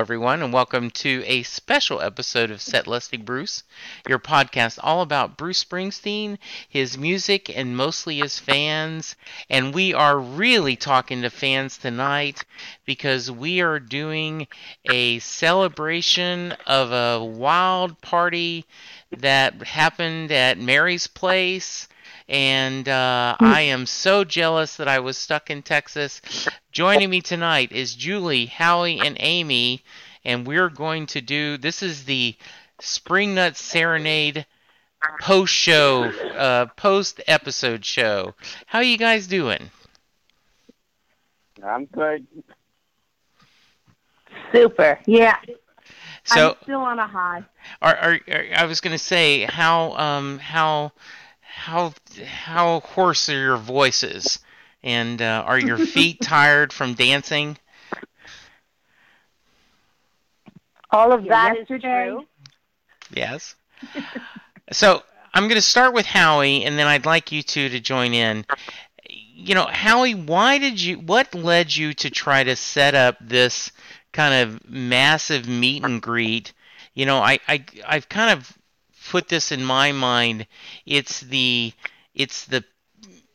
Everyone, 0.00 0.42
and 0.42 0.50
welcome 0.50 0.90
to 0.92 1.22
a 1.26 1.42
special 1.42 2.00
episode 2.00 2.50
of 2.50 2.62
Set 2.62 2.86
Lusting 2.86 3.22
Bruce, 3.22 3.64
your 4.08 4.18
podcast 4.18 4.78
all 4.82 5.02
about 5.02 5.36
Bruce 5.36 5.62
Springsteen, 5.62 6.38
his 6.66 6.96
music, 6.96 7.54
and 7.54 7.76
mostly 7.76 8.16
his 8.16 8.38
fans. 8.38 9.14
And 9.50 9.74
we 9.74 9.92
are 9.92 10.18
really 10.18 10.74
talking 10.74 11.20
to 11.20 11.28
fans 11.28 11.76
tonight 11.76 12.46
because 12.86 13.30
we 13.30 13.60
are 13.60 13.78
doing 13.78 14.48
a 14.90 15.18
celebration 15.18 16.52
of 16.66 16.92
a 16.92 17.22
wild 17.22 18.00
party 18.00 18.64
that 19.18 19.62
happened 19.62 20.32
at 20.32 20.56
Mary's 20.56 21.08
Place 21.08 21.88
and 22.30 22.88
uh, 22.88 23.36
I 23.40 23.62
am 23.62 23.86
so 23.86 24.22
jealous 24.22 24.76
that 24.76 24.86
I 24.86 25.00
was 25.00 25.18
stuck 25.18 25.50
in 25.50 25.62
Texas. 25.62 26.22
Joining 26.72 27.10
me 27.10 27.20
tonight 27.20 27.72
is 27.72 27.96
Julie, 27.96 28.46
Howie, 28.46 29.00
and 29.00 29.16
Amy, 29.18 29.82
and 30.24 30.46
we're 30.46 30.68
going 30.68 31.06
to 31.06 31.20
do 31.20 31.56
this 31.56 31.82
is 31.82 32.04
the 32.04 32.36
Spring 32.78 33.34
Nut 33.34 33.56
Serenade 33.56 34.46
post 35.20 35.52
show, 35.52 36.04
uh, 36.04 36.66
post 36.76 37.20
episode 37.26 37.84
show. 37.84 38.34
How 38.66 38.78
are 38.78 38.84
you 38.84 38.98
guys 38.98 39.26
doing? 39.26 39.70
I'm 41.60 41.86
good. 41.86 42.24
Super. 44.52 45.00
Yeah. 45.06 45.38
So 46.22 46.50
I'm 46.50 46.56
still 46.62 46.80
on 46.82 47.00
a 47.00 47.06
high. 47.08 47.42
Are, 47.82 47.96
are, 47.96 48.20
are 48.30 48.44
I 48.54 48.64
was 48.66 48.80
going 48.80 48.92
to 48.92 48.98
say 48.98 49.42
how 49.42 49.92
um 49.94 50.38
how 50.38 50.92
how 51.40 51.94
how 52.24 52.80
hoarse 52.80 53.28
are 53.28 53.40
your 53.40 53.56
voices, 53.56 54.38
and 54.82 55.20
uh, 55.20 55.44
are 55.46 55.58
your 55.58 55.78
feet 55.78 56.20
tired 56.22 56.72
from 56.72 56.94
dancing? 56.94 57.58
All 60.90 61.12
of 61.12 61.26
that 61.28 61.56
is 61.56 61.66
Yesterday. 61.68 62.08
true. 62.08 62.26
Yes. 63.10 63.54
so 64.72 65.02
I'm 65.34 65.44
going 65.44 65.56
to 65.56 65.62
start 65.62 65.94
with 65.94 66.06
Howie, 66.06 66.64
and 66.64 66.78
then 66.78 66.86
I'd 66.86 67.06
like 67.06 67.32
you 67.32 67.42
two 67.42 67.68
to 67.68 67.80
join 67.80 68.12
in. 68.14 68.44
You 69.08 69.54
know, 69.54 69.66
Howie, 69.66 70.14
why 70.14 70.58
did 70.58 70.80
you? 70.80 70.98
What 70.98 71.34
led 71.34 71.74
you 71.74 71.94
to 71.94 72.10
try 72.10 72.44
to 72.44 72.56
set 72.56 72.94
up 72.94 73.16
this 73.20 73.72
kind 74.12 74.34
of 74.34 74.68
massive 74.68 75.48
meet 75.48 75.84
and 75.84 76.02
greet? 76.02 76.52
You 76.94 77.06
know, 77.06 77.18
I, 77.18 77.38
I 77.48 77.64
I've 77.86 78.08
kind 78.08 78.30
of 78.38 78.56
put 79.08 79.28
this 79.28 79.52
in 79.52 79.64
my 79.64 79.92
mind. 79.92 80.46
It's 80.84 81.20
the 81.20 81.72
it's 82.14 82.44
the 82.46 82.64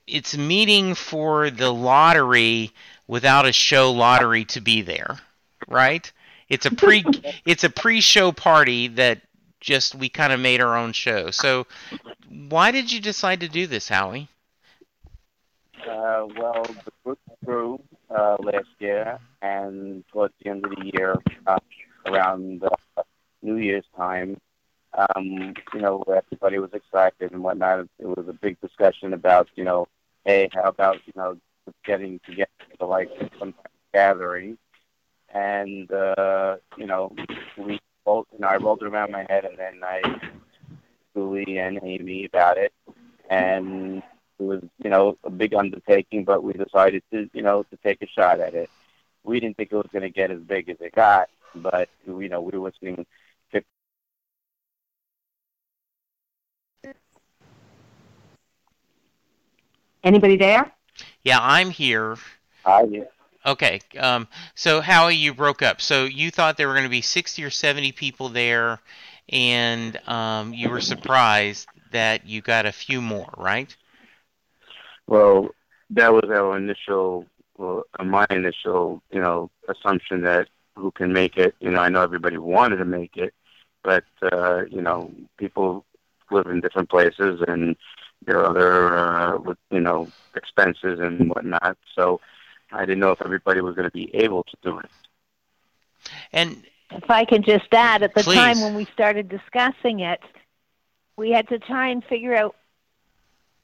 it's 0.07 0.37
meeting 0.37 0.95
for 0.95 1.49
the 1.49 1.71
lottery 1.71 2.71
without 3.07 3.45
a 3.45 3.51
show 3.51 3.91
lottery 3.91 4.45
to 4.45 4.61
be 4.61 4.81
there, 4.81 5.17
right? 5.67 6.11
It's 6.49 6.65
a 6.65 6.71
pre 6.71 7.03
it's 7.45 7.63
a 7.63 7.69
pre-show 7.69 8.31
party 8.31 8.87
that 8.89 9.21
just 9.59 9.95
we 9.95 10.09
kind 10.09 10.31
of 10.31 10.39
made 10.39 10.61
our 10.61 10.77
own 10.77 10.93
show. 10.93 11.31
So 11.31 11.65
why 12.29 12.71
did 12.71 12.91
you 12.91 13.01
decide 13.01 13.39
to 13.41 13.49
do 13.49 13.67
this, 13.67 13.89
Howie? 13.89 14.27
Uh, 15.81 16.27
well, 16.37 16.63
the 16.63 16.91
group 17.03 17.19
grew 17.43 17.79
uh, 18.09 18.37
last 18.39 18.67
year, 18.79 19.19
and 19.41 20.03
towards 20.11 20.33
the 20.41 20.49
end 20.49 20.65
of 20.65 20.71
the 20.71 20.91
year, 20.93 21.15
uh, 21.45 21.59
around 22.07 22.63
uh, 22.63 23.03
New 23.43 23.57
Year's 23.57 23.85
time, 23.95 24.39
um, 24.97 25.53
you 25.73 25.81
know, 25.81 26.03
everybody 26.07 26.57
was 26.59 26.71
excited 26.73 26.84
and 27.35 27.43
whatnot. 27.43 27.87
It 27.99 28.07
was 28.07 28.25
a 28.27 28.33
big 28.33 28.59
discussion 28.61 29.13
about, 29.13 29.47
you 29.55 29.63
know, 29.63 29.87
hey, 30.25 30.49
how 30.53 30.63
about, 30.63 30.97
you 31.05 31.13
know, 31.15 31.37
getting 31.85 32.19
together 32.25 32.49
for 32.79 32.87
like 32.87 33.11
some 33.37 33.53
gathering. 33.93 34.57
And, 35.33 35.91
uh, 35.91 36.57
you 36.77 36.87
know, 36.87 37.13
we 37.57 37.79
both, 38.05 38.25
know, 38.39 38.47
I 38.47 38.57
rolled 38.57 38.81
it 38.81 38.87
around 38.87 39.11
my 39.11 39.25
head 39.29 39.45
and 39.45 39.57
then 39.57 39.81
I, 39.83 40.01
Julie 41.13 41.59
and 41.59 41.79
Amy 41.83 42.25
about 42.25 42.57
it. 42.57 42.73
And 43.29 44.01
it 44.39 44.43
was, 44.43 44.63
you 44.83 44.89
know, 44.89 45.17
a 45.23 45.29
big 45.29 45.53
undertaking, 45.53 46.23
but 46.23 46.43
we 46.43 46.53
decided 46.53 47.03
to, 47.11 47.29
you 47.33 47.41
know, 47.41 47.63
to 47.63 47.77
take 47.77 48.01
a 48.01 48.07
shot 48.07 48.39
at 48.39 48.53
it. 48.53 48.69
We 49.23 49.39
didn't 49.39 49.57
think 49.57 49.71
it 49.71 49.75
was 49.75 49.89
going 49.91 50.03
to 50.03 50.09
get 50.09 50.31
as 50.31 50.39
big 50.39 50.69
as 50.69 50.77
it 50.79 50.93
got, 50.93 51.29
but, 51.55 51.89
you 52.05 52.29
know, 52.29 52.41
we 52.41 52.57
were 52.57 52.69
listening 52.69 53.05
Anybody 60.05 60.37
there? 60.37 60.71
Yeah, 61.23 61.39
I'm 61.41 61.71
here. 61.71 62.17
I, 62.63 63.05
Okay. 63.43 63.79
Um, 63.99 64.27
so 64.53 64.79
Howie, 64.79 65.15
you 65.15 65.33
broke 65.33 65.63
up. 65.63 65.81
So 65.81 66.05
you 66.05 66.29
thought 66.29 66.57
there 66.57 66.67
were 66.67 66.73
going 66.75 66.85
to 66.85 66.89
be 66.89 67.01
60 67.01 67.43
or 67.43 67.49
70 67.49 67.91
people 67.91 68.29
there, 68.29 68.79
and 69.29 69.99
um, 70.07 70.53
you 70.53 70.69
were 70.69 70.79
surprised 70.79 71.67
that 71.91 72.27
you 72.27 72.41
got 72.41 72.67
a 72.67 72.71
few 72.71 73.01
more, 73.01 73.33
right? 73.35 73.75
Well, 75.07 75.49
that 75.91 76.13
was 76.13 76.29
our 76.29 76.55
initial, 76.55 77.25
well, 77.57 77.83
uh, 77.99 78.03
my 78.03 78.27
initial, 78.29 79.01
you 79.11 79.21
know, 79.21 79.49
assumption 79.67 80.21
that 80.21 80.47
who 80.75 80.91
can 80.91 81.13
make 81.13 81.37
it. 81.37 81.55
You 81.59 81.71
know, 81.71 81.79
I 81.79 81.89
know 81.89 82.01
everybody 82.01 82.37
wanted 82.37 82.77
to 82.77 82.85
make 82.85 83.17
it, 83.17 83.33
but 83.83 84.03
uh, 84.21 84.65
you 84.69 84.81
know, 84.81 85.11
people 85.37 85.85
live 86.31 86.47
in 86.47 86.61
different 86.61 86.89
places 86.89 87.41
and 87.47 87.75
there 88.25 88.39
are 88.39 88.45
other, 88.45 88.97
uh, 88.97 89.37
with 89.37 89.57
you 89.71 89.79
know, 89.79 90.07
expenses 90.35 90.99
and 90.99 91.29
whatnot. 91.29 91.77
So 91.95 92.19
I 92.71 92.81
didn't 92.81 92.99
know 92.99 93.11
if 93.11 93.21
everybody 93.21 93.61
was 93.61 93.75
going 93.75 93.87
to 93.87 93.91
be 93.91 94.13
able 94.15 94.43
to 94.43 94.57
do 94.61 94.79
it. 94.79 94.89
And 96.33 96.63
If 96.91 97.09
I 97.09 97.25
can 97.25 97.43
just 97.43 97.73
add, 97.73 98.03
at 98.03 98.13
the 98.13 98.23
Please. 98.23 98.35
time 98.35 98.61
when 98.61 98.75
we 98.75 98.85
started 98.85 99.29
discussing 99.29 100.01
it, 100.01 100.21
we 101.17 101.31
had 101.31 101.47
to 101.49 101.59
try 101.59 101.87
and 101.89 102.03
figure 102.03 102.35
out, 102.35 102.55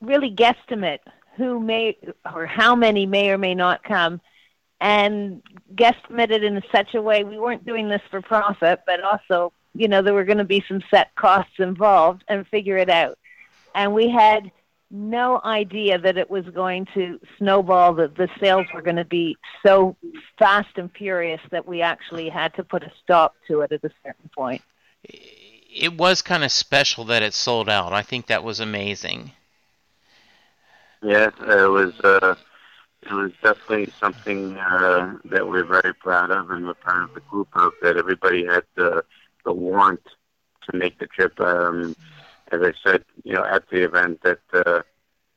really 0.02 0.32
guesstimate 0.32 1.00
who 1.38 1.60
may 1.60 1.98
or 2.34 2.46
how 2.46 2.76
many 2.76 3.06
may 3.06 3.30
or 3.30 3.38
may 3.38 3.54
not 3.54 3.84
come, 3.84 4.20
and 4.80 5.42
guesstimate 5.76 6.32
it 6.32 6.44
in 6.44 6.62
such 6.72 6.96
a 6.96 7.02
way 7.02 7.24
we 7.24 7.38
weren't 7.38 7.66
doing 7.66 7.88
this 7.88 8.02
for 8.10 8.22
profit, 8.22 8.82
but 8.86 9.04
also, 9.04 9.54
you 9.76 9.88
know, 9.88 10.02
there 10.02 10.14
were 10.14 10.26
going 10.26 10.40
to 10.40 10.44
be 10.44 10.64
some 10.68 10.82
set 10.90 11.14
costs 11.16 11.60
involved, 11.60 12.24
and 12.28 12.48
figure 12.48 12.78
it 12.78 12.90
out. 12.90 13.18
And 13.76 13.94
we 13.94 14.10
had 14.10 14.52
no 14.90 15.40
idea 15.46 15.98
that 15.98 16.18
it 16.18 16.30
was 16.30 16.46
going 16.50 16.86
to 16.94 17.20
snowball, 17.38 17.94
that 17.94 18.16
the 18.16 18.28
sales 18.40 18.68
were 18.74 18.82
going 18.82 18.98
to 18.98 19.06
be 19.06 19.38
so 19.66 19.96
fast 20.38 20.78
and 20.78 20.92
furious 20.92 21.42
that 21.52 21.66
we 21.66 21.82
actually 21.82 22.28
had 22.30 22.54
to 22.56 22.64
put 22.64 22.84
a 22.84 22.92
stop 23.02 23.36
to 23.48 23.62
it 23.62 23.72
at 23.72 23.84
a 23.84 23.92
certain 24.04 24.30
point. 24.36 24.62
it 25.04 25.98
was 25.98 26.22
kind 26.22 26.44
of 26.44 26.52
special 26.52 27.06
that 27.06 27.24
it 27.24 27.34
sold 27.34 27.70
out. 27.70 27.94
I 27.94 28.02
think 28.02 28.28
that 28.28 28.44
was 28.44 28.60
amazing. 28.60 29.32
Yes, 31.02 31.34
it 31.40 31.70
was. 31.70 32.00
Uh, 32.02 32.36
it 33.04 33.14
was 33.14 33.32
definitely 33.42 33.92
something 34.00 34.58
uh, 34.58 35.16
that 35.26 35.48
we're 35.48 35.66
very 35.66 35.94
proud 35.94 36.30
of, 36.30 36.52
and 36.52 36.68
we're 36.68 36.76
proud 36.76 37.10
of 37.10 37.14
the 37.16 37.22
group 37.22 37.48
of 37.54 37.72
that. 37.82 37.98
Everybody 37.98 38.46
had 38.46 38.64
the 38.76 39.04
the 39.44 39.52
want 39.52 40.02
to 40.70 40.78
make 40.78 41.00
the 41.00 41.08
trip. 41.08 41.40
Um, 41.40 41.96
as 42.52 42.62
I 42.62 42.74
said, 42.84 43.04
you 43.24 43.34
know, 43.34 43.44
at 43.44 43.70
the 43.70 43.84
event, 43.84 44.22
that 44.24 44.40
uh, 44.54 44.82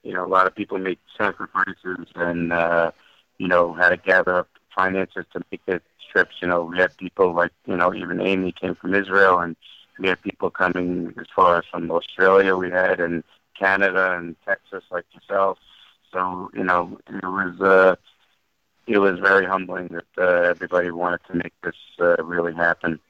you 0.02 0.12
know, 0.12 0.24
a 0.24 0.28
lot 0.28 0.46
of 0.46 0.54
people 0.54 0.78
made 0.78 0.98
sacrifices 1.16 2.06
and 2.14 2.52
uh, 2.52 2.90
you 3.38 3.48
know 3.48 3.72
had 3.74 3.90
to 3.90 3.96
gather 3.96 4.34
up 4.40 4.48
finances 4.74 5.24
to 5.32 5.40
make 5.50 5.64
the 5.66 5.80
trips. 6.12 6.36
You 6.40 6.48
know, 6.48 6.64
we 6.64 6.78
had 6.78 6.96
people 6.96 7.32
like 7.32 7.52
you 7.66 7.76
know, 7.76 7.94
even 7.94 8.20
Amy 8.20 8.52
came 8.52 8.74
from 8.74 8.94
Israel, 8.94 9.38
and 9.38 9.56
we 9.98 10.08
had 10.08 10.22
people 10.22 10.50
coming 10.50 11.14
as 11.18 11.26
far 11.34 11.58
as 11.58 11.64
from 11.70 11.90
Australia. 11.90 12.56
We 12.56 12.70
had 12.70 13.00
and 13.00 13.24
Canada 13.58 14.16
and 14.16 14.36
Texas, 14.44 14.84
like 14.90 15.06
yourself. 15.12 15.58
So 16.12 16.50
you 16.54 16.64
know, 16.64 16.98
it 17.08 17.24
was 17.24 17.60
uh, 17.60 17.96
it 18.86 18.98
was 18.98 19.18
very 19.18 19.46
humbling 19.46 19.88
that 19.88 20.22
uh, 20.22 20.42
everybody 20.42 20.90
wanted 20.90 21.20
to 21.28 21.34
make 21.34 21.54
this 21.62 21.76
uh, 22.00 22.22
really 22.22 22.54
happen. 22.54 23.00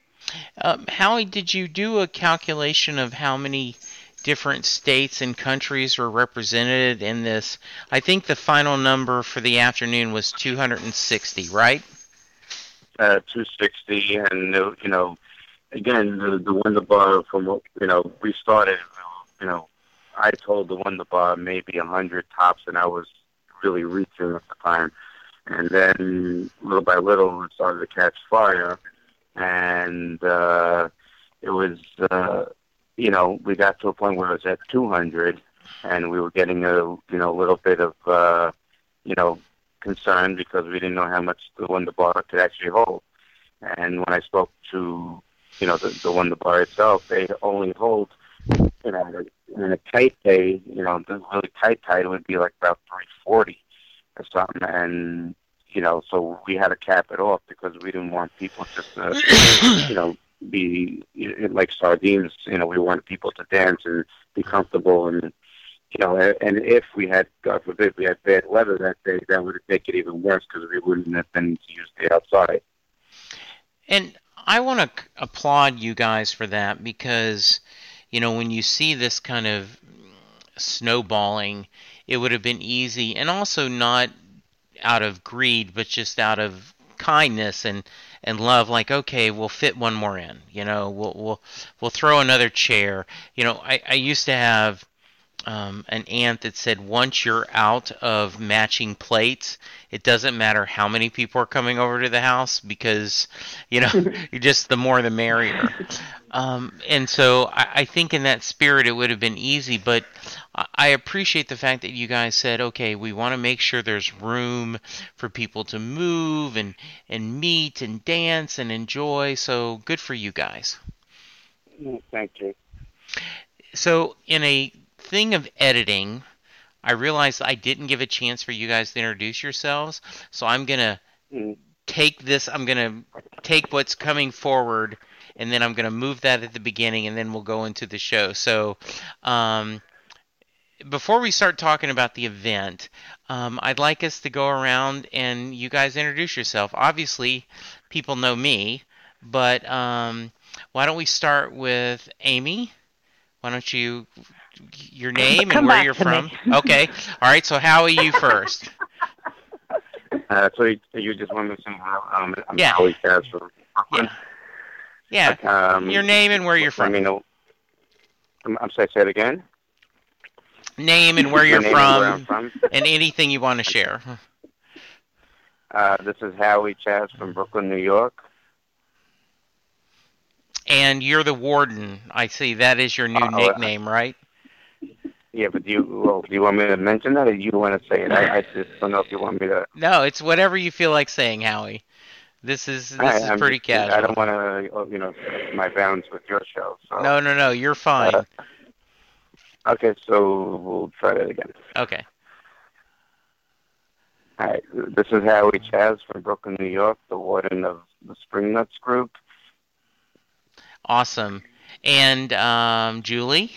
Um, 0.62 0.86
Howie, 0.88 1.24
did 1.24 1.52
you 1.52 1.68
do 1.68 1.98
a 1.98 2.06
calculation 2.06 2.98
of 2.98 3.12
how 3.12 3.36
many 3.36 3.76
different 4.24 4.64
states 4.64 5.20
and 5.22 5.36
countries 5.36 5.96
were 5.96 6.10
represented 6.10 7.02
in 7.02 7.22
this? 7.22 7.58
I 7.92 8.00
think 8.00 8.26
the 8.26 8.34
final 8.34 8.76
number 8.76 9.22
for 9.22 9.40
the 9.40 9.60
afternoon 9.60 10.12
was 10.12 10.32
260, 10.32 11.48
right? 11.50 11.82
Uh, 12.98 13.20
260, 13.32 14.16
and 14.16 14.56
uh, 14.56 14.72
you 14.82 14.88
know, 14.88 15.16
again, 15.72 16.18
the, 16.18 16.38
the 16.38 16.54
Wonder 16.54 16.80
Bar 16.80 17.22
from 17.30 17.60
you 17.80 17.86
know 17.86 18.10
we 18.20 18.32
started, 18.32 18.78
you 19.40 19.46
know, 19.46 19.68
I 20.16 20.30
told 20.32 20.68
the 20.68 20.76
Wonder 20.76 21.04
Bar 21.04 21.36
maybe 21.36 21.78
hundred 21.78 22.24
tops, 22.36 22.62
and 22.66 22.78
I 22.78 22.86
was 22.86 23.06
really 23.62 23.84
reaching 23.84 24.34
at 24.34 24.42
the 24.48 24.54
time. 24.62 24.92
And 25.46 25.68
then 25.68 26.50
little 26.62 26.82
by 26.82 26.96
little, 26.96 27.42
it 27.44 27.52
started 27.52 27.80
to 27.80 27.86
catch 27.86 28.14
fire, 28.30 28.78
and 29.36 30.22
uh, 30.24 30.88
it 31.42 31.50
was, 31.50 31.78
uh, 32.10 32.46
you 32.96 33.10
know, 33.10 33.38
we 33.44 33.54
got 33.54 33.80
to 33.80 33.88
a 33.88 33.92
point 33.92 34.16
where 34.16 34.30
it 34.30 34.44
was 34.44 34.46
at 34.46 34.58
200, 34.70 35.40
and 35.82 36.10
we 36.10 36.20
were 36.20 36.30
getting 36.30 36.64
a, 36.64 36.74
you 36.74 37.00
know, 37.12 37.30
a 37.30 37.38
little 37.38 37.56
bit 37.56 37.80
of, 37.80 37.94
uh, 38.06 38.52
you 39.04 39.14
know, 39.16 39.38
concern 39.80 40.36
because 40.36 40.66
we 40.66 40.74
didn't 40.74 40.94
know 40.94 41.08
how 41.08 41.20
much 41.20 41.40
the 41.56 41.66
Wonder 41.66 41.92
Bar 41.92 42.24
could 42.28 42.40
actually 42.40 42.70
hold. 42.70 43.02
And 43.60 43.98
when 43.98 44.08
I 44.08 44.20
spoke 44.20 44.50
to, 44.70 45.22
you 45.58 45.66
know, 45.66 45.76
the, 45.76 45.88
the 46.02 46.12
Wonder 46.12 46.36
Bar 46.36 46.62
itself, 46.62 47.08
they 47.08 47.28
only 47.42 47.72
hold, 47.76 48.08
you 48.84 48.90
know, 48.92 49.24
in 49.56 49.72
a 49.72 49.78
tight 49.92 50.16
day, 50.24 50.60
you 50.66 50.82
know, 50.82 51.02
the 51.06 51.20
really 51.32 51.50
tight 51.60 51.80
tight 51.86 52.08
would 52.08 52.26
be 52.26 52.38
like 52.38 52.52
about 52.60 52.78
340 52.88 53.58
or 54.18 54.24
something, 54.32 54.62
and 54.62 55.34
you 55.70 55.80
know, 55.80 56.02
so 56.08 56.40
we 56.46 56.54
had 56.54 56.68
to 56.68 56.76
cap 56.76 57.06
it 57.10 57.18
off 57.18 57.40
because 57.48 57.74
we 57.82 57.90
didn't 57.90 58.12
want 58.12 58.30
people 58.38 58.64
just 58.76 58.94
to, 58.94 59.86
you 59.88 59.94
know, 59.94 60.16
be 60.50 61.02
like 61.50 61.72
sardines. 61.72 62.32
You 62.46 62.58
know, 62.58 62.66
we 62.66 62.78
wanted 62.78 63.04
people 63.04 63.32
to 63.32 63.44
dance 63.50 63.82
and 63.84 64.04
be 64.34 64.42
comfortable, 64.42 65.08
and 65.08 65.32
you 65.90 65.98
know, 65.98 66.16
and 66.16 66.58
if 66.58 66.84
we 66.96 67.06
had, 67.06 67.28
God 67.42 67.62
forbid, 67.64 67.96
we 67.96 68.04
had 68.04 68.22
bad 68.24 68.44
weather 68.48 68.76
that 68.78 68.96
day, 69.04 69.24
that 69.28 69.44
would 69.44 69.58
make 69.68 69.88
it 69.88 69.94
even 69.94 70.22
worse 70.22 70.44
because 70.48 70.68
we 70.68 70.80
wouldn't 70.80 71.14
have 71.14 71.30
been 71.32 71.56
to 71.56 71.72
use 71.72 71.90
the 71.98 72.12
outside. 72.12 72.62
And 73.88 74.16
I 74.46 74.60
want 74.60 74.80
to 74.80 75.04
applaud 75.16 75.78
you 75.78 75.94
guys 75.94 76.32
for 76.32 76.46
that 76.48 76.82
because 76.82 77.60
you 78.14 78.20
know, 78.20 78.36
when 78.36 78.52
you 78.52 78.62
see 78.62 78.94
this 78.94 79.18
kind 79.18 79.44
of 79.44 79.76
snowballing, 80.56 81.66
it 82.06 82.18
would 82.18 82.30
have 82.30 82.42
been 82.42 82.62
easy 82.62 83.16
and 83.16 83.28
also 83.28 83.66
not 83.66 84.08
out 84.84 85.02
of 85.02 85.24
greed, 85.24 85.72
but 85.74 85.88
just 85.88 86.20
out 86.20 86.38
of 86.38 86.72
kindness 86.96 87.64
and 87.64 87.82
and 88.24 88.40
love 88.40 88.68
like 88.68 88.90
okay 88.90 89.30
we'll 89.30 89.48
fit 89.48 89.76
one 89.76 89.94
more 89.94 90.18
in 90.18 90.38
you 90.50 90.64
know 90.64 90.90
we'll 90.90 91.12
we'll 91.14 91.40
we'll 91.80 91.90
throw 91.90 92.20
another 92.20 92.48
chair. 92.48 93.06
You 93.34 93.44
know 93.44 93.60
i 93.62 93.80
i 93.88 93.94
used 93.94 94.24
to 94.26 94.32
have 94.32 94.84
um, 95.46 95.84
an 95.88 96.04
aunt 96.04 96.42
that 96.42 96.56
said 96.56 96.80
once 96.80 97.24
you're 97.24 97.46
out 97.52 97.90
of 97.92 98.40
matching 98.40 98.94
plates, 98.94 99.58
it 99.90 100.02
doesn't 100.02 100.36
matter 100.36 100.64
how 100.64 100.88
many 100.88 101.10
people 101.10 101.40
are 101.40 101.46
coming 101.46 101.78
over 101.78 102.02
to 102.02 102.08
the 102.08 102.20
house 102.20 102.60
because, 102.60 103.28
you 103.70 103.80
know, 103.80 103.90
you 104.32 104.40
just 104.40 104.68
the 104.68 104.76
more 104.76 105.02
the 105.02 105.10
merrier. 105.10 105.70
Um, 106.30 106.80
and 106.88 107.08
so 107.08 107.44
I, 107.52 107.68
I, 107.74 107.84
think 107.84 108.12
in 108.12 108.24
that 108.24 108.42
spirit 108.42 108.88
it 108.88 108.92
would 108.92 109.10
have 109.10 109.20
been 109.20 109.38
easy, 109.38 109.78
but 109.78 110.04
I 110.74 110.88
appreciate 110.88 111.48
the 111.48 111.56
fact 111.56 111.82
that 111.82 111.92
you 111.92 112.08
guys 112.08 112.34
said, 112.34 112.60
okay, 112.60 112.96
we 112.96 113.12
want 113.12 113.34
to 113.34 113.38
make 113.38 113.60
sure 113.60 113.82
there's 113.82 114.12
room 114.20 114.80
for 115.14 115.28
people 115.28 115.62
to 115.66 115.78
move 115.78 116.56
and, 116.56 116.74
and 117.08 117.38
meet 117.38 117.82
and 117.82 118.04
dance 118.04 118.58
and 118.58 118.72
enjoy. 118.72 119.34
So 119.34 119.80
good 119.84 120.00
for 120.00 120.14
you 120.14 120.32
guys. 120.32 120.76
Thank 122.10 122.40
you. 122.40 122.54
So 123.74 124.16
in 124.26 124.42
a 124.42 124.72
thing 125.04 125.34
of 125.34 125.48
editing, 125.56 126.22
I 126.82 126.92
realized 126.92 127.40
I 127.42 127.54
didn't 127.54 127.86
give 127.86 128.00
a 128.00 128.06
chance 128.06 128.42
for 128.42 128.52
you 128.52 128.68
guys 128.68 128.92
to 128.92 128.98
introduce 128.98 129.42
yourselves. 129.42 130.00
So 130.30 130.46
I'm 130.46 130.64
going 130.66 130.80
to 130.80 131.00
mm. 131.32 131.56
take 131.86 132.22
this, 132.22 132.48
I'm 132.48 132.64
going 132.64 133.04
to 133.04 133.20
take 133.42 133.72
what's 133.72 133.94
coming 133.94 134.30
forward, 134.30 134.98
and 135.36 135.52
then 135.52 135.62
I'm 135.62 135.74
going 135.74 135.84
to 135.84 135.90
move 135.90 136.20
that 136.22 136.42
at 136.42 136.52
the 136.52 136.60
beginning, 136.60 137.06
and 137.06 137.16
then 137.16 137.32
we'll 137.32 137.42
go 137.42 137.64
into 137.64 137.86
the 137.86 137.98
show. 137.98 138.32
So, 138.32 138.76
um, 139.22 139.80
before 140.88 141.20
we 141.20 141.30
start 141.30 141.56
talking 141.56 141.88
about 141.88 142.14
the 142.14 142.26
event, 142.26 142.88
um, 143.28 143.58
I'd 143.62 143.78
like 143.78 144.04
us 144.04 144.20
to 144.20 144.30
go 144.30 144.48
around 144.48 145.08
and 145.12 145.54
you 145.54 145.70
guys 145.70 145.96
introduce 145.96 146.36
yourself. 146.36 146.72
Obviously, 146.74 147.46
people 147.88 148.16
know 148.16 148.36
me, 148.36 148.82
but 149.22 149.68
um, 149.70 150.32
why 150.72 150.84
don't 150.84 150.96
we 150.96 151.06
start 151.06 151.54
with 151.54 152.08
Amy? 152.20 152.72
Why 153.40 153.50
don't 153.50 153.72
you 153.72 154.06
your 154.90 155.12
name 155.12 155.48
Come 155.48 155.58
and 155.58 155.68
where 155.68 155.84
you're 155.84 155.94
from? 155.94 156.30
okay. 156.52 156.88
All 157.20 157.30
right. 157.30 157.44
So 157.44 157.58
how 157.58 157.82
are 157.82 157.90
you 157.90 158.12
first? 158.12 158.70
Uh, 160.30 160.48
so 160.56 160.62
you, 160.64 160.78
you, 160.94 161.12
just 161.12 161.32
want 161.32 161.50
to 161.50 161.56
say 161.62 161.72
how 161.72 162.02
um, 162.16 162.34
I'm 162.48 162.56
yeah. 162.56 162.72
Howie 162.72 162.96
Kaz 163.04 163.28
from 163.30 163.50
Brooklyn. 163.74 164.08
Yeah. 165.10 165.36
yeah. 165.42 165.74
Um, 165.74 165.90
your 165.90 166.04
name 166.04 166.30
and 166.30 166.44
where 166.44 166.56
you're 166.56 166.70
from. 166.70 166.86
I 166.86 167.00
mean, 167.00 167.06
I'm, 168.44 168.58
I'm 168.60 168.70
sorry. 168.70 168.88
Say 168.94 169.00
it 169.00 169.08
again. 169.08 169.42
Name 170.78 171.18
and 171.18 171.30
where 171.32 171.44
you're 171.44 171.62
from, 171.62 172.02
and, 172.02 172.26
from, 172.26 172.52
and 172.72 172.86
anything 172.86 173.30
you 173.30 173.40
want 173.40 173.58
to 173.58 173.64
share. 173.64 174.00
Uh, 175.70 175.96
this 176.04 176.14
is 176.22 176.32
Howie 176.38 176.76
Chaz 176.86 177.10
from 177.18 177.32
Brooklyn, 177.32 177.68
New 177.68 177.74
York. 177.74 178.22
And 180.68 181.02
you're 181.02 181.24
the 181.24 181.34
warden. 181.34 181.98
I 182.12 182.28
see. 182.28 182.54
That 182.54 182.78
is 182.78 182.96
your 182.96 183.08
new 183.08 183.18
uh, 183.18 183.30
nickname, 183.30 183.88
right? 183.88 184.14
Yeah, 185.34 185.48
but 185.48 185.64
do 185.64 185.72
you 185.72 186.02
well, 186.04 186.22
do 186.22 186.32
you 186.32 186.42
want 186.42 186.58
me 186.58 186.66
to 186.66 186.76
mention 186.76 187.14
that, 187.14 187.26
or 187.26 187.36
do 187.36 187.42
you 187.42 187.50
want 187.52 187.82
to 187.82 187.88
say 187.88 188.02
it? 188.02 188.12
I, 188.12 188.36
I 188.36 188.42
just 188.54 188.70
don't 188.80 188.92
know 188.92 189.00
if 189.00 189.10
you 189.10 189.18
want 189.18 189.40
me 189.40 189.48
to. 189.48 189.66
No, 189.74 190.02
it's 190.02 190.22
whatever 190.22 190.56
you 190.56 190.70
feel 190.70 190.92
like 190.92 191.08
saying, 191.08 191.40
Howie. 191.40 191.82
This 192.44 192.68
is 192.68 192.90
this 192.90 193.00
I, 193.00 193.16
is 193.16 193.22
I'm 193.24 193.38
pretty 193.38 193.56
just, 193.56 193.66
casual. 193.66 193.94
I 193.94 194.00
don't 194.00 194.16
want 194.16 194.30
to, 194.30 194.92
you 194.92 194.98
know, 194.98 195.12
my 195.54 195.68
bounds 195.70 196.06
with 196.12 196.22
your 196.28 196.42
show. 196.54 196.78
So. 196.88 196.98
No, 197.00 197.18
no, 197.18 197.34
no. 197.34 197.50
You're 197.50 197.74
fine. 197.74 198.14
Uh, 198.14 198.24
okay, 199.66 199.94
so 200.06 200.56
we'll 200.62 200.92
try 201.00 201.14
that 201.14 201.30
again. 201.30 201.52
Okay. 201.74 202.04
All 204.38 204.46
right. 204.46 204.62
This 204.72 205.06
is 205.10 205.24
Howie 205.24 205.58
Chaz 205.58 205.98
from 206.06 206.22
Brooklyn, 206.22 206.56
New 206.60 206.66
York, 206.66 206.98
the 207.08 207.18
warden 207.18 207.64
of 207.64 207.80
the 208.06 208.14
Spring 208.22 208.52
Nuts 208.52 208.78
Group. 208.80 209.10
Awesome. 210.84 211.42
And 211.82 212.32
um, 212.34 213.02
Julie? 213.02 213.52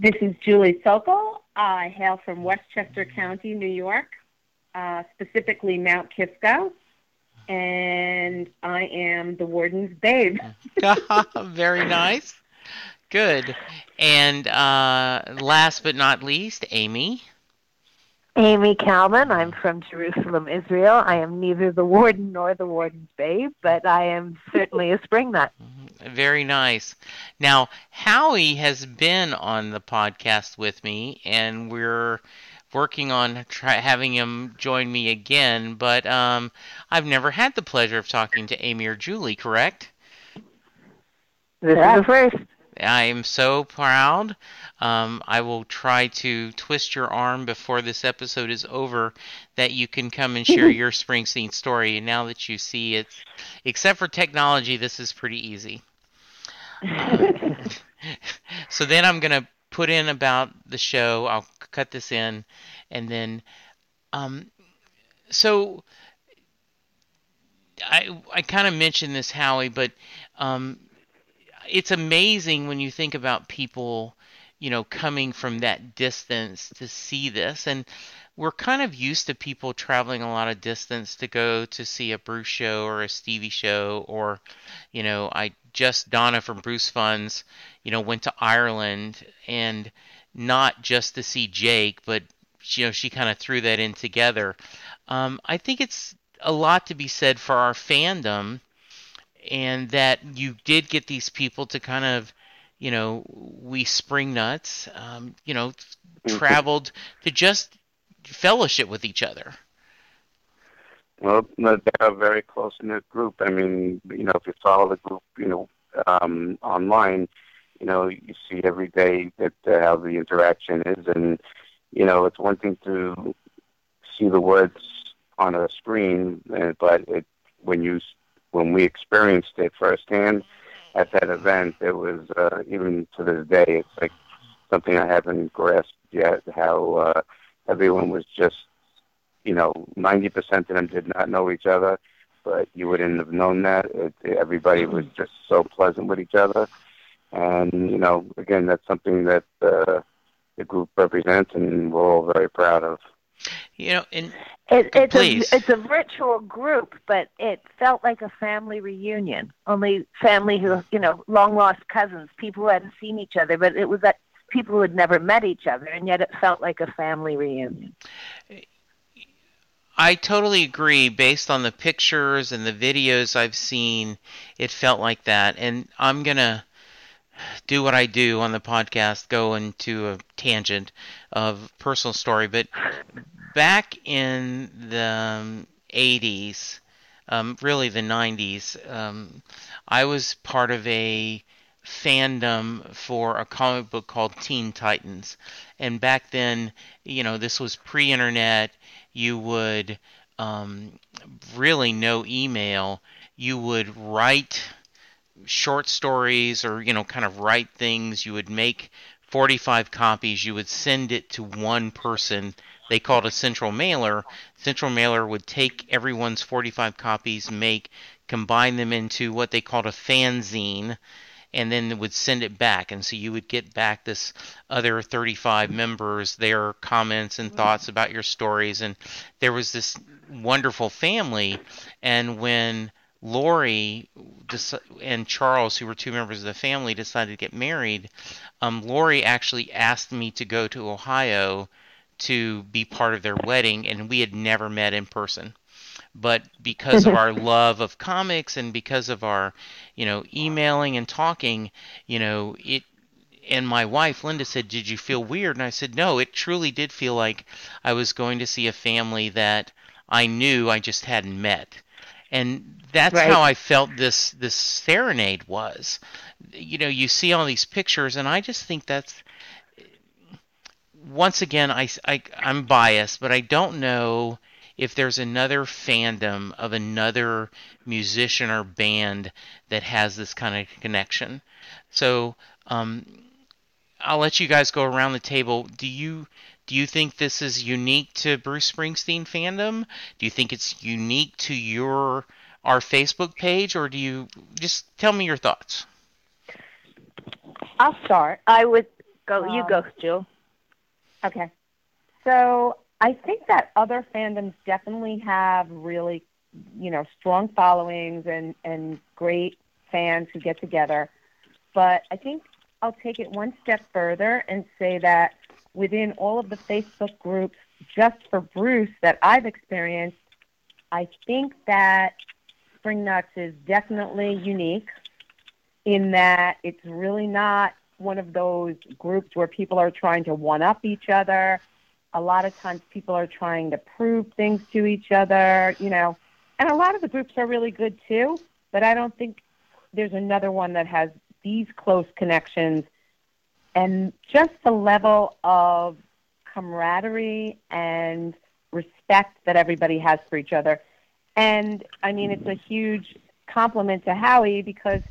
This 0.00 0.14
is 0.22 0.34
Julie 0.42 0.80
Sokol. 0.82 1.42
I 1.56 1.94
hail 1.94 2.18
from 2.24 2.42
Westchester 2.42 3.04
County, 3.04 3.52
New 3.52 3.68
York, 3.68 4.06
uh, 4.74 5.02
specifically 5.14 5.76
Mount 5.76 6.08
Kisco, 6.08 6.72
and 7.50 8.48
I 8.62 8.84
am 8.84 9.36
the 9.36 9.44
warden's 9.44 9.94
babe. 10.00 10.38
Very 11.42 11.84
nice. 11.84 12.32
Good. 13.10 13.54
And 13.98 14.48
uh, 14.48 15.22
last 15.38 15.82
but 15.82 15.96
not 15.96 16.22
least, 16.22 16.64
Amy. 16.70 17.22
Amy 18.36 18.76
Kalman. 18.76 19.30
I'm 19.30 19.52
from 19.52 19.82
Jerusalem, 19.90 20.48
Israel. 20.48 21.02
I 21.04 21.16
am 21.16 21.40
neither 21.40 21.72
the 21.72 21.84
warden 21.84 22.32
nor 22.32 22.54
the 22.54 22.64
warden's 22.64 23.10
babe, 23.18 23.50
but 23.60 23.84
I 23.84 24.06
am 24.06 24.38
certainly 24.50 24.92
a 24.92 25.02
spring 25.02 25.32
nut. 25.32 25.52
Very 26.08 26.44
nice. 26.44 26.94
Now, 27.38 27.68
Howie 27.90 28.54
has 28.54 28.86
been 28.86 29.34
on 29.34 29.70
the 29.70 29.80
podcast 29.80 30.56
with 30.58 30.82
me, 30.82 31.20
and 31.24 31.70
we're 31.70 32.20
working 32.72 33.10
on 33.10 33.44
try, 33.48 33.74
having 33.74 34.14
him 34.14 34.54
join 34.58 34.90
me 34.90 35.10
again, 35.10 35.74
but 35.74 36.06
um, 36.06 36.52
I've 36.90 37.06
never 37.06 37.30
had 37.30 37.54
the 37.54 37.62
pleasure 37.62 37.98
of 37.98 38.08
talking 38.08 38.46
to 38.46 38.64
Amy 38.64 38.86
or 38.86 38.96
Julie, 38.96 39.36
correct? 39.36 39.90
This 41.60 41.76
is 41.76 41.96
the 41.96 42.04
first. 42.04 42.36
I 42.78 43.02
am 43.04 43.24
so 43.24 43.64
proud. 43.64 44.36
Um, 44.80 45.22
I 45.26 45.42
will 45.42 45.64
try 45.64 46.06
to 46.06 46.52
twist 46.52 46.94
your 46.94 47.08
arm 47.08 47.44
before 47.44 47.82
this 47.82 48.04
episode 48.04 48.50
is 48.50 48.64
over 48.70 49.12
that 49.56 49.72
you 49.72 49.86
can 49.86 50.10
come 50.10 50.36
and 50.36 50.46
share 50.46 50.70
your 50.70 50.90
Springsteen 50.90 51.52
story. 51.52 51.98
And 51.98 52.06
now 52.06 52.24
that 52.24 52.48
you 52.48 52.56
see 52.56 52.94
it, 52.94 53.06
except 53.64 53.98
for 53.98 54.08
technology, 54.08 54.76
this 54.78 54.98
is 54.98 55.12
pretty 55.12 55.46
easy. 55.46 55.82
so 58.68 58.84
then 58.84 59.04
I'm 59.04 59.20
to 59.32 59.46
put 59.70 59.90
in 59.90 60.08
about 60.08 60.50
the 60.66 60.78
show. 60.78 61.26
I'll 61.26 61.46
cut 61.70 61.90
this 61.90 62.12
in. 62.12 62.44
And 62.90 63.08
then, 63.08 63.42
um, 64.12 64.50
so 65.30 65.84
I, 67.84 68.20
I 68.32 68.42
kind 68.42 68.66
of 68.66 68.74
mentioned 68.74 69.14
this, 69.14 69.30
Howie, 69.30 69.68
but 69.68 69.92
um, 70.38 70.78
it's 71.68 71.90
amazing 71.90 72.68
when 72.68 72.80
you 72.80 72.90
think 72.90 73.14
about 73.14 73.48
people, 73.48 74.16
you 74.58 74.70
know, 74.70 74.84
coming 74.84 75.32
from 75.32 75.60
that 75.60 75.94
distance 75.94 76.70
to 76.76 76.88
see 76.88 77.28
this. 77.28 77.66
And 77.66 77.84
we're 78.40 78.50
kind 78.50 78.80
of 78.80 78.94
used 78.94 79.26
to 79.26 79.34
people 79.34 79.74
traveling 79.74 80.22
a 80.22 80.32
lot 80.32 80.48
of 80.48 80.62
distance 80.62 81.14
to 81.14 81.26
go 81.26 81.66
to 81.66 81.84
see 81.84 82.12
a 82.12 82.18
Bruce 82.18 82.46
show 82.46 82.86
or 82.86 83.02
a 83.02 83.08
Stevie 83.08 83.50
show, 83.50 84.02
or, 84.08 84.40
you 84.92 85.02
know, 85.02 85.28
I 85.30 85.52
just 85.74 86.08
Donna 86.08 86.40
from 86.40 86.60
Bruce 86.60 86.88
Funds, 86.88 87.44
you 87.84 87.90
know, 87.90 88.00
went 88.00 88.22
to 88.22 88.32
Ireland 88.38 89.26
and 89.46 89.92
not 90.34 90.80
just 90.80 91.16
to 91.16 91.22
see 91.22 91.48
Jake, 91.48 92.00
but 92.06 92.22
you 92.62 92.86
know, 92.86 92.92
she 92.92 93.10
kind 93.10 93.28
of 93.28 93.36
threw 93.36 93.60
that 93.60 93.78
in 93.78 93.92
together. 93.92 94.56
Um, 95.06 95.38
I 95.44 95.58
think 95.58 95.82
it's 95.82 96.14
a 96.40 96.50
lot 96.50 96.86
to 96.86 96.94
be 96.94 97.08
said 97.08 97.38
for 97.38 97.56
our 97.56 97.74
fandom 97.74 98.60
and 99.50 99.90
that 99.90 100.20
you 100.34 100.56
did 100.64 100.88
get 100.88 101.06
these 101.06 101.28
people 101.28 101.66
to 101.66 101.78
kind 101.78 102.06
of, 102.06 102.32
you 102.78 102.90
know, 102.90 103.22
we 103.28 103.84
spring 103.84 104.32
nuts, 104.32 104.88
um, 104.94 105.34
you 105.44 105.52
know, 105.52 105.72
mm-hmm. 105.72 106.38
traveled 106.38 106.90
to 107.24 107.30
just 107.30 107.76
fellowship 108.34 108.88
with 108.88 109.04
each 109.04 109.22
other. 109.22 109.54
Well, 111.20 111.46
they're 111.58 111.78
a 112.00 112.14
very 112.14 112.42
close 112.42 112.72
knit 112.82 113.06
group. 113.10 113.34
I 113.40 113.50
mean, 113.50 114.00
you 114.08 114.24
know, 114.24 114.32
if 114.34 114.46
you 114.46 114.54
follow 114.62 114.88
the 114.88 114.96
group, 114.96 115.22
you 115.38 115.46
know, 115.46 115.68
um, 116.06 116.58
online, 116.62 117.28
you 117.78 117.86
know, 117.86 118.08
you 118.08 118.34
see 118.48 118.60
every 118.64 118.88
day 118.88 119.30
that 119.38 119.52
uh, 119.66 119.80
how 119.80 119.96
the 119.96 120.10
interaction 120.10 120.82
is, 120.86 121.06
and 121.14 121.40
you 121.92 122.06
know, 122.06 122.24
it's 122.24 122.38
one 122.38 122.56
thing 122.56 122.78
to 122.84 123.34
see 124.18 124.28
the 124.28 124.40
words 124.40 124.78
on 125.38 125.54
a 125.54 125.68
screen, 125.68 126.40
uh, 126.54 126.72
but 126.78 127.02
it, 127.08 127.26
when 127.62 127.82
you 127.82 128.00
when 128.52 128.72
we 128.72 128.82
experienced 128.82 129.52
it 129.58 129.72
firsthand 129.78 130.42
at 130.94 131.12
that 131.12 131.30
event, 131.30 131.74
it 131.80 131.96
was 131.96 132.20
uh, 132.36 132.62
even 132.66 133.06
to 133.16 133.24
this 133.24 133.46
day, 133.46 133.64
it's 133.68 133.88
like 134.00 134.12
something 134.70 134.96
I 134.96 135.06
haven't 135.06 135.52
grasped 135.52 135.92
yet. 136.10 136.42
How 136.54 136.94
uh, 136.94 137.22
everyone 137.70 138.10
was 138.10 138.24
just, 138.36 138.56
you 139.44 139.54
know, 139.54 139.72
ninety 139.96 140.28
percent 140.28 140.68
of 140.68 140.76
them 140.76 140.86
did 140.86 141.06
not 141.14 141.28
know 141.28 141.50
each 141.50 141.66
other, 141.66 141.98
but 142.44 142.68
you 142.74 142.88
wouldn't 142.88 143.18
have 143.18 143.32
known 143.32 143.62
that. 143.62 143.86
It, 143.94 144.14
everybody 144.24 144.86
was 144.86 145.06
just 145.16 145.32
so 145.48 145.64
pleasant 145.64 146.08
with 146.08 146.20
each 146.20 146.34
other, 146.34 146.68
and 147.32 147.90
you 147.90 147.98
know, 147.98 148.26
again, 148.36 148.66
that's 148.66 148.86
something 148.86 149.24
that 149.24 149.44
uh, 149.62 150.00
the 150.56 150.64
group 150.64 150.90
represents, 150.96 151.52
and 151.54 151.92
we're 151.92 152.12
all 152.12 152.32
very 152.32 152.50
proud 152.50 152.84
of. 152.84 152.98
You 153.76 153.94
know, 153.94 154.04
and 154.12 154.26
it, 154.70 154.90
it's 154.94 155.14
please. 155.14 155.52
a 155.52 155.56
it's 155.56 155.68
a 155.70 155.76
virtual 155.76 156.40
group, 156.40 156.94
but 157.06 157.28
it 157.38 157.62
felt 157.78 158.04
like 158.04 158.20
a 158.20 158.28
family 158.40 158.80
reunion. 158.80 159.52
Only 159.66 160.06
family 160.20 160.58
who 160.58 160.84
you 160.92 160.98
know, 160.98 161.24
long 161.26 161.54
lost 161.54 161.88
cousins, 161.88 162.28
people 162.36 162.64
who 162.64 162.68
hadn't 162.68 162.92
seen 163.00 163.18
each 163.18 163.36
other, 163.40 163.56
but 163.56 163.76
it 163.76 163.88
was 163.88 164.02
that 164.02 164.16
people 164.50 164.74
who 164.74 164.82
had 164.82 164.94
never 164.94 165.18
met 165.18 165.44
each 165.44 165.66
other, 165.66 165.86
and 165.86 166.06
yet 166.06 166.20
it 166.20 166.30
felt 166.40 166.60
like 166.60 166.80
a 166.80 166.90
family 166.92 167.36
reunion. 167.36 167.94
I 169.96 170.14
totally 170.14 170.62
agree. 170.62 171.08
Based 171.08 171.50
on 171.50 171.62
the 171.62 171.72
pictures 171.72 172.52
and 172.52 172.66
the 172.66 172.72
videos 172.72 173.36
I've 173.36 173.54
seen, 173.54 174.18
it 174.58 174.70
felt 174.70 175.00
like 175.00 175.24
that. 175.24 175.56
And 175.58 175.88
I'm 175.98 176.22
gonna 176.22 176.64
do 177.66 177.82
what 177.82 177.94
I 177.94 178.06
do 178.06 178.40
on 178.40 178.52
the 178.52 178.60
podcast, 178.60 179.28
go 179.28 179.54
into 179.54 180.08
a 180.08 180.18
tangent 180.36 180.92
of 181.32 181.72
personal 181.78 182.12
story. 182.12 182.48
But 182.48 182.68
back 183.54 183.98
in 184.04 184.70
the 184.88 185.66
80s, 185.92 186.80
um, 187.28 187.56
really 187.62 187.88
the 187.88 188.02
90s, 188.02 188.76
um, 188.90 189.42
I 189.86 190.04
was 190.04 190.34
part 190.42 190.70
of 190.70 190.86
a 190.86 191.42
fandom 191.84 192.94
for 192.94 193.38
a 193.38 193.44
comic 193.44 193.90
book 193.90 194.06
called 194.06 194.36
Teen 194.40 194.72
Titans. 194.72 195.36
And 195.78 196.00
back 196.00 196.30
then, 196.30 196.72
you 197.04 197.22
know, 197.22 197.38
this 197.38 197.58
was 197.58 197.76
pre 197.76 198.12
internet. 198.12 198.72
You 199.12 199.38
would 199.38 199.98
um, 200.38 200.98
really 201.54 201.92
no 201.92 202.24
email. 202.26 203.00
You 203.36 203.58
would 203.58 203.96
write 203.96 204.62
short 205.46 205.88
stories 205.88 206.64
or 206.64 206.82
you 206.82 206.92
know 206.92 207.04
kind 207.04 207.24
of 207.24 207.38
write 207.38 207.68
things 207.70 208.26
you 208.26 208.32
would 208.32 208.50
make 208.50 208.90
45 209.28 209.90
copies 209.90 210.44
you 210.44 210.54
would 210.54 210.68
send 210.68 211.12
it 211.12 211.30
to 211.30 211.42
one 211.42 211.90
person 211.90 212.54
they 212.90 213.00
called 213.00 213.24
a 213.24 213.30
central 213.30 213.72
mailer 213.72 214.24
central 214.56 214.90
mailer 214.90 215.26
would 215.26 215.46
take 215.46 215.86
everyone's 215.90 216.42
45 216.42 216.96
copies 216.96 217.50
make 217.50 217.90
combine 218.28 218.76
them 218.76 218.92
into 218.92 219.32
what 219.32 219.50
they 219.50 219.60
called 219.60 219.86
a 219.86 219.92
fanzine 219.92 220.98
and 221.52 221.70
then 221.70 221.98
would 221.98 222.12
send 222.12 222.42
it 222.42 222.56
back 222.58 222.92
and 222.92 223.04
so 223.04 223.16
you 223.16 223.32
would 223.32 223.48
get 223.48 223.74
back 223.74 224.04
this 224.04 224.32
other 224.68 225.02
35 225.02 225.70
members 225.70 226.36
their 226.36 226.72
comments 226.74 227.38
and 227.38 227.54
thoughts 227.54 227.88
about 227.88 228.12
your 228.12 228.22
stories 228.22 228.80
and 228.80 228.96
there 229.40 229.52
was 229.52 229.72
this 229.72 229.96
wonderful 230.30 230.90
family 230.90 231.58
and 232.02 232.38
when 232.38 232.90
Lori 233.22 234.08
and 235.02 235.26
Charles, 235.26 235.76
who 235.76 235.86
were 235.86 235.94
two 235.94 236.10
members 236.10 236.38
of 236.38 236.44
the 236.44 236.54
family, 236.54 236.94
decided 236.94 237.32
to 237.32 237.36
get 237.36 237.52
married. 237.52 238.08
Um, 238.62 238.80
Lori 238.80 239.22
actually 239.22 239.70
asked 239.72 240.10
me 240.10 240.30
to 240.32 240.46
go 240.46 240.68
to 240.68 240.88
Ohio 240.88 241.68
to 242.20 242.62
be 242.64 242.84
part 242.84 243.14
of 243.14 243.22
their 243.22 243.36
wedding, 243.36 243.86
and 243.86 244.08
we 244.08 244.20
had 244.20 244.34
never 244.34 244.68
met 244.68 244.94
in 244.94 245.06
person. 245.06 245.54
But 246.14 246.42
because 246.62 247.06
of 247.06 247.14
our 247.22 247.32
love 247.32 247.80
of 247.80 247.98
comics 247.98 248.56
and 248.56 248.72
because 248.72 249.08
of 249.08 249.24
our, 249.24 249.54
you 249.94 250.06
know, 250.06 250.24
emailing 250.34 250.96
and 250.96 251.08
talking, 251.08 251.70
you 252.06 252.18
know, 252.18 252.56
it 252.58 252.82
and 253.48 253.66
my 253.66 253.84
wife 253.84 254.22
Linda 254.22 254.44
said, 254.44 254.68
"Did 254.68 254.88
you 254.88 254.98
feel 254.98 255.22
weird?" 255.24 255.56
And 255.56 255.62
I 255.62 255.70
said, 255.70 255.94
"No, 255.94 256.18
it 256.18 256.32
truly 256.32 256.70
did 256.70 256.92
feel 256.92 257.14
like 257.14 257.44
I 257.84 257.92
was 257.94 258.12
going 258.12 258.38
to 258.40 258.46
see 258.46 258.66
a 258.66 258.72
family 258.72 259.28
that 259.30 259.72
I 260.08 260.26
knew 260.26 260.70
I 260.70 260.78
just 260.78 261.04
hadn't 261.04 261.40
met." 261.40 261.82
and 262.30 262.82
that's 262.92 263.14
right. 263.14 263.30
how 263.30 263.42
I 263.42 263.54
felt 263.54 263.96
this 263.96 264.30
this 264.32 264.54
serenade 264.54 265.46
was. 265.48 265.98
You 266.52 266.78
know, 266.78 266.88
you 266.88 267.08
see 267.08 267.32
all 267.32 267.44
these 267.44 267.64
pictures, 267.64 268.16
and 268.16 268.28
I 268.28 268.40
just 268.40 268.64
think 268.64 268.86
that's 268.86 269.22
once 271.08 271.42
again 271.42 271.70
I, 271.70 271.88
I 272.06 272.22
I'm 272.36 272.64
biased, 272.64 273.20
but 273.20 273.32
I 273.32 273.40
don't 273.40 273.80
know 273.80 274.38
if 274.76 274.94
there's 274.94 275.18
another 275.18 275.64
fandom 275.64 276.52
of 276.58 276.72
another 276.72 277.50
musician 277.84 278.50
or 278.50 278.64
band 278.64 279.32
that 279.68 279.82
has 279.82 280.16
this 280.16 280.34
kind 280.34 280.56
of 280.56 280.80
connection. 280.80 281.40
So 281.90 282.34
um, 282.66 283.04
I'll 284.00 284.18
let 284.18 284.40
you 284.40 284.48
guys 284.48 284.70
go 284.70 284.84
around 284.84 285.12
the 285.12 285.20
table. 285.20 285.64
Do 285.64 285.86
you 285.86 286.26
do 286.66 286.74
you 286.76 286.86
think 286.86 287.16
this 287.16 287.42
is 287.42 287.64
unique 287.64 288.12
to 288.14 288.38
Bruce 288.38 288.70
Springsteen 288.70 289.24
fandom? 289.24 289.86
Do 290.18 290.26
you 290.26 290.30
think 290.30 290.52
it's 290.52 290.82
unique 290.82 291.36
to 291.38 291.54
your 291.54 292.24
our 292.64 292.80
Facebook 292.80 293.34
page, 293.34 293.74
or 293.74 293.88
do 293.88 293.98
you 293.98 294.28
just 294.54 294.86
tell 294.98 295.12
me 295.12 295.24
your 295.24 295.36
thoughts? 295.36 295.86
I'll 297.78 297.96
start. 298.04 298.40
I 298.46 298.64
would 298.64 298.86
go. 299.26 299.44
Um, 299.44 299.54
you 299.54 299.64
go, 299.68 299.82
Jill. 300.00 300.26
Okay. 301.24 301.50
So 302.24 302.76
I 303.00 303.14
think 303.14 303.46
that 303.46 303.70
other 303.76 304.06
fandoms 304.14 304.54
definitely 304.66 305.18
have 305.20 305.70
really, 305.70 306.22
you 306.78 306.90
know, 306.90 307.04
strong 307.18 307.48
followings 307.48 308.26
and 308.26 308.54
and 308.64 308.98
great 309.16 309.58
fans 309.90 310.28
who 310.32 310.40
get 310.40 310.60
together. 310.60 311.08
But 311.74 312.02
I 312.10 312.16
think 312.16 312.42
I'll 312.82 312.96
take 313.02 313.18
it 313.18 313.30
one 313.30 313.54
step 313.62 313.80
further 313.92 314.44
and 314.48 314.64
say 314.78 314.98
that 314.98 315.34
within 315.74 316.12
all 316.12 316.38
of 316.38 316.48
the 316.50 316.56
Facebook 316.56 317.18
groups 317.18 317.56
just 317.94 318.18
for 318.28 318.40
Bruce 318.40 318.90
that 319.02 319.18
I've 319.22 319.46
experienced, 319.46 320.16
I 320.92 321.08
think 321.26 321.54
that 321.66 322.14
Spring 322.76 323.04
Nuts 323.04 323.28
is 323.36 323.54
definitely 323.66 324.34
unique 324.34 324.88
in 325.84 326.10
that 326.10 326.56
it's 326.62 326.84
really 326.84 327.26
not 327.26 327.74
one 327.98 328.18
of 328.18 328.32
those 328.32 328.76
groups 328.98 329.34
where 329.34 329.46
people 329.46 329.78
are 329.78 329.90
trying 329.90 330.24
to 330.24 330.34
one 330.34 330.62
up 330.62 330.84
each 330.84 331.08
other. 331.08 331.60
A 332.12 332.20
lot 332.20 332.44
of 332.44 332.58
times 332.60 332.80
people 332.90 333.14
are 333.14 333.26
trying 333.26 333.70
to 333.70 333.78
prove 333.78 334.26
things 334.36 334.62
to 334.72 334.84
each 334.86 335.12
other, 335.12 335.76
you 335.78 335.90
know. 335.90 336.16
And 336.58 336.68
a 336.68 336.74
lot 336.74 336.94
of 336.94 337.00
the 337.00 337.08
groups 337.08 337.34
are 337.36 337.46
really 337.46 337.70
good 337.70 337.98
too, 338.08 338.36
but 338.72 338.82
I 338.82 338.94
don't 338.94 339.16
think 339.16 339.42
there's 339.92 340.12
another 340.12 340.50
one 340.50 340.74
that 340.74 340.86
has 340.86 341.10
these 341.42 341.66
close 341.76 342.06
connections 342.16 342.84
and 343.74 344.12
just 344.32 344.50
the 344.64 344.70
level 344.70 345.36
of 345.44 345.96
camaraderie 346.52 347.58
and 347.70 348.34
respect 348.72 349.38
that 349.44 349.56
everybody 349.56 349.98
has 349.98 350.18
for 350.28 350.36
each 350.36 350.52
other. 350.52 350.80
And 351.36 351.84
I 352.02 352.12
mean, 352.12 352.30
it's 352.30 352.46
a 352.46 352.54
huge 352.54 353.16
compliment 353.46 354.04
to 354.04 354.14
Howie 354.14 354.62
because 354.62 355.02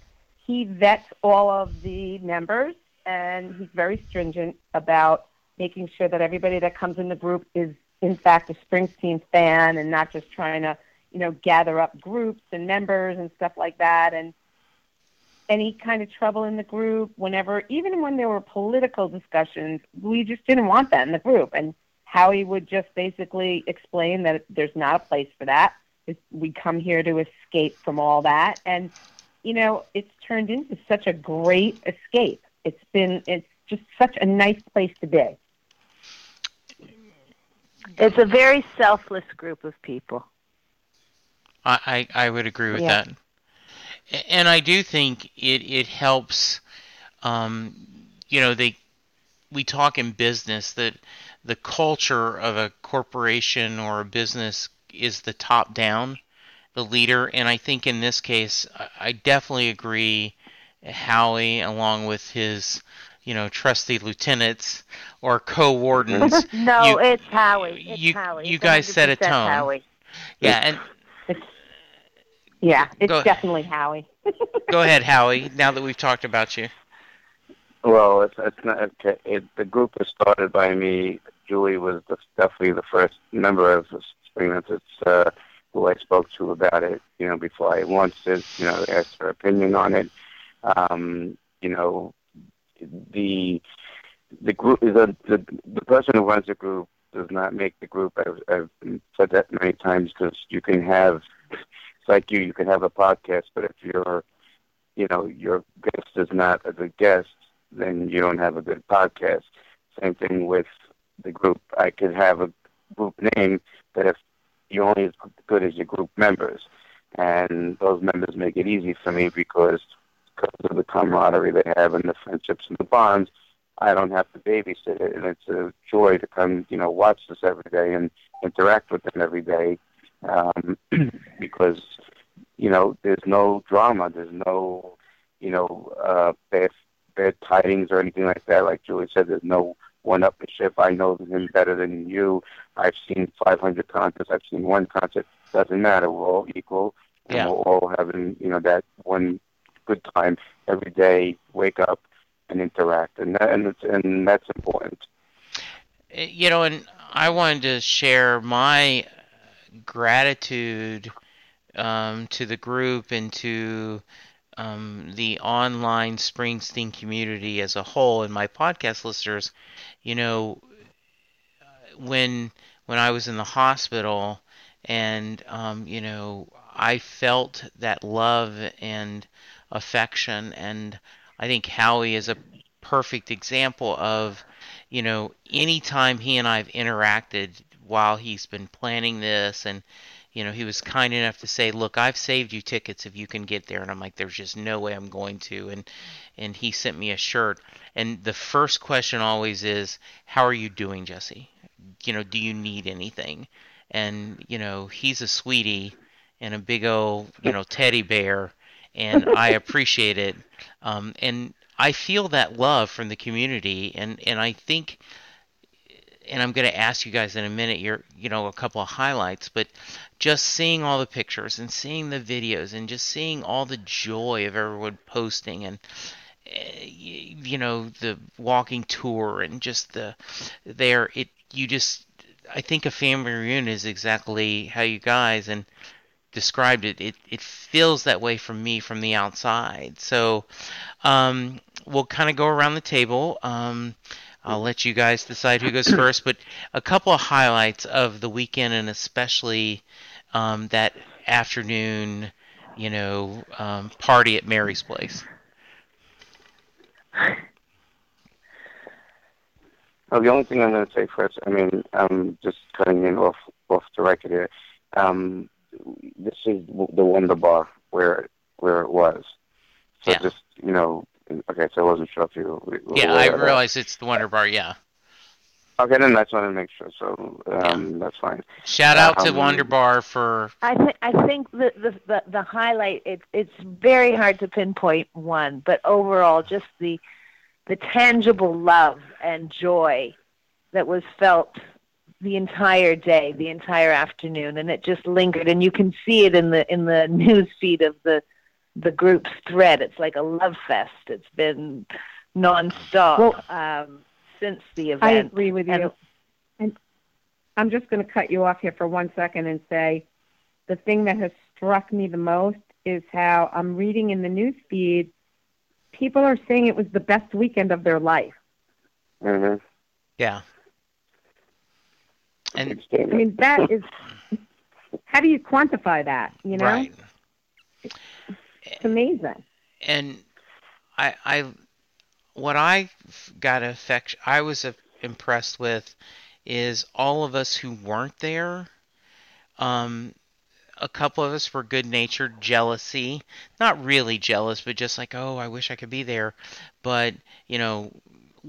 he 0.45 0.65
vets 0.65 1.07
all 1.23 1.49
of 1.49 1.81
the 1.81 2.17
members 2.19 2.75
and 3.05 3.55
he's 3.55 3.69
very 3.73 4.03
stringent 4.09 4.55
about 4.73 5.28
making 5.59 5.89
sure 5.97 6.07
that 6.07 6.21
everybody 6.21 6.57
that 6.59 6.75
comes 6.75 6.97
in 6.97 7.09
the 7.09 7.15
group 7.15 7.45
is 7.53 7.75
in 8.01 8.15
fact 8.15 8.49
a 8.49 8.55
Springsteen 8.65 9.21
fan 9.31 9.77
and 9.77 9.91
not 9.91 10.11
just 10.11 10.31
trying 10.31 10.61
to, 10.63 10.77
you 11.11 11.19
know, 11.19 11.31
gather 11.31 11.79
up 11.79 11.99
groups 11.99 12.41
and 12.51 12.65
members 12.65 13.17
and 13.19 13.29
stuff 13.35 13.51
like 13.57 13.77
that. 13.77 14.13
And 14.13 14.33
any 15.49 15.73
kind 15.73 16.01
of 16.01 16.11
trouble 16.11 16.43
in 16.43 16.55
the 16.57 16.63
group, 16.63 17.11
whenever, 17.15 17.63
even 17.69 18.01
when 18.01 18.17
there 18.17 18.29
were 18.29 18.39
political 18.41 19.09
discussions, 19.09 19.81
we 19.99 20.23
just 20.23 20.45
didn't 20.47 20.67
want 20.67 20.91
that 20.91 21.05
in 21.07 21.11
the 21.11 21.19
group. 21.19 21.49
And 21.53 21.73
Howie 22.05 22.43
would 22.43 22.67
just 22.67 22.87
basically 22.95 23.63
explain 23.67 24.23
that 24.23 24.45
there's 24.49 24.75
not 24.75 24.95
a 24.95 24.99
place 24.99 25.29
for 25.37 25.45
that. 25.45 25.73
We 26.31 26.51
come 26.51 26.79
here 26.79 27.03
to 27.03 27.19
escape 27.19 27.75
from 27.77 27.99
all 27.99 28.21
that. 28.21 28.61
And, 28.65 28.91
you 29.43 29.53
know, 29.53 29.85
it's 29.93 30.09
turned 30.25 30.49
into 30.49 30.77
such 30.87 31.05
a 31.05 31.13
great 31.13 31.83
escape. 31.85 32.43
It's 32.63 32.83
been, 32.93 33.23
it's 33.27 33.47
just 33.67 33.83
such 33.97 34.17
a 34.21 34.25
nice 34.25 34.61
place 34.73 34.93
to 35.01 35.07
be. 35.07 35.37
It's 37.97 38.17
a 38.17 38.25
very 38.25 38.65
selfless 38.77 39.23
group 39.35 39.63
of 39.63 39.73
people. 39.81 40.25
I, 41.65 42.07
I, 42.13 42.25
I 42.25 42.29
would 42.29 42.45
agree 42.47 42.71
with 42.71 42.83
Yeah. 42.83 43.03
that. 43.03 43.07
And 44.29 44.47
I 44.47 44.59
do 44.59 44.83
think 44.83 45.25
it, 45.37 45.61
it 45.63 45.87
helps, 45.87 46.61
um, 47.23 47.75
you 48.27 48.41
know, 48.41 48.53
they, 48.53 48.75
we 49.51 49.63
talk 49.63 49.97
in 49.97 50.11
business 50.11 50.73
that 50.73 50.95
the 51.43 51.55
culture 51.55 52.37
of 52.39 52.57
a 52.57 52.71
corporation 52.81 53.79
or 53.79 54.01
a 54.01 54.05
business 54.05 54.69
is 54.93 55.21
the 55.21 55.33
top 55.33 55.73
down, 55.73 56.19
the 56.73 56.83
leader. 56.85 57.29
And 57.33 57.47
I 57.47 57.57
think 57.57 57.87
in 57.87 58.01
this 58.01 58.21
case, 58.21 58.65
I- 58.75 58.89
I 58.99 59.11
definitely 59.11 59.69
agree. 59.69 60.35
Howie, 60.85 61.59
along 61.59 62.05
with 62.05 62.31
his, 62.31 62.81
you 63.29 63.35
know, 63.35 63.47
trusty 63.47 63.99
lieutenants 63.99 64.83
or 65.21 65.39
co-wardens, 65.39 66.47
no, 66.53 66.83
You- 66.83 66.99
it's 66.99 67.23
Howie. 67.25 67.85
It's 67.87 68.01
you- 68.01 68.13
Howie. 68.15 68.47
you 68.47 68.57
guys 68.57 68.87
set 68.87 69.07
a 69.09 69.15
tone. 69.15 69.47
Howie. 69.47 69.83
yeah. 70.39 70.61
And 70.63 70.79
It's, 71.27 71.39
yeah, 72.59 72.87
it's 72.99 73.07
Go- 73.07 73.21
definitely 73.21 73.61
Howie. 73.61 74.07
go 74.71 74.81
ahead, 74.87 75.03
Howie. 75.03 75.51
Now 75.55 75.69
that 75.69 75.83
we've 75.83 75.95
talked 75.95 76.25
about 76.25 76.57
you. 76.57 76.69
Well, 77.83 78.23
it's 78.23 78.33
it's 78.39 78.57
not. 78.63 78.81
Okay, 78.99 79.17
it, 79.25 79.43
the 79.57 79.63
group 79.63 79.91
was 79.99 80.07
started 80.07 80.51
by 80.51 80.73
me. 80.73 81.19
Julie 81.47 81.77
was 81.77 82.01
the, 82.09 82.17
definitely 82.35 82.71
the 82.73 82.81
first 82.91 83.13
member 83.31 83.71
of 83.71 83.87
the 83.89 84.01
Spring 84.25 84.51
It's 84.67 84.83
uh, 85.05 85.29
who 85.73 85.87
I 85.87 85.93
spoke 85.95 86.31
to 86.39 86.49
about 86.49 86.81
it. 86.83 86.99
You 87.19 87.27
know, 87.29 87.37
before 87.37 87.77
I 87.77 87.83
launched 87.83 88.25
it. 88.25 88.43
You 88.57 88.65
know, 88.65 88.83
asked 88.89 89.17
her 89.21 89.29
opinion 89.29 89.75
on 89.75 89.93
it. 89.93 90.09
Um, 90.63 91.37
you 91.61 91.69
know, 91.69 92.13
the 93.11 93.61
the 94.41 94.53
group 94.53 94.79
the, 94.81 95.15
the 95.27 95.45
the 95.65 95.81
person 95.85 96.13
who 96.15 96.23
runs 96.23 96.45
the 96.47 96.55
group 96.55 96.87
does 97.13 97.27
not 97.31 97.53
make 97.53 97.73
the 97.79 97.87
group. 97.87 98.13
I've, 98.17 98.39
I've 98.47 98.69
said 99.17 99.29
that 99.31 99.51
many 99.51 99.73
times 99.73 100.11
because 100.17 100.37
you 100.49 100.61
can 100.61 100.81
have. 100.83 101.21
It's 101.51 102.07
like 102.09 102.31
you. 102.31 102.39
You 102.41 102.53
can 102.53 102.67
have 102.67 102.83
a 102.83 102.89
podcast, 102.89 103.43
but 103.55 103.65
if 103.65 103.75
you're 103.81 104.23
you 104.95 105.07
know, 105.09 105.25
your 105.25 105.63
guest 105.81 106.09
is 106.15 106.27
not 106.31 106.61
a 106.65 106.71
good 106.71 106.95
guest, 106.97 107.27
then 107.71 108.09
you 108.09 108.19
don't 108.19 108.37
have 108.39 108.57
a 108.57 108.61
good 108.61 108.83
podcast. 108.87 109.43
Same 110.01 110.15
thing 110.15 110.47
with 110.47 110.65
the 111.23 111.31
group. 111.31 111.59
I 111.77 111.89
could 111.91 112.13
have 112.15 112.41
a 112.41 112.51
group 112.95 113.15
name, 113.35 113.61
but 113.93 114.05
if 114.07 114.15
you're 114.69 114.85
only 114.85 115.05
as 115.05 115.11
good 115.47 115.63
as 115.63 115.75
your 115.75 115.85
group 115.85 116.09
members, 116.17 116.61
and 117.17 117.77
those 117.79 118.01
members 118.01 118.35
make 118.35 118.57
it 118.57 118.67
easy 118.67 118.95
for 119.03 119.11
me 119.11 119.29
because 119.29 119.79
because 120.41 120.71
of 120.71 120.77
the 120.77 120.83
camaraderie 120.83 121.51
they 121.51 121.73
have 121.77 121.93
and 121.93 122.03
the 122.03 122.13
friendships 122.23 122.65
and 122.69 122.77
the 122.77 122.83
bonds, 122.83 123.29
I 123.79 123.93
don't 123.93 124.11
have 124.11 124.31
to 124.33 124.39
babysit 124.39 124.99
it, 125.01 125.15
and 125.15 125.25
it's 125.25 125.47
a 125.47 125.73
joy 125.89 126.17
to 126.17 126.27
come, 126.27 126.65
you 126.69 126.77
know, 126.77 126.89
watch 126.91 127.21
this 127.29 127.39
every 127.43 127.63
day 127.71 127.93
and 127.93 128.11
interact 128.43 128.91
with 128.91 129.03
them 129.03 129.21
every 129.21 129.41
day, 129.41 129.77
um, 130.27 130.77
because 131.39 131.81
you 132.57 132.69
know, 132.69 132.97
there's 133.03 133.23
no 133.25 133.63
drama, 133.69 134.09
there's 134.13 134.31
no, 134.45 134.97
you 135.39 135.49
know, 135.49 135.93
uh, 136.03 136.33
bad 136.51 136.71
bad 137.15 137.35
tidings 137.41 137.87
or 137.91 137.99
anything 137.99 138.25
like 138.25 138.45
that. 138.45 138.65
Like 138.65 138.83
Julie 138.83 139.07
said, 139.13 139.27
there's 139.27 139.43
no 139.43 139.75
one-upmanship. 140.03 140.73
I 140.77 140.91
know 140.91 141.17
him 141.17 141.49
better 141.53 141.75
than 141.75 142.09
you. 142.09 142.41
I've 142.77 142.93
seen 143.07 143.31
500 143.43 143.87
concerts. 143.87 144.29
I've 144.31 144.41
seen 144.49 144.63
one 144.63 144.85
concert. 144.85 145.25
Doesn't 145.53 145.81
matter. 145.81 146.09
We're 146.11 146.25
all 146.27 146.47
equal, 146.55 146.95
and 147.27 147.37
Yeah. 147.37 147.47
we're 147.47 147.51
all 147.55 147.93
having, 147.97 148.35
you 148.39 148.49
know, 148.49 148.59
that 148.59 148.85
one 149.03 149.39
good 149.89 150.05
time 150.15 150.37
every 150.67 150.91
day. 150.91 151.37
Wake 151.53 151.79
up 151.79 151.99
and 152.49 152.61
interact, 152.61 153.19
and 153.19 153.35
that, 153.35 153.49
and 153.51 153.75
and 153.83 154.27
that's 154.27 154.47
important. 154.55 154.99
Uh, 156.15 156.21
you 156.21 156.49
know, 156.49 156.63
and 156.63 156.85
I 157.13 157.29
wanted 157.29 157.63
to 157.63 157.81
share 157.81 158.41
my 158.41 159.05
gratitude 159.85 161.11
um, 161.75 162.27
to 162.27 162.45
the 162.45 162.57
group 162.57 163.11
and 163.11 163.31
to 163.33 164.01
um, 164.57 165.11
the 165.15 165.39
online 165.39 166.17
Springsteen 166.17 166.93
community 166.93 167.61
as 167.61 167.75
a 167.75 167.83
whole 167.83 168.23
and 168.23 168.33
my 168.33 168.47
podcast 168.47 169.05
listeners. 169.05 169.51
You 170.01 170.15
know, 170.15 170.61
when 171.97 172.51
when 172.85 172.97
I 172.99 173.11
was 173.11 173.27
in 173.27 173.37
the 173.37 173.43
hospital, 173.43 174.41
and 174.85 175.41
um, 175.47 175.87
you 175.87 176.01
know, 176.01 176.51
I 176.73 176.97
felt 176.99 177.65
that 177.79 178.03
love 178.03 178.55
and 178.79 179.25
affection, 179.71 180.53
and 180.53 180.99
I 181.39 181.47
think 181.47 181.65
Howie 181.67 182.15
is 182.15 182.29
a 182.29 182.37
perfect 182.81 183.31
example 183.31 183.95
of 183.97 184.43
you 184.89 185.01
know, 185.03 185.33
anytime 185.51 186.17
he 186.17 186.37
and 186.37 186.47
I've 186.47 186.67
interacted 186.69 187.51
while 187.85 188.17
he's 188.17 188.45
been 188.45 188.67
planning 188.67 189.19
this, 189.19 189.65
and 189.65 189.83
you 190.31 190.43
know, 190.43 190.51
he 190.51 190.63
was 190.63 190.81
kind 190.81 191.13
enough 191.13 191.39
to 191.39 191.47
say, 191.47 191.71
"Look, 191.71 191.97
I've 191.97 192.17
saved 192.17 192.53
you 192.53 192.61
tickets 192.61 193.05
if 193.05 193.15
you 193.15 193.27
can 193.27 193.43
get 193.43 193.65
there," 193.67 193.81
and 193.81 193.89
I'm 193.91 193.99
like, 193.99 194.15
"There's 194.15 194.35
just 194.35 194.57
no 194.57 194.79
way 194.79 194.93
I'm 194.93 195.09
going 195.09 195.39
to," 195.39 195.69
and 195.69 195.89
and 196.37 196.55
he 196.55 196.71
sent 196.71 196.97
me 196.97 197.11
a 197.11 197.17
shirt, 197.17 197.59
and 197.95 198.23
the 198.23 198.33
first 198.33 198.79
question 198.79 199.21
always 199.21 199.63
is, 199.63 199.99
"How 200.25 200.45
are 200.45 200.53
you 200.53 200.69
doing, 200.69 201.05
Jesse? 201.05 201.49
You 202.05 202.13
know, 202.13 202.23
do 202.23 202.39
you 202.39 202.53
need 202.53 202.87
anything?" 202.87 203.47
And 203.91 204.43
you 204.47 204.59
know, 204.59 204.87
he's 204.87 205.21
a 205.21 205.27
sweetie 205.27 205.95
and 206.41 206.53
a 206.53 206.59
big 206.59 206.85
old 206.85 207.31
you 207.41 207.51
know 207.51 207.63
teddy 207.63 208.01
bear, 208.03 208.51
and 208.95 209.25
I 209.35 209.49
appreciate 209.49 210.17
it, 210.17 210.35
um, 210.81 211.13
and 211.21 211.53
I 211.77 211.91
feel 211.91 212.29
that 212.29 212.57
love 212.57 212.89
from 212.89 213.09
the 213.09 213.15
community, 213.15 213.93
and 213.95 214.19
and 214.27 214.39
I 214.39 214.53
think, 214.53 214.99
and 216.29 216.41
I'm 216.41 216.51
going 216.51 216.67
to 216.67 216.77
ask 216.77 217.05
you 217.05 217.11
guys 217.11 217.35
in 217.35 217.45
a 217.45 217.49
minute, 217.49 217.79
your 217.79 218.03
you 218.17 218.29
know 218.29 218.47
a 218.47 218.53
couple 218.53 218.81
of 218.81 218.89
highlights, 218.89 219.49
but 219.49 219.67
just 220.19 220.45
seeing 220.45 220.83
all 220.83 220.99
the 220.99 221.07
pictures 221.07 221.59
and 221.59 221.71
seeing 221.71 222.09
the 222.09 222.19
videos 222.19 222.73
and 222.73 222.89
just 222.89 223.07
seeing 223.07 223.43
all 223.43 223.65
the 223.65 223.77
joy 223.77 224.45
of 224.47 224.55
everyone 224.55 224.97
posting 225.05 225.65
and 225.65 225.79
eh, 226.47 226.83
you 226.85 227.57
know 227.57 227.89
the 228.01 228.17
walking 228.37 228.83
tour 228.83 229.41
and 229.41 229.61
just 229.61 229.93
the 229.93 230.15
there 230.65 231.09
it 231.15 231.29
you 231.53 231.67
just 231.67 232.05
I 232.53 232.61
think 232.61 232.85
a 232.85 232.91
family 232.91 233.31
reunion 233.31 233.67
is 233.67 233.85
exactly 233.85 234.65
how 234.65 234.81
you 234.81 234.99
guys 234.99 235.47
and 235.47 235.65
described 236.31 236.85
it. 236.85 236.99
It 237.01 237.15
it 237.29 237.41
feels 237.41 238.03
that 238.03 238.21
way 238.21 238.37
from 238.37 238.63
me 238.63 238.79
from 238.79 239.01
the 239.01 239.15
outside. 239.15 239.99
So 239.99 240.45
um, 241.03 241.59
we'll 241.85 242.05
kind 242.05 242.29
of 242.29 242.35
go 242.35 242.47
around 242.47 242.75
the 242.75 242.81
table. 242.81 243.37
Um, 243.43 243.95
I'll 244.43 244.61
let 244.61 244.85
you 244.85 244.93
guys 244.93 245.25
decide 245.25 245.61
who 245.61 245.71
goes 245.71 245.87
first, 245.95 246.23
but 246.23 246.37
a 246.73 246.81
couple 246.81 247.13
of 247.13 247.21
highlights 247.21 247.85
of 247.85 248.21
the 248.21 248.29
weekend 248.29 248.73
and 248.73 248.89
especially 248.89 249.83
um, 250.33 250.67
that 250.69 250.93
afternoon, 251.27 252.31
you 252.77 252.89
know, 252.89 253.43
um, 253.57 253.89
party 253.99 254.37
at 254.37 254.47
Mary's 254.47 254.83
place. 254.83 255.23
Well, 260.09 260.21
the 260.21 260.29
only 260.29 260.43
thing 260.43 260.61
I'm 260.61 260.71
going 260.71 260.85
to 260.85 260.93
say 260.93 261.07
first, 261.15 261.37
I 261.45 261.49
mean, 261.49 261.83
I'm 261.93 262.37
just 262.43 262.57
cutting 262.75 263.05
in 263.05 263.17
off 263.17 263.35
off 263.69 263.83
the 263.95 264.01
record 264.01 264.31
here. 264.31 264.49
Um, 264.97 265.49
this 266.17 266.35
is 266.45 266.65
the 266.67 267.05
Wonder 267.05 267.35
Bar 267.35 267.67
where 267.91 268.27
where 268.57 268.81
it 268.81 268.91
was. 268.91 269.23
So 270.03 270.11
Yeah. 270.11 270.19
just 270.19 270.37
you 270.61 270.71
know, 270.71 271.05
okay. 271.49 271.67
So 271.73 271.81
I 271.81 271.91
wasn't 271.91 272.09
sure 272.13 272.23
if 272.23 272.35
you. 272.35 272.61
Yeah, 272.95 273.13
I 273.13 273.25
of 273.25 273.39
realize 273.41 273.75
it's 273.75 273.95
the 273.97 274.05
Wonder 274.05 274.27
Bar. 274.27 274.47
Yeah, 274.47 274.75
Okay, 275.79 275.97
then 275.97 276.13
that's 276.13 276.33
what 276.33 276.43
I 276.43 276.49
make 276.49 276.69
sure. 276.77 276.89
So 276.99 277.41
um, 277.49 277.99
that's 277.99 278.17
fine. 278.17 278.43
Shout 278.65 278.97
out 278.97 279.17
to 279.19 279.29
Um, 279.29 279.37
Wonderbar 279.37 280.01
for 280.01 280.51
I 280.61 280.75
think 280.75 280.97
I 281.01 281.25
think 281.25 281.49
the, 281.51 281.71
the 281.77 281.99
the 282.05 282.23
the 282.27 282.41
highlight 282.43 283.01
it's 283.05 283.23
it's 283.31 283.53
very 283.61 284.13
hard 284.13 284.39
to 284.39 284.47
pinpoint 284.49 285.07
one, 285.13 285.61
but 285.65 285.79
overall 285.85 286.43
just 286.43 286.65
the 286.79 286.99
the 287.67 287.77
tangible 287.77 288.53
love 288.59 288.99
and 289.23 289.49
joy 289.57 290.13
that 290.73 290.85
was 290.85 291.03
felt 291.17 291.55
the 292.21 292.35
entire 292.35 292.95
day, 292.95 293.33
the 293.37 293.47
entire 293.49 293.91
afternoon, 293.91 294.57
and 294.57 294.69
it 294.69 294.83
just 294.83 295.05
lingered. 295.07 295.47
And 295.47 295.63
you 295.63 295.71
can 295.71 295.93
see 296.05 296.25
it 296.25 296.35
in 296.35 296.49
the 296.51 296.71
in 296.71 296.85
the 296.85 297.07
news 297.09 297.47
feed 297.59 297.81
of 297.81 297.95
the 298.03 298.21
the 298.75 298.91
group's 298.91 299.31
thread. 299.47 299.81
It's 299.81 299.97
like 299.99 300.15
a 300.15 300.21
love 300.21 300.55
fest. 300.67 300.91
It's 301.07 301.29
been 301.35 301.85
nonstop 302.37 303.49
um, 303.49 303.99
since 304.39 304.61
the 304.75 304.91
event. 304.91 305.03
I 305.03 305.11
agree 305.13 305.51
with 305.51 305.67
you. 305.67 305.73
And- 305.73 305.91
And 306.59 306.77
I'm 307.57 307.69
just 307.71 307.89
going 307.89 308.05
to 308.05 308.09
cut 308.11 308.31
you 308.31 308.43
off 308.45 308.59
here 308.61 308.73
for 308.77 308.87
one 308.87 309.11
second 309.15 309.47
and 309.47 309.59
say 309.69 310.05
the 310.67 310.75
thing 310.75 311.05
that 311.05 311.17
has 311.17 311.31
struck 311.55 311.91
me 311.91 312.07
the 312.07 312.17
most 312.17 312.57
is 312.85 313.03
how 313.11 313.49
I'm 313.53 313.75
reading 313.75 314.11
in 314.11 314.21
the 314.21 314.29
news 314.29 314.55
feed, 314.69 315.11
people 315.91 316.23
are 316.23 316.37
saying 316.47 316.67
it 316.67 316.75
was 316.75 316.85
the 316.93 316.99
best 316.99 317.33
weekend 317.33 317.71
of 317.71 317.83
their 317.83 317.99
life. 317.99 318.33
hmm 319.21 319.55
yeah. 320.17 320.41
And 322.55 322.81
I 322.91 323.05
mean, 323.05 323.35
that 323.39 323.71
is, 323.71 323.83
how 325.05 325.19
do 325.21 325.27
you 325.27 325.39
quantify 325.39 326.03
that? 326.05 326.33
You 326.43 326.57
know, 326.57 326.65
right. 326.65 326.93
it's 327.83 328.83
amazing. 328.83 329.43
and 329.85 330.17
I, 330.97 331.15
I, 331.23 331.45
what 332.33 332.55
I 332.55 332.89
got 333.39 333.63
affect, 333.63 334.15
I 334.25 334.41
was 334.41 334.65
impressed 335.01 335.59
with, 335.59 335.95
is 336.45 336.85
all 336.95 337.23
of 337.23 337.35
us 337.35 337.55
who 337.55 337.71
weren't 337.73 338.17
there. 338.19 338.67
Um, 339.57 340.13
a 340.77 340.89
couple 340.89 341.23
of 341.23 341.33
us 341.33 341.53
were 341.53 341.63
good-natured 341.63 342.41
jealousy, 342.41 343.21
not 343.59 343.83
really 343.83 344.17
jealous, 344.17 344.61
but 344.61 344.77
just 344.77 344.97
like, 344.97 345.13
oh, 345.13 345.37
I 345.37 345.47
wish 345.49 345.71
I 345.71 345.75
could 345.75 345.89
be 345.89 346.03
there. 346.03 346.33
But 346.81 347.15
you 347.47 347.57
know, 347.57 347.91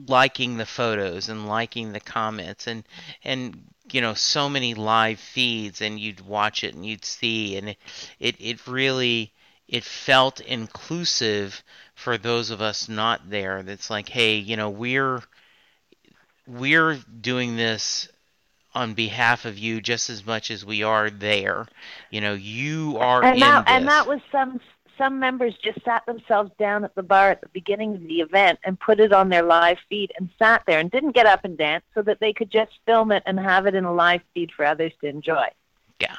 liking 0.07 0.57
the 0.57 0.67
photos 0.67 1.29
and 1.29 1.49
liking 1.49 1.93
the 1.93 2.01
comments 2.01 2.67
and 2.69 2.85
and 3.25 3.61
you 3.95 4.01
know 4.01 4.15
so 4.15 4.49
many 4.49 4.75
live 4.75 5.21
feeds 5.21 5.81
and 5.81 5.99
you'd 5.99 6.21
watch 6.21 6.65
it 6.65 6.75
and 6.75 6.85
you'd 6.87 7.05
see 7.05 7.57
and 7.57 7.71
it 7.71 7.79
it, 8.19 8.37
it 8.39 8.67
really 8.67 9.33
it 9.69 9.85
felt 9.85 10.41
inclusive 10.41 11.63
for 11.95 12.19
those 12.19 12.51
of 12.51 12.61
us 12.61 12.89
not 12.89 13.31
there 13.31 13.63
that's 13.63 13.91
like 13.91 14.09
hey 14.09 14.37
you 14.37 14.57
know 14.57 14.71
we're 14.71 15.21
we're 16.47 16.99
doing 17.21 17.57
this 17.57 18.09
on 18.75 18.95
behalf 18.95 19.45
of 19.45 19.59
you 19.59 19.81
just 19.81 20.11
as 20.11 20.25
much 20.25 20.51
as 20.51 20.65
we 20.65 20.83
are 20.83 21.11
there. 21.11 21.67
You 22.11 22.21
know 22.21 22.35
you 22.35 22.99
are 22.99 23.23
and 23.25 23.35
in 23.35 23.41
that 23.41 23.67
this. 23.67 23.75
and 23.75 23.89
that 23.89 24.07
was 24.07 24.21
some 24.31 24.61
some 25.01 25.19
members 25.19 25.55
just 25.65 25.83
sat 25.83 26.05
themselves 26.05 26.51
down 26.59 26.85
at 26.85 26.95
the 26.95 27.03
bar 27.03 27.31
at 27.31 27.41
the 27.41 27.49
beginning 27.49 27.95
of 27.95 28.03
the 28.03 28.21
event 28.21 28.59
and 28.65 28.79
put 28.79 29.01
it 29.01 29.15
on 29.15 29.31
their 29.31 29.43
live 29.43 29.79
feed 29.89 30.13
and 30.19 30.29
sat 30.39 30.63
there 30.67 30.79
and 30.79 30.91
didn't 30.91 31.13
get 31.13 31.25
up 31.25 31.43
and 31.45 31.57
dance 31.57 31.85
so 31.95 32.03
that 32.03 32.21
they 32.21 32.35
could 32.35 32.51
just 32.51 32.73
film 32.85 33.11
it 33.11 33.23
and 33.25 33.41
have 33.41 33.67
it 33.67 33.75
in 33.75 33.85
a 33.85 33.93
live 33.93 34.21
feed 34.35 34.51
for 34.53 34.67
others 34.67 34.93
to 35.01 35.09
enjoy. 35.09 35.47
Yeah. 36.01 36.17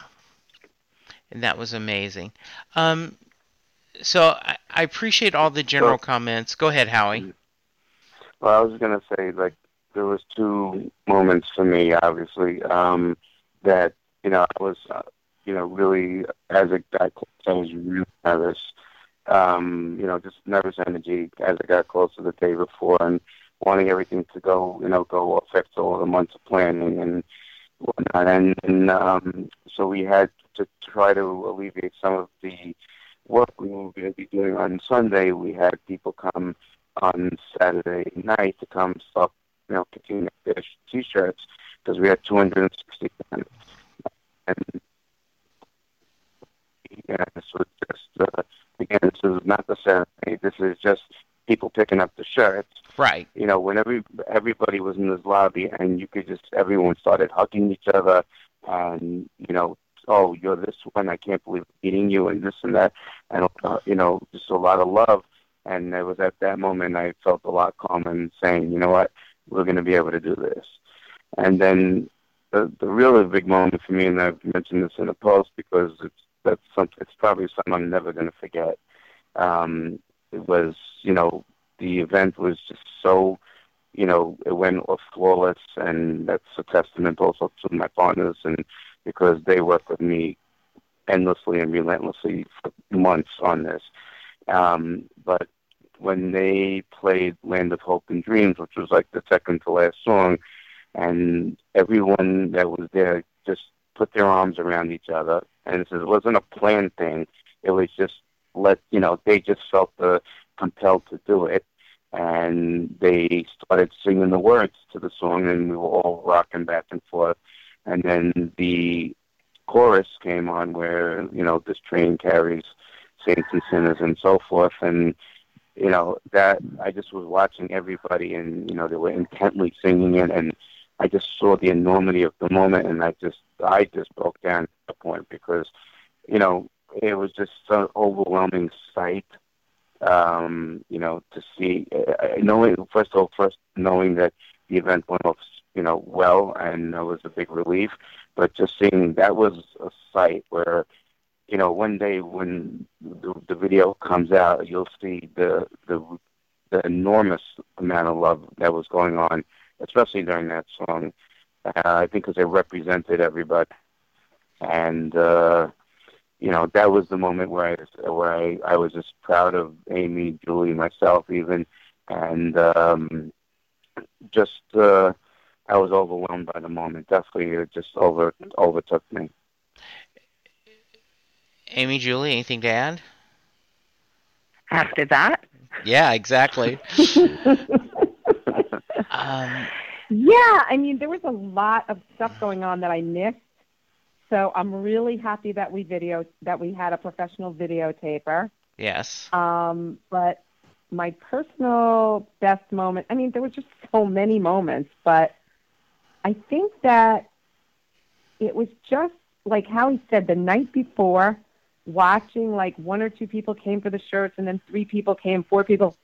And 1.32 1.44
that 1.44 1.60
was 1.60 1.74
amazing. 1.74 2.32
Um, 2.76 3.18
so 4.02 4.36
I, 4.42 4.58
I 4.72 4.82
appreciate 4.82 5.36
all 5.36 5.52
the 5.52 5.62
general 5.64 5.92
Well- 5.92 5.98
comments. 6.00 6.56
Go 6.56 6.70
ahead, 6.70 6.88
Howie. 6.88 7.34
Well, 8.40 8.58
I 8.58 8.62
was 8.62 8.80
gonna 8.80 9.02
say 9.16 9.32
like 9.32 9.54
there 9.94 10.08
was 10.08 10.22
two 10.36 10.92
moments 11.08 11.48
for 11.56 11.64
me, 11.64 11.94
obviously, 11.94 12.64
um, 12.64 13.16
that 13.62 13.94
you 14.24 14.32
know 14.32 14.48
I 14.60 14.64
was, 14.64 14.78
uh, 14.90 15.04
you 15.46 15.54
know, 15.54 15.66
really 15.66 16.26
as 16.50 16.70
got 16.98 17.14
close, 17.16 17.30
I 17.48 17.54
was 17.54 17.74
really 17.74 18.06
nervous. 18.24 18.60
Um, 19.28 19.98
you 20.00 20.08
know, 20.08 20.20
just 20.20 20.38
nervous 20.46 20.76
energy 20.86 21.30
as 21.40 21.58
I 21.62 21.68
got 21.68 21.88
close 21.88 22.16
to 22.16 22.24
the 22.24 22.32
day 22.34 22.54
before, 22.54 22.98
and 23.02 23.22
wanting 23.62 23.90
everything 23.90 24.26
to 24.34 24.40
go, 24.40 24.80
you 24.82 24.90
know, 24.90 25.04
go 25.04 25.38
affect 25.38 25.78
all 25.78 26.00
the 26.00 26.06
months 26.06 26.34
of 26.36 26.44
planning 26.46 27.00
and 27.00 27.24
whatnot. 27.80 28.28
And, 28.28 28.56
and 28.64 28.90
um, 28.90 29.50
so 29.76 29.88
we 29.88 30.04
had 30.04 30.30
to 30.56 30.68
try 30.84 31.14
to 31.14 31.22
alleviate 31.22 31.94
some 32.02 32.14
of 32.14 32.30
the 32.42 32.76
work 33.28 33.60
we 33.60 33.70
were 33.70 33.92
going 33.92 34.08
to 34.08 34.18
be 34.18 34.26
doing 34.26 34.58
on 34.58 34.80
Sunday. 34.88 35.32
We 35.32 35.54
had 35.54 35.78
people 35.88 36.14
come 36.14 36.56
on 37.02 37.38
Saturday 37.60 38.12
night 38.16 38.58
to 38.60 38.66
come 38.66 38.96
start, 39.10 39.32
you 39.70 39.76
know, 39.76 39.86
picking 39.92 40.26
up 40.26 40.34
their 40.44 40.64
t-shirts 40.92 41.42
because 41.84 42.00
we 42.00 42.08
had 42.10 42.20
260 42.28 43.12
them. 43.30 43.46
And 44.48 44.82
yeah, 47.08 47.24
this 47.36 47.46
was 47.54 47.68
just 47.88 48.10
uh, 48.20 48.44
again, 48.80 49.00
this 49.02 49.20
is 49.24 49.40
not 49.46 49.66
the 49.68 49.76
ceremony. 49.84 50.40
This 50.42 50.54
is 50.60 50.78
just 50.80 51.02
people 51.48 51.70
picking 51.70 52.00
up 52.00 52.12
the 52.16 52.24
shirts. 52.24 52.70
Right. 52.98 53.28
You 53.36 53.48
know, 53.48 53.60
when 53.60 53.78
every 53.78 54.04
everybody 54.28 54.80
was 54.80 54.98
in 54.98 55.10
this 55.10 55.26
lobby, 55.26 55.70
and 55.80 56.00
you 56.00 56.08
could 56.08 56.28
just 56.28 56.44
everyone 56.56 56.96
started 56.98 57.32
hugging 57.32 57.72
each 57.72 57.88
other, 57.94 58.24
and 58.68 59.30
you 59.38 59.54
know, 59.54 59.78
oh, 60.08 60.34
you're 60.34 60.56
this 60.56 60.76
one. 60.94 61.10
I 61.10 61.18
can't 61.18 61.44
believe 61.44 61.64
I'm 61.64 61.76
meeting 61.84 62.10
you, 62.10 62.28
and 62.28 62.44
this 62.44 62.56
and 62.64 62.76
that, 62.76 62.94
and 63.30 63.48
uh, 63.64 63.80
you 63.86 63.96
know, 63.96 64.22
just 64.32 64.50
a 64.50 64.58
lot 64.58 64.80
of 64.80 64.90
love. 64.90 65.24
And 65.66 65.94
it 65.94 66.04
was 66.04 66.20
at 66.20 66.34
that 66.40 66.58
moment 66.58 66.98
I 66.98 67.14
felt 67.24 67.42
a 67.46 67.52
lot 67.52 67.78
calmer 67.78 68.10
and 68.10 68.32
saying, 68.44 68.72
you 68.72 68.80
know 68.80 68.90
what, 68.90 69.12
we're 69.48 69.64
going 69.64 69.76
to 69.76 69.84
be 69.84 69.94
able 69.94 70.10
to 70.10 70.20
do 70.20 70.36
this. 70.36 70.66
And 71.38 71.62
then 71.62 72.10
the 72.52 72.72
the 72.80 72.88
really 72.88 73.24
big 73.26 73.48
moment 73.48 73.82
for 73.86 73.94
me, 73.94 74.08
and 74.08 74.22
I've 74.22 74.44
mentioned 74.44 74.84
this 74.84 74.98
in 74.98 75.10
a 75.10 75.14
post 75.14 75.52
because 75.56 75.92
it's 76.04 76.24
that's 76.44 76.62
something. 76.76 76.98
It's 77.02 77.16
probably 77.18 77.48
something 77.56 77.74
I'm 77.74 77.90
never 77.90 78.14
going 78.14 78.28
to 78.28 78.38
forget. 78.40 78.78
Um, 79.36 80.00
it 80.32 80.48
was, 80.48 80.76
you 81.02 81.14
know, 81.14 81.46
the 81.80 82.00
event 82.00 82.38
was 82.38 82.58
just 82.68 82.84
so, 83.02 83.40
you 83.94 84.06
know, 84.06 84.38
it 84.46 84.54
went 84.54 84.84
off 84.88 85.02
flawless, 85.14 85.58
and 85.78 86.28
that's 86.28 86.44
a 86.58 86.64
testament 86.64 87.20
also 87.20 87.52
to 87.62 87.76
my 87.76 87.88
partners, 87.88 88.38
and 88.44 88.64
because 89.06 89.42
they 89.46 89.62
worked 89.62 89.90
with 89.90 90.02
me 90.02 90.38
endlessly 91.08 91.60
and 91.60 91.72
relentlessly 91.72 92.46
for 92.62 92.72
months 92.92 93.32
on 93.42 93.64
this. 93.64 93.82
Um, 94.48 95.10
but 95.26 95.48
when 96.00 96.32
they 96.32 96.84
played 96.92 97.38
Land 97.44 97.74
of 97.74 97.82
Hope 97.82 98.06
and 98.10 98.24
Dreams, 98.24 98.58
which 98.58 98.76
was 98.78 98.90
like 98.92 99.08
the 99.12 99.24
second 99.32 99.62
to 99.64 99.72
last 99.72 99.98
song, 100.04 100.38
and 100.96 101.58
everyone 101.76 102.52
that 102.52 102.70
was 102.70 102.88
there 102.92 103.24
just 103.46 103.62
put 103.96 104.12
their 104.14 104.26
arms 104.26 104.58
around 104.60 104.92
each 104.92 105.10
other, 105.14 105.44
and 105.66 105.82
it 105.82 106.08
wasn't 106.08 106.38
a 106.38 106.42
planned 106.42 106.96
thing. 106.96 107.28
It 107.64 107.72
was 107.72 107.90
just 107.96 108.14
let 108.54 108.80
you 108.92 109.00
know 109.00 109.20
they 109.26 109.40
just 109.40 109.62
felt 109.72 109.92
the 109.98 110.22
compelled 110.58 111.04
to 111.10 111.20
do 111.26 111.46
it, 111.46 111.66
and 112.14 112.96
they 113.00 113.46
started 113.64 113.92
singing 114.04 114.30
the 114.30 114.40
words 114.40 114.74
to 114.92 115.00
the 115.00 115.12
song, 115.20 115.48
and 115.48 115.70
we 115.70 115.78
were 115.78 115.84
all 115.84 116.24
rocking 116.26 116.66
back 116.66 116.86
and 116.92 117.02
forth, 117.10 117.38
and 117.86 118.04
then 118.04 118.52
the 118.58 119.16
chorus 119.68 120.08
came 120.22 120.50
on 120.50 120.74
where 120.74 121.28
you 121.32 121.44
know 121.44 121.64
this 121.66 121.80
train 121.80 122.18
carries 122.18 122.64
saints 123.26 123.50
and 123.52 123.62
sinners 123.70 123.98
and 124.00 124.18
so 124.22 124.40
forth, 124.50 124.74
and 124.82 125.16
you 125.76 125.90
know 125.90 126.18
that 126.32 126.60
I 126.84 126.92
just 126.92 127.14
was 127.14 127.26
watching 127.26 127.72
everybody, 127.72 128.34
and 128.36 128.70
you 128.70 128.76
know 128.76 128.88
they 128.88 128.98
were 128.98 129.12
intently 129.12 129.74
singing 129.84 130.16
it, 130.16 130.32
and 130.32 130.54
I 131.02 131.08
just 131.08 131.28
saw 131.40 131.58
the 131.58 131.70
enormity 131.70 132.24
of 132.24 132.34
the 132.40 132.50
moment, 132.52 132.88
and 132.88 133.04
I 133.04 133.16
just 133.22 133.40
I 133.64 133.86
just 133.86 134.16
broke 134.16 134.42
down 134.42 134.64
at 134.66 134.70
the 134.88 134.94
point 134.96 135.28
because 135.30 135.68
you 136.28 136.40
know 136.40 136.70
it 137.02 137.16
was 137.16 137.32
just 137.34 137.52
an 137.70 137.88
overwhelming 137.96 138.72
sight. 138.96 139.26
Um, 140.02 140.84
you 140.90 141.00
know, 141.00 141.24
to 141.34 141.42
see, 141.58 141.88
uh, 141.96 142.28
knowing 142.42 142.76
first 142.92 143.12
of 143.14 143.20
all, 143.22 143.32
first 143.38 143.58
knowing 143.76 144.16
that 144.16 144.34
the 144.70 144.78
event 144.78 145.06
went 145.10 145.26
off, 145.26 145.38
you 145.76 145.84
know, 145.84 146.04
well, 146.06 146.54
and 146.60 146.94
it 146.96 147.04
was 147.04 147.22
a 147.26 147.30
big 147.30 147.52
relief. 147.52 147.92
But 148.36 148.54
just 148.56 148.78
seeing 148.80 149.14
that 149.16 149.36
was 149.36 149.54
a 149.80 149.90
sight 150.14 150.46
where, 150.50 150.86
you 151.48 151.58
know, 151.58 151.72
one 151.72 151.98
day 151.98 152.22
when 152.22 152.86
the, 153.02 153.34
the 153.48 153.56
video 153.56 153.94
comes 153.96 154.32
out, 154.32 154.68
you'll 154.68 154.88
see 155.02 155.30
the 155.36 155.68
the 155.88 156.02
the 156.72 156.86
enormous 156.86 157.42
amount 157.78 158.08
of 158.08 158.18
love 158.18 158.44
that 158.58 158.74
was 158.74 158.88
going 158.88 159.18
on, 159.18 159.44
especially 159.84 160.24
during 160.24 160.48
that 160.50 160.66
song. 160.78 161.14
Uh, 161.66 161.72
I 161.86 162.08
think 162.08 162.26
because 162.26 162.36
they 162.36 162.46
represented 162.46 163.22
everybody, 163.22 163.70
and 164.62 165.16
uh, 165.16 165.68
you 166.40 166.52
know 166.52 166.68
that 166.74 166.92
was 166.92 167.08
the 167.10 167.18
moment 167.18 167.52
where 167.52 167.78
I 167.80 168.10
where 168.10 168.34
I, 168.34 168.58
I 168.66 168.78
was 168.78 168.94
just 168.94 169.14
proud 169.22 169.54
of 169.56 169.76
Amy, 169.92 170.40
Julie, 170.46 170.74
myself, 170.74 171.30
even, 171.30 171.66
and 172.10 172.58
um, 172.58 173.32
just 174.34 174.62
uh, 174.76 175.14
I 175.68 175.78
was 175.78 175.92
overwhelmed 175.92 176.50
by 176.54 176.60
the 176.60 176.70
moment. 176.70 177.08
Definitely, 177.08 177.52
it 177.52 177.72
just 177.74 177.90
over 177.96 178.34
overtook 178.58 179.04
me. 179.12 179.30
Amy, 181.72 182.00
Julie, 182.00 182.32
anything 182.34 182.62
to 182.62 182.68
add? 182.68 183.02
After 184.72 185.06
that, 185.06 185.46
Yeah, 185.86 186.12
exactly. 186.14 186.80
um, 189.22 189.68
Yeah, 190.10 190.64
I 190.70 190.78
mean, 190.78 190.98
there 190.98 191.10
was 191.10 191.22
a 191.24 191.32
lot 191.32 191.90
of 191.90 192.00
stuff 192.16 192.38
going 192.40 192.64
on 192.64 192.82
that 192.82 192.92
I 192.92 193.02
missed. 193.02 193.38
So 194.30 194.52
I'm 194.56 194.74
really 194.74 195.18
happy 195.18 195.52
that 195.54 195.72
we 195.72 195.84
video 195.84 196.26
that 196.42 196.60
we 196.60 196.74
had 196.74 196.94
a 196.94 196.98
professional 196.98 197.54
videotaper. 197.54 198.50
Yes. 198.78 199.30
Um, 199.34 200.00
but 200.10 200.44
my 200.90 201.12
personal 201.12 202.28
best 202.40 202.70
moment, 202.72 203.08
I 203.10 203.16
mean, 203.16 203.32
there 203.32 203.42
were 203.42 203.50
just 203.50 203.68
so 203.92 204.06
many 204.06 204.40
moments, 204.40 204.90
but 205.04 205.36
I 206.24 206.34
think 206.50 206.74
that 206.82 207.30
it 208.40 208.56
was 208.56 208.68
just 208.90 209.14
like 209.46 209.68
how 209.68 209.90
he 209.90 210.02
said 210.10 210.28
the 210.28 210.36
night 210.36 210.72
before, 210.72 211.38
watching 211.86 212.56
like 212.56 212.76
one 212.78 213.02
or 213.02 213.10
two 213.10 213.28
people 213.28 213.54
came 213.54 213.82
for 213.82 213.90
the 213.90 214.00
shirts 214.00 214.36
and 214.38 214.48
then 214.48 214.62
three 214.68 214.86
people 214.86 215.16
came, 215.16 215.44
four 215.44 215.64
people. 215.64 215.96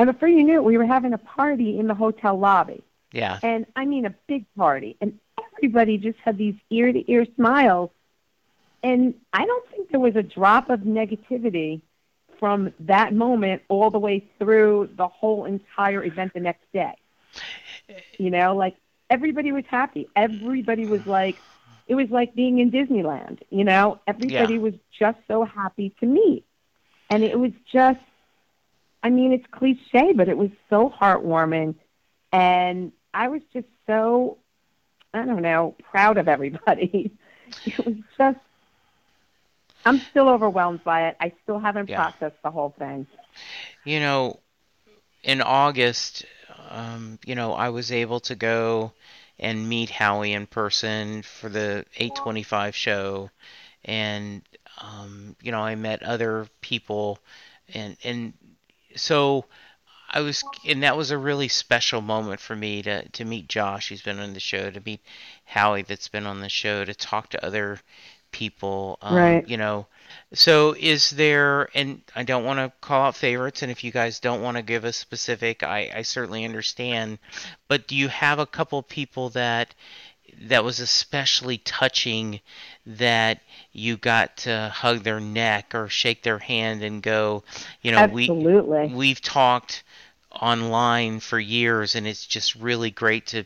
And 0.00 0.10
before 0.10 0.28
you 0.28 0.42
knew 0.42 0.54
it, 0.54 0.64
we 0.64 0.78
were 0.78 0.86
having 0.86 1.12
a 1.12 1.18
party 1.18 1.78
in 1.78 1.86
the 1.86 1.94
hotel 1.94 2.38
lobby. 2.38 2.82
Yeah. 3.12 3.38
And 3.42 3.66
I 3.76 3.84
mean 3.84 4.06
a 4.06 4.14
big 4.28 4.46
party. 4.56 4.96
And 5.02 5.18
everybody 5.56 5.98
just 5.98 6.18
had 6.24 6.38
these 6.38 6.54
ear 6.70 6.90
to 6.90 7.10
ear 7.12 7.26
smiles. 7.36 7.90
And 8.82 9.12
I 9.34 9.44
don't 9.44 9.68
think 9.70 9.90
there 9.90 10.00
was 10.00 10.16
a 10.16 10.22
drop 10.22 10.70
of 10.70 10.80
negativity 10.80 11.82
from 12.38 12.72
that 12.80 13.12
moment 13.12 13.60
all 13.68 13.90
the 13.90 13.98
way 13.98 14.24
through 14.38 14.88
the 14.96 15.06
whole 15.06 15.44
entire 15.44 16.02
event 16.02 16.32
the 16.32 16.40
next 16.40 16.64
day. 16.72 16.94
You 18.16 18.30
know, 18.30 18.56
like 18.56 18.76
everybody 19.10 19.52
was 19.52 19.64
happy. 19.68 20.08
Everybody 20.16 20.86
was 20.86 21.04
like, 21.04 21.36
it 21.88 21.94
was 21.94 22.08
like 22.08 22.34
being 22.34 22.58
in 22.58 22.70
Disneyland. 22.70 23.40
You 23.50 23.64
know, 23.64 24.00
everybody 24.06 24.54
Yeah. 24.54 24.60
was 24.60 24.74
just 24.98 25.18
so 25.28 25.44
happy 25.44 25.94
to 26.00 26.06
meet. 26.06 26.46
And 27.10 27.22
it 27.22 27.38
was 27.38 27.52
just, 27.70 28.00
I 29.02 29.10
mean, 29.10 29.32
it's 29.32 29.46
cliche, 29.50 30.12
but 30.14 30.28
it 30.28 30.36
was 30.36 30.50
so 30.68 30.90
heartwarming. 30.90 31.74
And 32.32 32.92
I 33.14 33.28
was 33.28 33.42
just 33.52 33.66
so, 33.86 34.38
I 35.14 35.24
don't 35.24 35.42
know, 35.42 35.76
proud 35.90 36.18
of 36.18 36.28
everybody. 36.28 37.12
it 37.64 37.84
was 37.84 37.96
just, 38.18 38.38
I'm 39.84 40.06
still 40.10 40.28
overwhelmed 40.28 40.84
by 40.84 41.08
it. 41.08 41.16
I 41.20 41.32
still 41.42 41.58
haven't 41.58 41.88
Yeah. 41.88 41.94
processed 41.94 42.42
the 42.42 42.50
whole 42.50 42.74
thing. 42.78 43.06
You 43.84 44.00
know, 44.00 44.40
in 45.22 45.40
August, 45.42 46.24
um, 46.70 47.18
you 47.24 47.34
know, 47.34 47.52
I 47.52 47.70
was 47.70 47.90
able 47.92 48.20
to 48.20 48.34
go 48.34 48.92
and 49.38 49.68
meet 49.68 49.90
Howie 49.90 50.32
in 50.32 50.46
person 50.46 51.22
for 51.22 51.48
the 51.48 51.84
825 51.96 52.74
show, 52.76 53.30
and 53.84 54.42
um, 54.78 55.36
you 55.42 55.50
know, 55.52 55.60
I 55.60 55.74
met 55.76 56.02
other 56.02 56.46
people, 56.60 57.18
and 57.74 57.96
and 58.04 58.32
so 58.96 59.44
I 60.10 60.20
was, 60.20 60.42
and 60.66 60.82
that 60.82 60.96
was 60.96 61.10
a 61.10 61.18
really 61.18 61.48
special 61.48 62.00
moment 62.00 62.40
for 62.40 62.56
me 62.56 62.82
to 62.82 63.08
to 63.08 63.24
meet 63.24 63.48
Josh, 63.48 63.88
who's 63.88 64.02
been 64.02 64.18
on 64.18 64.34
the 64.34 64.40
show, 64.40 64.70
to 64.70 64.80
meet 64.84 65.00
Howie, 65.44 65.82
that's 65.82 66.08
been 66.08 66.26
on 66.26 66.40
the 66.40 66.48
show, 66.48 66.84
to 66.84 66.94
talk 66.94 67.30
to 67.30 67.44
other 67.44 67.80
people, 68.32 68.98
um, 69.02 69.14
Right. 69.16 69.48
You 69.48 69.56
know, 69.56 69.86
so 70.32 70.74
is 70.78 71.10
there, 71.10 71.68
and 71.74 72.02
I 72.14 72.22
don't 72.24 72.44
want 72.44 72.58
to 72.58 72.72
call 72.80 73.06
out 73.06 73.16
favorites, 73.16 73.62
and 73.62 73.70
if 73.70 73.84
you 73.84 73.90
guys 73.92 74.20
don't 74.20 74.42
want 74.42 74.56
to 74.56 74.62
give 74.62 74.84
a 74.84 74.92
specific, 74.92 75.62
I, 75.62 75.90
I 75.94 76.02
certainly 76.02 76.44
understand. 76.44 77.18
But 77.68 77.86
do 77.86 77.96
you 77.96 78.08
have 78.08 78.38
a 78.38 78.46
couple 78.46 78.82
people 78.82 79.30
that 79.30 79.74
that 80.42 80.64
was 80.64 80.80
especially 80.80 81.58
touching 81.58 82.40
that 82.86 83.40
you 83.72 83.96
got 83.96 84.36
to 84.38 84.70
hug 84.74 85.02
their 85.02 85.20
neck 85.20 85.74
or 85.74 85.88
shake 85.88 86.22
their 86.22 86.38
hand 86.38 86.82
and 86.82 87.02
go, 87.02 87.42
you 87.82 87.92
know, 87.92 88.04
we 88.04 88.24
Absolutely. 88.30 88.92
we've 88.94 89.20
talked 89.20 89.82
online 90.30 91.20
for 91.20 91.38
years 91.38 91.94
and 91.94 92.06
it's 92.06 92.26
just 92.26 92.54
really 92.54 92.90
great 92.90 93.26
to 93.26 93.44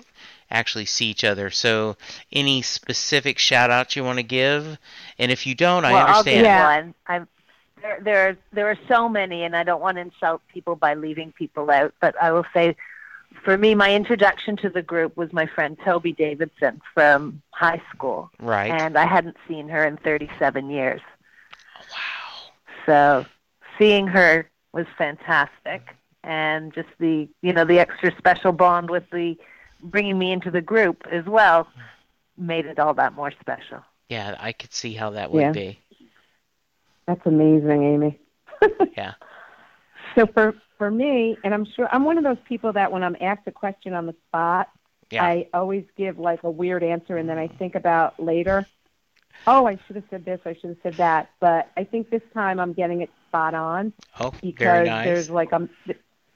actually 0.50 0.84
see 0.86 1.06
each 1.06 1.24
other. 1.24 1.50
So 1.50 1.96
any 2.32 2.62
specific 2.62 3.38
shout 3.38 3.70
outs 3.70 3.96
you 3.96 4.04
want 4.04 4.18
to 4.18 4.22
give? 4.24 4.78
And 5.18 5.32
if 5.32 5.46
you 5.46 5.54
don't, 5.54 5.84
I 5.84 5.92
well, 5.92 6.06
I'll 6.06 6.10
understand. 6.10 6.46
give 6.46 6.46
Yeah. 6.46 6.62
one. 6.62 6.94
I'm, 7.06 7.28
there, 7.82 8.00
there, 8.02 8.38
there 8.52 8.70
are 8.70 8.78
so 8.88 9.08
many, 9.08 9.42
and 9.44 9.54
I 9.54 9.62
don't 9.62 9.80
want 9.80 9.96
to 9.96 10.02
insult 10.02 10.40
people 10.52 10.76
by 10.76 10.94
leaving 10.94 11.32
people 11.32 11.70
out. 11.70 11.92
But 12.00 12.20
I 12.20 12.32
will 12.32 12.46
say, 12.54 12.76
for 13.42 13.56
me, 13.58 13.74
my 13.74 13.94
introduction 13.94 14.56
to 14.58 14.68
the 14.70 14.82
group 14.82 15.16
was 15.16 15.32
my 15.32 15.46
friend 15.46 15.76
Toby 15.84 16.12
Davidson 16.12 16.80
from 16.94 17.42
high 17.50 17.82
school, 17.92 18.30
Right. 18.38 18.70
and 18.70 18.96
I 18.96 19.06
hadn't 19.06 19.36
seen 19.48 19.68
her 19.68 19.84
in 19.84 19.96
37 19.98 20.70
years. 20.70 21.00
Oh, 21.78 21.82
wow. 21.92 22.50
So 22.86 23.26
seeing 23.78 24.06
her 24.08 24.48
was 24.72 24.86
fantastic, 24.98 25.82
and 26.22 26.72
just 26.74 26.88
the 26.98 27.28
you 27.42 27.52
know 27.52 27.64
the 27.64 27.78
extra 27.78 28.14
special 28.16 28.52
bond 28.52 28.90
with 28.90 29.08
the 29.10 29.36
bringing 29.82 30.18
me 30.18 30.32
into 30.32 30.50
the 30.50 30.60
group 30.62 31.06
as 31.10 31.24
well 31.26 31.68
made 32.38 32.66
it 32.66 32.78
all 32.78 32.94
that 32.94 33.12
more 33.14 33.32
special. 33.40 33.80
Yeah, 34.08 34.36
I 34.40 34.52
could 34.52 34.72
see 34.72 34.94
how 34.94 35.10
that 35.10 35.30
would 35.30 35.40
Yeah. 35.42 35.52
be. 35.52 35.78
That's 37.06 37.24
amazing, 37.26 37.82
Amy. 37.84 38.18
Yeah. 38.96 39.14
So 40.14 40.26
for 40.26 40.54
for 40.78 40.90
me, 40.90 41.36
and 41.44 41.54
I'm 41.54 41.64
sure 41.64 41.88
I'm 41.92 42.04
one 42.04 42.18
of 42.18 42.24
those 42.24 42.38
people 42.48 42.72
that 42.72 42.90
when 42.92 43.02
I'm 43.02 43.16
asked 43.20 43.42
a 43.46 43.52
question 43.52 43.94
on 43.94 44.06
the 44.06 44.14
spot, 44.28 44.68
Yeah. 45.10 45.24
I 45.24 45.48
always 45.54 45.84
give 45.96 46.18
like 46.18 46.42
a 46.42 46.50
weird 46.50 46.82
answer, 46.82 47.16
and 47.16 47.28
then 47.28 47.38
I 47.38 47.48
think 47.48 47.74
about 47.74 48.18
later. 48.20 48.66
Oh, 49.46 49.66
I 49.66 49.78
should 49.86 49.96
have 49.96 50.04
said 50.10 50.24
this. 50.24 50.40
I 50.46 50.54
should 50.54 50.70
have 50.70 50.78
said 50.82 50.94
that. 50.94 51.30
But 51.40 51.68
I 51.76 51.84
think 51.84 52.08
this 52.10 52.22
time 52.32 52.58
I'm 52.60 52.72
getting 52.72 53.02
it 53.02 53.10
spot 53.28 53.52
on 53.54 53.92
Oh, 54.18 54.32
because 54.40 54.64
very 54.64 54.88
nice. 54.88 55.04
there's 55.04 55.30
like 55.30 55.52
a 55.52 55.68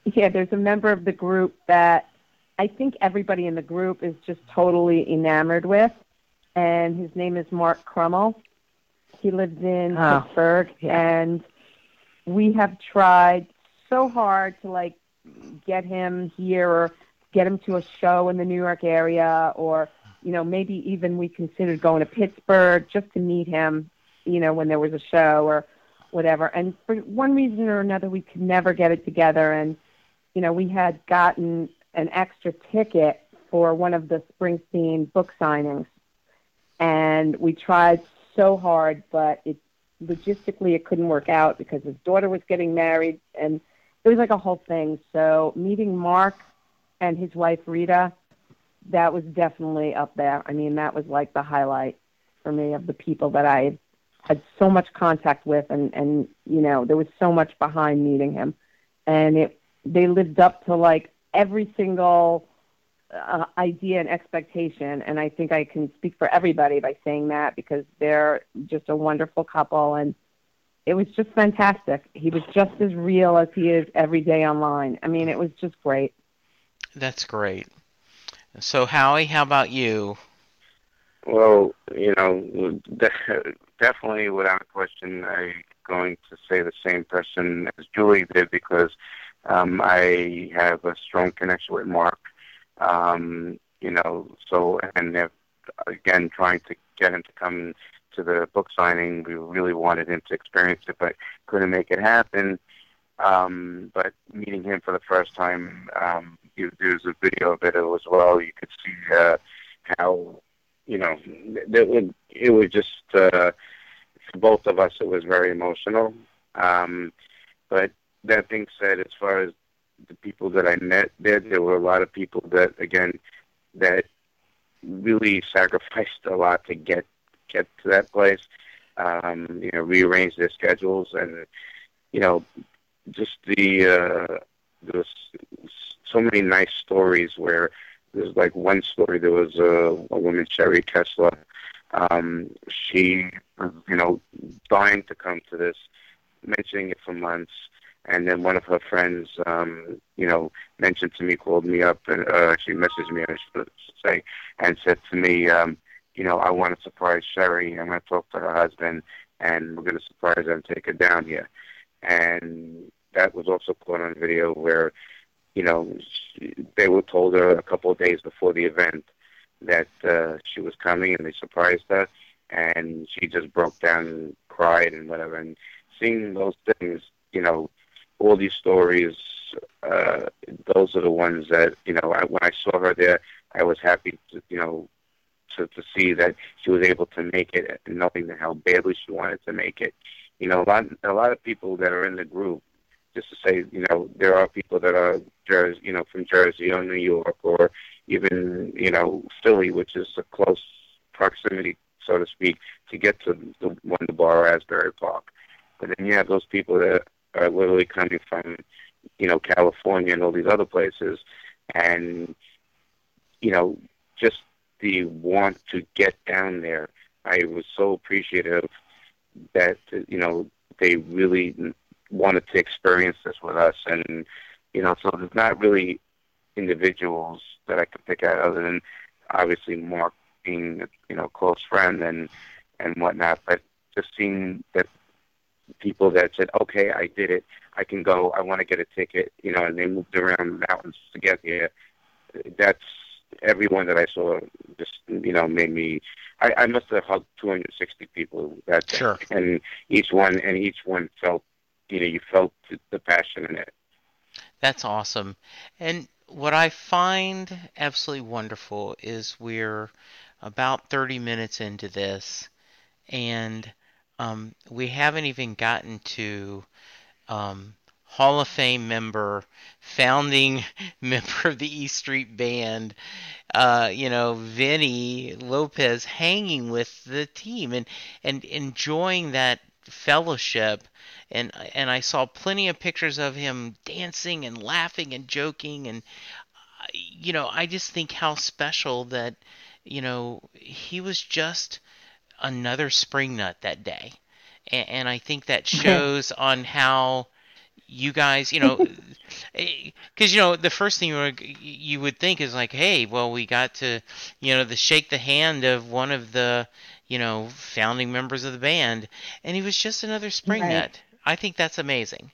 yeah, 0.05 0.29
there's 0.29 0.51
a 0.51 0.57
member 0.57 0.91
of 0.91 1.05
the 1.05 1.11
group 1.11 1.55
that 1.67 2.09
I 2.57 2.67
think 2.67 2.95
everybody 3.01 3.45
in 3.47 3.55
the 3.55 3.61
group 3.61 4.03
is 4.03 4.15
just 4.25 4.41
totally 4.53 5.09
enamored 5.11 5.65
with, 5.65 5.91
and 6.55 6.97
his 6.99 7.15
name 7.15 7.37
is 7.37 7.45
Mark 7.51 7.83
Crummell. 7.85 8.35
He 9.21 9.31
lives 9.31 9.61
in 9.61 9.97
Oh, 9.97 10.21
Pittsburgh, 10.25 10.69
yeah. 10.79 10.99
and 11.21 11.43
we 12.25 12.53
have 12.53 12.77
tried 12.79 13.47
so 13.89 14.07
hard 14.07 14.61
to 14.61 14.69
like 14.69 14.95
get 15.65 15.83
him 15.83 16.31
here 16.37 16.69
or 16.69 16.91
get 17.33 17.45
him 17.45 17.59
to 17.59 17.77
a 17.77 17.83
show 17.99 18.29
in 18.29 18.37
the 18.37 18.45
New 18.45 18.55
York 18.55 18.83
area, 18.83 19.53
or 19.55 19.89
you 20.23 20.31
know 20.31 20.43
maybe 20.43 20.91
even 20.91 21.17
we 21.17 21.29
considered 21.29 21.81
going 21.81 21.99
to 21.99 22.05
Pittsburgh 22.05 22.87
just 22.91 23.11
to 23.13 23.19
meet 23.19 23.47
him, 23.47 23.89
you 24.25 24.39
know 24.39 24.53
when 24.53 24.67
there 24.67 24.79
was 24.79 24.93
a 24.93 24.99
show 24.99 25.45
or 25.45 25.65
whatever. 26.11 26.47
And 26.47 26.73
for 26.85 26.95
one 26.95 27.35
reason 27.35 27.67
or 27.67 27.79
another, 27.79 28.09
we 28.09 28.21
could 28.21 28.41
never 28.41 28.73
get 28.73 28.91
it 28.91 29.05
together. 29.05 29.51
And 29.51 29.77
you 30.33 30.41
know, 30.41 30.53
we 30.53 30.67
had 30.67 31.05
gotten 31.07 31.69
an 31.93 32.09
extra 32.09 32.53
ticket 32.71 33.21
for 33.51 33.73
one 33.73 33.93
of 33.93 34.07
the 34.07 34.21
Springsteen 34.33 35.11
book 35.11 35.33
signings, 35.39 35.87
and 36.79 37.35
we 37.35 37.53
tried 37.53 38.01
so 38.35 38.57
hard, 38.57 39.03
but 39.11 39.41
it 39.45 39.57
logistically 40.03 40.75
it 40.75 40.85
couldn't 40.85 41.09
work 41.09 41.29
out 41.29 41.57
because 41.57 41.83
his 41.83 41.95
daughter 42.05 42.29
was 42.29 42.41
getting 42.47 42.73
married, 42.73 43.19
and 43.39 43.59
it 44.03 44.09
was 44.09 44.17
like 44.17 44.29
a 44.29 44.37
whole 44.37 44.61
thing. 44.67 44.99
So 45.13 45.53
meeting 45.55 45.97
Mark 45.97 46.35
and 47.01 47.17
his 47.17 47.33
wife 47.35 47.59
Rita, 47.65 48.13
that 48.89 49.13
was 49.13 49.23
definitely 49.23 49.93
up 49.93 50.15
there. 50.15 50.43
I 50.45 50.53
mean, 50.53 50.75
that 50.75 50.93
was 50.93 51.05
like 51.05 51.33
the 51.33 51.43
highlight 51.43 51.97
for 52.43 52.51
me 52.51 52.73
of 52.73 52.87
the 52.87 52.93
people 52.93 53.31
that 53.31 53.45
I 53.45 53.77
had 54.21 54.41
so 54.57 54.69
much 54.69 54.87
contact 54.93 55.45
with, 55.45 55.65
and 55.69 55.93
and 55.93 56.27
you 56.45 56.61
know 56.61 56.85
there 56.85 56.97
was 56.97 57.07
so 57.19 57.31
much 57.31 57.57
behind 57.59 58.03
meeting 58.03 58.33
him, 58.33 58.53
and 59.07 59.37
it 59.37 59.59
they 59.85 60.07
lived 60.07 60.39
up 60.39 60.65
to 60.65 60.75
like 60.75 61.11
every 61.33 61.73
single 61.77 62.47
uh, 63.13 63.45
idea 63.57 63.99
and 63.99 64.09
expectation, 64.09 65.01
and 65.01 65.19
I 65.19 65.29
think 65.29 65.51
I 65.51 65.63
can 65.65 65.93
speak 65.95 66.15
for 66.17 66.27
everybody 66.27 66.79
by 66.79 66.97
saying 67.03 67.29
that 67.29 67.55
because 67.55 67.85
they're 67.99 68.41
just 68.65 68.89
a 68.89 68.95
wonderful 68.95 69.43
couple, 69.43 69.95
and 69.95 70.15
it 70.89 70.95
was 70.95 71.07
just 71.15 71.29
fantastic. 71.35 72.03
He 72.15 72.31
was 72.31 72.41
just 72.51 72.71
as 72.79 72.95
real 72.95 73.37
as 73.37 73.47
he 73.53 73.69
is 73.69 73.87
every 73.93 74.21
day 74.21 74.47
online. 74.47 74.97
I 75.03 75.07
mean, 75.07 75.29
it 75.29 75.37
was 75.37 75.51
just 75.61 75.79
great. 75.83 76.15
That's 76.95 77.25
great. 77.25 77.67
So 78.59 78.87
Howie, 78.87 79.25
how 79.25 79.43
about 79.43 79.69
you? 79.69 80.17
Well, 81.27 81.75
you 81.95 82.15
know, 82.17 82.79
definitely 83.77 84.29
without 84.29 84.63
a 84.63 84.65
question, 84.65 85.23
I'm 85.25 85.63
going 85.87 86.17
to 86.31 86.37
say 86.49 86.63
the 86.63 86.71
same 86.83 87.03
person 87.03 87.69
as 87.77 87.85
Julie 87.93 88.25
did 88.33 88.49
because 88.49 88.89
um, 89.45 89.81
I 89.83 90.49
have 90.55 90.83
a 90.85 90.95
strong 91.07 91.31
connection 91.33 91.75
with 91.75 91.85
Mark. 91.85 92.19
Um, 92.79 93.59
you 93.79 93.91
know, 93.91 94.35
so 94.49 94.79
and 94.95 95.15
if, 95.15 95.29
again, 95.85 96.31
trying 96.35 96.61
to 96.61 96.75
get 96.97 97.13
him 97.13 97.21
to 97.21 97.31
come 97.33 97.75
to 98.19 98.23
the 98.23 98.47
book 98.53 98.67
signing, 98.75 99.23
we 99.23 99.33
really 99.33 99.73
wanted 99.73 100.09
him 100.09 100.21
to 100.27 100.33
experience 100.33 100.81
it, 100.87 100.97
but 100.99 101.15
couldn't 101.47 101.69
make 101.69 101.91
it 101.91 101.99
happen. 101.99 102.59
Um, 103.19 103.91
but 103.93 104.13
meeting 104.31 104.63
him 104.63 104.81
for 104.83 104.91
the 104.93 105.01
first 105.07 105.35
time, 105.35 105.89
um, 105.99 106.37
you, 106.55 106.71
there's 106.79 107.05
a 107.05 107.13
video 107.21 107.53
of 107.53 107.63
it 107.63 107.75
as 107.75 108.01
well. 108.09 108.41
You 108.41 108.53
could 108.57 108.69
see 108.83 109.15
uh, 109.15 109.37
how 109.97 110.41
you 110.89 110.97
know, 110.97 111.15
it 111.23 111.87
was, 111.87 112.03
it 112.31 112.49
was 112.49 112.69
just 112.71 112.87
uh, 113.13 113.51
for 114.31 114.37
both 114.37 114.65
of 114.65 114.79
us. 114.79 114.93
It 114.99 115.07
was 115.07 115.23
very 115.23 115.51
emotional. 115.51 116.15
Um, 116.55 117.13
but 117.69 117.91
that 118.23 118.49
being 118.49 118.65
said, 118.79 118.99
as 118.99 119.11
far 119.19 119.39
as 119.41 119.51
the 120.07 120.15
people 120.15 120.49
that 120.49 120.67
I 120.67 120.77
met 120.77 121.11
there, 121.19 121.39
there 121.39 121.61
were 121.61 121.75
a 121.75 121.79
lot 121.91 122.01
of 122.01 122.11
people 122.11 122.43
that, 122.51 122.73
again, 122.79 123.19
that 123.75 124.05
really 124.83 125.43
sacrificed 125.53 126.25
a 126.25 126.35
lot 126.35 126.65
to 126.65 126.73
get 126.73 127.05
get 127.51 127.67
to 127.83 127.89
that 127.89 128.11
place. 128.11 128.41
Um, 128.97 129.59
you 129.61 129.71
know, 129.73 129.81
rearrange 129.81 130.35
their 130.35 130.49
schedules 130.49 131.09
and 131.13 131.45
you 132.11 132.19
know, 132.19 132.43
just 133.11 133.37
the 133.45 133.85
uh, 133.85 134.37
there 134.81 134.99
was 135.01 135.07
so 136.11 136.21
many 136.21 136.41
nice 136.41 136.71
stories 136.79 137.31
where 137.37 137.69
there's 138.13 138.35
like 138.35 138.55
one 138.55 138.81
story. 138.81 139.19
There 139.19 139.31
was 139.31 139.55
a, 139.57 140.05
a 140.11 140.19
woman, 140.19 140.45
Sherry 140.49 140.81
Tesla, 140.81 141.31
Um, 141.91 142.49
she 142.69 143.29
you 143.87 143.95
know, 143.95 144.21
dying 144.69 145.03
to 145.03 145.15
come 145.15 145.41
to 145.49 145.57
this, 145.57 145.77
mentioning 146.45 146.89
it 146.89 146.97
for 147.03 147.13
months. 147.13 147.51
And 148.05 148.27
then 148.27 148.43
one 148.43 148.57
of 148.57 148.63
her 148.65 148.79
friends, 148.79 149.29
um, 149.45 149.99
you 150.15 150.27
know, 150.27 150.51
mentioned 150.79 151.13
to 151.17 151.23
me, 151.23 151.35
called 151.35 151.65
me 151.65 151.81
up, 151.83 151.99
and 152.07 152.27
uh, 152.29 152.55
she 152.63 152.71
messaged 152.73 153.11
me, 153.11 153.23
I 153.27 153.35
should 153.53 153.69
say, 154.05 154.23
and 154.59 154.77
said 154.83 154.99
to 155.11 155.17
me, 155.17 155.49
um, 155.49 155.77
you 156.19 156.25
know, 156.25 156.37
I 156.37 156.51
want 156.51 156.75
to 156.75 156.83
surprise 156.83 157.23
Sherry. 157.33 157.79
I'm 157.79 157.87
going 157.87 158.01
to 158.01 158.05
talk 158.05 158.29
to 158.31 158.39
her 158.39 158.53
husband, 158.53 159.03
and 159.39 159.77
we're 159.77 159.83
going 159.83 159.97
to 159.97 160.05
surprise 160.05 160.45
her 160.47 160.51
and 160.51 160.65
take 160.65 160.85
her 160.87 160.91
down 160.91 161.23
here. 161.23 161.47
And 162.03 162.91
that 163.13 163.33
was 163.33 163.47
also 163.47 163.73
caught 163.73 164.01
on 164.01 164.15
video 164.15 164.51
where, 164.51 164.91
you 165.55 165.63
know, 165.63 165.95
she, 166.33 166.53
they 166.75 166.89
were 166.89 167.03
told 167.03 167.35
her 167.35 167.51
a 167.51 167.63
couple 167.63 167.89
of 167.89 167.99
days 167.99 168.19
before 168.21 168.51
the 168.51 168.65
event 168.65 169.05
that 169.61 169.87
uh, 170.03 170.39
she 170.43 170.59
was 170.59 170.73
coming, 170.75 171.15
and 171.17 171.25
they 171.25 171.31
surprised 171.39 171.85
her, 171.89 172.09
and 172.49 173.07
she 173.09 173.25
just 173.25 173.53
broke 173.53 173.79
down 173.79 174.05
and 174.05 174.35
cried 174.49 174.91
and 174.91 175.07
whatever. 175.07 175.37
And 175.37 175.55
seeing 176.01 176.33
those 176.33 176.55
things, 176.79 177.01
you 177.31 177.41
know, 177.41 177.69
all 178.19 178.35
these 178.35 178.55
stories, 178.55 179.15
uh, 179.83 180.25
those 180.75 180.97
are 180.97 181.01
the 181.01 181.09
ones 181.09 181.47
that 181.49 181.75
you 181.85 181.93
know. 181.93 182.11
I, 182.13 182.25
when 182.25 182.39
I 182.41 182.51
saw 182.61 182.77
her 182.77 182.93
there, 182.93 183.21
I 183.55 183.63
was 183.63 183.77
happy 183.81 184.19
to 184.31 184.43
you 184.49 184.57
know 184.57 184.89
to 185.57 185.67
to 185.67 185.83
see 185.95 186.13
that 186.13 186.35
she 186.63 186.71
was 186.71 186.85
able 186.85 187.05
to 187.07 187.23
make 187.23 187.51
it, 187.53 187.81
knowing 187.87 188.29
how 188.39 188.53
badly 188.53 188.95
she 189.05 189.11
wanted 189.11 189.39
to 189.45 189.53
make 189.53 189.81
it. 189.81 189.93
You 190.39 190.47
know, 190.47 190.63
a 190.63 190.67
lot 190.67 190.85
a 191.03 191.13
lot 191.13 191.31
of 191.31 191.43
people 191.43 191.77
that 191.77 191.91
are 191.91 192.05
in 192.05 192.15
the 192.15 192.25
group. 192.25 192.63
Just 193.15 193.29
to 193.31 193.35
say, 193.43 193.65
you 193.71 193.85
know, 193.89 194.07
there 194.15 194.35
are 194.35 194.47
people 194.47 194.79
that 194.79 194.93
are 194.93 195.19
Jersey, 195.49 195.79
you 195.81 195.91
know, 195.93 196.03
from 196.11 196.25
Jersey 196.25 196.71
or 196.71 196.83
New 196.83 196.93
York 196.93 197.37
or 197.41 197.71
even 198.07 198.71
you 198.75 198.91
know 198.91 199.23
Philly, 199.43 199.71
which 199.71 199.95
is 199.95 200.07
a 200.17 200.23
close 200.23 200.61
proximity, 201.13 201.77
so 202.05 202.17
to 202.17 202.25
speak, 202.25 202.57
to 202.91 202.97
get 202.97 203.19
to 203.21 203.33
the 203.59 203.75
Wonderbar 203.83 204.47
Asbury 204.47 204.93
Park. 204.93 205.25
But 205.79 205.89
then 205.97 206.07
you 206.07 206.13
have 206.13 206.27
those 206.27 206.45
people 206.45 206.79
that 206.79 207.03
are 207.35 207.49
literally 207.49 207.85
coming 207.85 208.19
from, 208.27 208.57
you 209.17 209.27
know, 209.27 209.39
California 209.39 210.13
and 210.13 210.23
all 210.23 210.31
these 210.31 210.47
other 210.47 210.65
places, 210.65 211.19
and 211.73 212.35
you 213.41 213.51
know, 213.51 213.77
just 214.19 214.37
the 214.79 215.05
want 215.05 215.57
to 215.71 215.85
get 215.95 216.15
down 216.25 216.61
there. 216.61 216.89
I 217.25 217.43
was 217.45 217.65
so 217.75 217.93
appreciative 217.93 218.69
that 219.53 219.77
you 220.07 220.17
know 220.17 220.47
they 220.79 220.95
really 220.95 221.55
wanted 222.09 222.47
to 222.47 222.57
experience 222.57 223.17
this 223.23 223.35
with 223.43 223.55
us, 223.55 223.75
and 223.85 224.25
you 224.73 224.81
know, 224.81 224.95
so 225.01 225.11
there's 225.17 225.33
not 225.35 225.59
really 225.59 225.99
individuals 226.55 227.41
that 227.67 227.79
I 227.79 227.85
could 227.85 228.05
pick 228.05 228.23
out 228.23 228.39
other 228.39 228.63
than 228.63 228.81
obviously 229.31 229.75
Mark 229.75 230.13
being 230.43 230.87
you 231.09 231.15
know 231.15 231.27
close 231.29 231.61
friend 231.69 232.01
and 232.01 232.29
and 232.79 232.95
whatnot, 232.97 233.39
but 233.45 233.61
just 233.95 234.09
seeing 234.17 234.63
that 234.73 234.87
people 235.79 236.09
that 236.11 236.31
said, 236.35 236.49
okay, 236.61 236.91
I 236.91 237.07
did 237.07 237.29
it, 237.29 237.43
I 237.75 237.83
can 237.83 238.03
go, 238.03 238.31
I 238.31 238.41
want 238.41 238.59
to 238.59 238.65
get 238.65 238.79
a 238.79 238.85
ticket, 238.95 239.31
you 239.43 239.51
know, 239.51 239.65
and 239.65 239.77
they 239.77 239.85
moved 239.85 240.15
around 240.15 240.63
mountains 240.69 240.95
to 241.13 241.19
get 241.19 241.39
here. 241.43 241.69
That's 242.57 242.79
everyone 243.41 243.87
that 243.87 243.97
I 243.97 244.05
saw 244.13 244.39
just, 244.77 244.91
you 245.07 245.33
know, 245.33 245.47
made 245.47 245.71
me, 245.71 246.01
I, 246.41 246.53
I 246.57 246.65
must 246.67 246.85
have 246.91 247.03
hugged 247.03 247.25
260 247.39 248.07
people 248.13 248.57
that 248.67 248.87
day. 248.89 248.97
Sure. 248.97 249.19
And 249.29 249.61
each 249.89 250.07
one, 250.11 250.39
and 250.39 250.57
each 250.57 250.77
one 250.85 251.09
felt, 251.21 251.43
you 251.89 251.99
know, 251.99 252.05
you 252.05 252.19
felt 252.31 252.53
the, 252.69 252.79
the 252.91 252.99
passion 252.99 253.45
in 253.45 253.55
it. 253.57 253.73
That's 254.61 254.85
awesome. 254.85 255.35
And 255.79 256.07
what 256.27 256.53
I 256.53 256.69
find 256.69 257.69
absolutely 257.77 258.21
wonderful 258.29 258.95
is 259.01 259.39
we're 259.39 259.89
about 260.41 260.89
30 260.89 261.19
minutes 261.19 261.59
into 261.61 261.87
this, 261.89 262.49
and 263.09 263.73
um, 264.19 264.55
we 264.69 264.87
haven't 264.87 265.25
even 265.25 265.55
gotten 265.55 265.99
to 265.99 266.65
um, 267.27 267.75
Hall 268.09 268.41
of 268.41 268.47
Fame 268.47 268.87
member, 268.87 269.43
founding 269.79 270.65
member 271.01 271.49
of 271.49 271.59
the 271.59 271.83
E 271.83 271.87
Street 271.87 272.35
Band, 272.35 272.95
uh, 273.53 273.89
you 273.93 274.09
know, 274.09 274.33
Vini 274.35 275.35
Lopez 275.35 276.05
hanging 276.05 276.69
with 276.71 277.03
the 277.05 277.25
team 277.27 277.73
and, 277.73 277.87
and 278.23 278.43
enjoying 278.45 279.31
that 279.31 279.59
fellowship. 279.83 280.87
And 281.31 281.51
and 281.75 281.89
I 281.89 281.99
saw 282.01 282.25
plenty 282.25 282.67
of 282.67 282.79
pictures 282.79 283.17
of 283.19 283.35
him 283.35 283.75
dancing 283.85 284.45
and 284.45 284.61
laughing 284.61 285.13
and 285.13 285.27
joking. 285.27 285.87
And 285.87 286.03
uh, 286.81 286.85
you 286.93 287.33
know 287.33 287.49
I 287.51 287.65
just 287.67 287.91
think 287.91 288.11
how 288.11 288.35
special 288.35 289.05
that 289.05 289.35
you 289.83 290.01
know 290.01 290.49
he 290.53 291.01
was 291.01 291.21
just 291.21 291.79
another 292.41 292.89
spring 292.89 293.37
nut 293.37 293.57
that 293.61 293.83
day. 293.83 294.13
And, 294.71 294.89
and 294.89 295.09
I 295.09 295.17
think 295.19 295.45
that 295.45 295.67
shows 295.81 296.31
on 296.31 296.63
how 296.63 297.27
you 297.87 298.11
guys, 298.13 298.51
you 298.53 298.59
know, 298.59 298.81
because 299.53 300.33
you 300.33 300.39
know 300.39 300.55
the 300.55 300.69
first 300.69 300.99
thing 300.99 301.09
you 301.09 301.15
would, 301.15 301.41
you 301.41 301.99
would 302.01 302.19
think 302.19 302.39
is 302.41 302.53
like, 302.53 302.71
hey, 302.71 303.05
well, 303.05 303.31
we 303.31 303.45
got 303.45 303.75
to, 303.75 304.01
you 304.39 304.53
know, 304.55 304.63
the 304.63 304.75
shake 304.75 305.09
the 305.09 305.17
hand 305.17 305.63
of 305.63 305.89
one 305.89 306.11
of 306.11 306.31
the, 306.31 306.67
you 307.07 307.17
know, 307.19 307.47
founding 307.49 308.11
members 308.11 308.43
of 308.43 308.53
the 308.53 308.59
band, 308.59 309.07
and 309.43 309.55
he 309.55 309.61
was 309.61 309.77
just 309.77 310.03
another 310.03 310.29
spring 310.29 310.67
Right. 310.67 310.69
nut. 310.69 311.01
I 311.25 311.35
think 311.35 311.55
that's 311.55 311.77
amazing. 311.77 312.31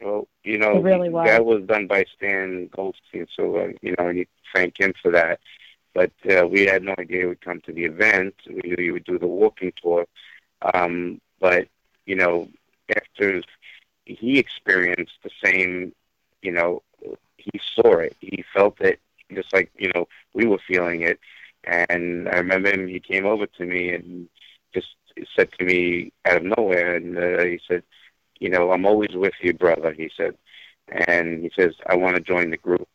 Well, 0.00 0.28
you 0.44 0.58
know, 0.58 0.82
really 0.82 1.08
was. 1.08 1.22
that 1.22 1.44
was 1.44 1.62
done 1.64 1.86
by 1.86 2.04
Stan 2.16 2.68
Goldstein, 2.68 3.26
so 3.34 3.56
uh, 3.56 3.68
you 3.82 3.94
know, 3.98 4.06
I 4.08 4.12
need 4.12 4.24
to 4.24 4.42
thank 4.54 4.78
him 4.80 4.92
for 5.02 5.10
that. 5.12 5.40
But 5.94 6.12
uh, 6.30 6.46
we 6.46 6.66
had 6.66 6.82
no 6.82 6.94
idea 6.98 7.20
he 7.20 7.26
would 7.26 7.40
come 7.40 7.60
to 7.62 7.72
the 7.72 7.84
event. 7.84 8.34
We 8.46 8.60
knew 8.64 8.76
he 8.78 8.90
would 8.90 9.04
do 9.04 9.18
the 9.18 9.26
walking 9.26 9.72
tour, 9.80 10.06
um, 10.74 11.20
but 11.40 11.68
you 12.06 12.16
know, 12.16 12.48
after 12.94 13.42
he 14.04 14.38
experienced 14.38 15.18
the 15.22 15.30
same, 15.44 15.92
you 16.42 16.52
know, 16.52 16.82
he 17.36 17.60
saw 17.74 17.98
it, 17.98 18.16
he 18.20 18.44
felt 18.54 18.80
it, 18.80 19.00
just 19.32 19.52
like 19.52 19.70
you 19.78 19.90
know 19.94 20.06
we 20.34 20.46
were 20.46 20.60
feeling 20.66 21.02
it. 21.02 21.18
And 21.64 22.28
I 22.28 22.36
remember 22.36 22.70
him. 22.70 22.86
He 22.86 23.00
came 23.00 23.26
over 23.26 23.46
to 23.46 23.64
me 23.64 23.92
and 23.92 24.28
just 24.72 24.94
said 25.34 25.50
to 25.58 25.64
me 25.64 26.12
out 26.24 26.36
of 26.36 26.44
nowhere, 26.44 26.94
and 26.94 27.18
uh, 27.18 27.42
he 27.44 27.58
said, 27.66 27.82
you 28.38 28.48
know, 28.50 28.70
I'm 28.72 28.86
always 28.86 29.14
with 29.14 29.34
you, 29.40 29.52
brother, 29.54 29.92
he 29.92 30.10
said. 30.16 30.36
And 30.88 31.42
he 31.42 31.50
says, 31.56 31.74
I 31.86 31.96
want 31.96 32.16
to 32.16 32.22
join 32.22 32.50
the 32.50 32.56
group. 32.56 32.88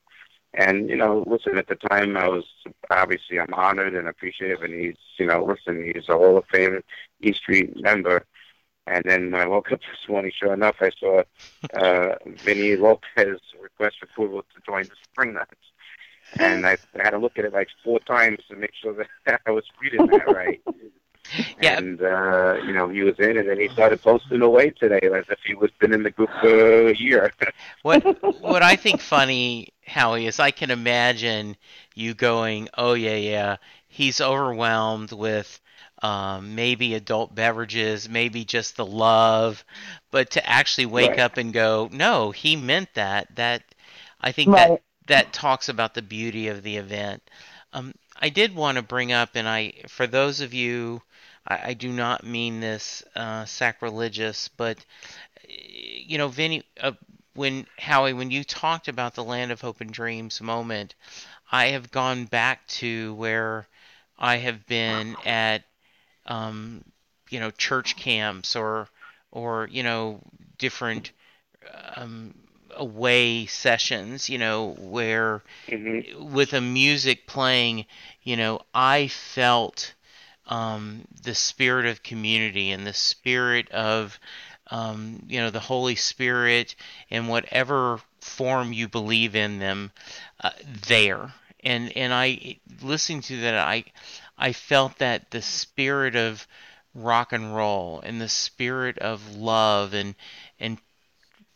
And, 0.53 0.89
you 0.89 0.97
know, 0.97 1.23
listen, 1.27 1.57
at 1.57 1.67
the 1.67 1.75
time 1.75 2.17
I 2.17 2.27
was, 2.27 2.43
obviously 2.89 3.39
I'm 3.39 3.53
honored 3.53 3.95
and 3.95 4.07
appreciative, 4.07 4.61
and 4.63 4.73
he's, 4.73 4.97
you 5.17 5.25
know, 5.25 5.43
listen, 5.45 5.83
he's 5.83 6.09
a 6.09 6.13
Hall 6.13 6.37
of 6.37 6.45
Fame 6.51 6.81
E 7.21 7.33
Street 7.33 7.81
member. 7.81 8.25
And 8.87 9.03
then 9.05 9.31
when 9.31 9.41
I 9.41 9.47
woke 9.47 9.71
up 9.71 9.79
this 9.79 10.09
morning, 10.09 10.31
sure 10.37 10.53
enough, 10.53 10.75
I 10.81 10.91
saw 10.99 11.23
uh, 11.75 12.15
Vini 12.25 12.75
Lopez 12.75 13.39
request 13.61 13.97
approval 14.01 14.41
to 14.41 14.61
join 14.65 14.83
the 14.83 14.95
Spring 15.03 15.33
Nuts. 15.33 15.55
And 16.39 16.65
I, 16.65 16.77
I 16.95 17.03
had 17.03 17.11
to 17.11 17.17
look 17.17 17.37
at 17.37 17.45
it 17.45 17.53
like 17.53 17.67
four 17.83 17.99
times 17.99 18.39
to 18.49 18.55
make 18.55 18.71
sure 18.81 19.05
that 19.25 19.41
I 19.45 19.51
was 19.51 19.65
reading 19.81 20.07
that 20.07 20.27
right. 20.27 20.61
Yeah. 21.61 21.77
And 21.77 22.01
uh, 22.01 22.57
you 22.65 22.73
know, 22.73 22.89
he 22.89 23.03
was 23.03 23.17
in, 23.19 23.37
and 23.37 23.47
then 23.47 23.57
he 23.59 23.69
started 23.69 24.01
posting 24.01 24.41
away 24.41 24.71
today 24.71 24.99
as 25.03 25.23
if 25.29 25.39
he 25.45 25.53
was 25.53 25.71
been 25.79 25.93
in 25.93 26.03
the 26.03 26.11
group 26.11 26.29
for 26.41 26.89
a 26.89 26.95
year. 26.95 27.31
What 27.83 28.01
what 28.41 28.61
I 28.63 28.75
think 28.75 28.99
funny, 28.99 29.69
Howie, 29.85 30.25
is 30.25 30.39
I 30.39 30.51
can 30.51 30.71
imagine 30.71 31.55
you 31.95 32.13
going, 32.15 32.67
"Oh 32.77 32.93
yeah, 32.93 33.15
yeah, 33.15 33.57
he's 33.87 34.19
overwhelmed 34.19 35.13
with 35.13 35.61
um, 36.01 36.55
maybe 36.55 36.93
adult 36.95 37.33
beverages, 37.35 38.09
maybe 38.09 38.43
just 38.45 38.75
the 38.77 38.85
love," 38.85 39.63
but 40.11 40.31
to 40.31 40.49
actually 40.49 40.85
wake 40.87 41.17
Right. 41.17 41.19
up 41.19 41.37
and 41.37 41.53
go, 41.53 41.89
"No, 41.91 42.31
he 42.31 42.55
meant 42.55 42.93
that." 42.95 43.35
That 43.35 43.63
I 44.21 44.31
think 44.31 44.53
Right. 44.53 44.55
that 44.55 44.81
that 45.07 45.33
talks 45.33 45.69
about 45.69 45.93
the 45.93 46.01
beauty 46.01 46.47
of 46.47 46.63
the 46.63 46.77
event. 46.77 47.23
Um, 47.73 47.93
I 48.19 48.29
did 48.29 48.55
want 48.55 48.77
to 48.77 48.81
bring 48.83 49.11
up, 49.11 49.31
and 49.35 49.47
I 49.47 49.73
for 49.87 50.07
those 50.07 50.41
of 50.41 50.53
you, 50.53 51.01
I, 51.47 51.69
I 51.69 51.73
do 51.73 51.91
not 51.91 52.23
mean 52.25 52.59
this 52.59 53.03
uh, 53.15 53.45
sacrilegious, 53.45 54.47
but 54.49 54.85
you 55.47 56.17
know, 56.17 56.27
Vinny, 56.27 56.63
uh, 56.79 56.91
when 57.33 57.65
Howie, 57.77 58.13
when 58.13 58.31
you 58.31 58.43
talked 58.43 58.87
about 58.87 59.15
the 59.15 59.23
Land 59.23 59.51
of 59.51 59.61
Hope 59.61 59.81
and 59.81 59.91
Dreams 59.91 60.41
moment, 60.41 60.95
I 61.51 61.67
have 61.67 61.91
gone 61.91 62.25
back 62.25 62.67
to 62.79 63.13
where 63.15 63.67
I 64.17 64.37
have 64.37 64.65
been 64.67 65.17
at, 65.25 65.63
um, 66.25 66.83
you 67.29 67.39
know, 67.39 67.51
church 67.51 67.95
camps 67.95 68.55
or, 68.55 68.87
or 69.31 69.67
you 69.71 69.83
know, 69.83 70.19
different 70.57 71.11
um, 71.95 72.33
away 72.75 73.45
sessions, 73.45 74.29
you 74.29 74.37
know, 74.37 74.75
where 74.79 75.41
mm-hmm. 75.67 76.33
with 76.33 76.53
a 76.53 76.61
music 76.61 77.27
playing, 77.27 77.85
you 78.23 78.37
know, 78.37 78.61
I 78.73 79.07
felt 79.07 79.93
um, 80.47 81.05
the 81.23 81.35
spirit 81.35 81.85
of 81.85 82.03
community 82.03 82.71
and 82.71 82.85
the 82.85 82.93
spirit 82.93 83.69
of, 83.71 84.19
um, 84.69 85.23
you 85.27 85.39
know, 85.39 85.49
the 85.49 85.59
Holy 85.59 85.95
Spirit 85.95 86.75
in 87.09 87.27
whatever 87.27 87.99
form 88.19 88.73
you 88.73 88.87
believe 88.87 89.35
in 89.35 89.59
them 89.59 89.91
uh, 90.41 90.51
there. 90.87 91.33
And 91.63 91.95
and 91.95 92.13
I 92.13 92.59
listening 92.81 93.21
to 93.23 93.41
that, 93.41 93.55
I 93.55 93.85
I 94.37 94.53
felt 94.53 94.97
that 94.97 95.31
the 95.31 95.41
spirit 95.41 96.15
of 96.15 96.47
rock 96.93 97.31
and 97.31 97.55
roll 97.55 98.01
and 98.01 98.19
the 98.19 98.29
spirit 98.29 98.97
of 98.99 99.35
love 99.35 99.93
and 99.93 100.15
and 100.59 100.77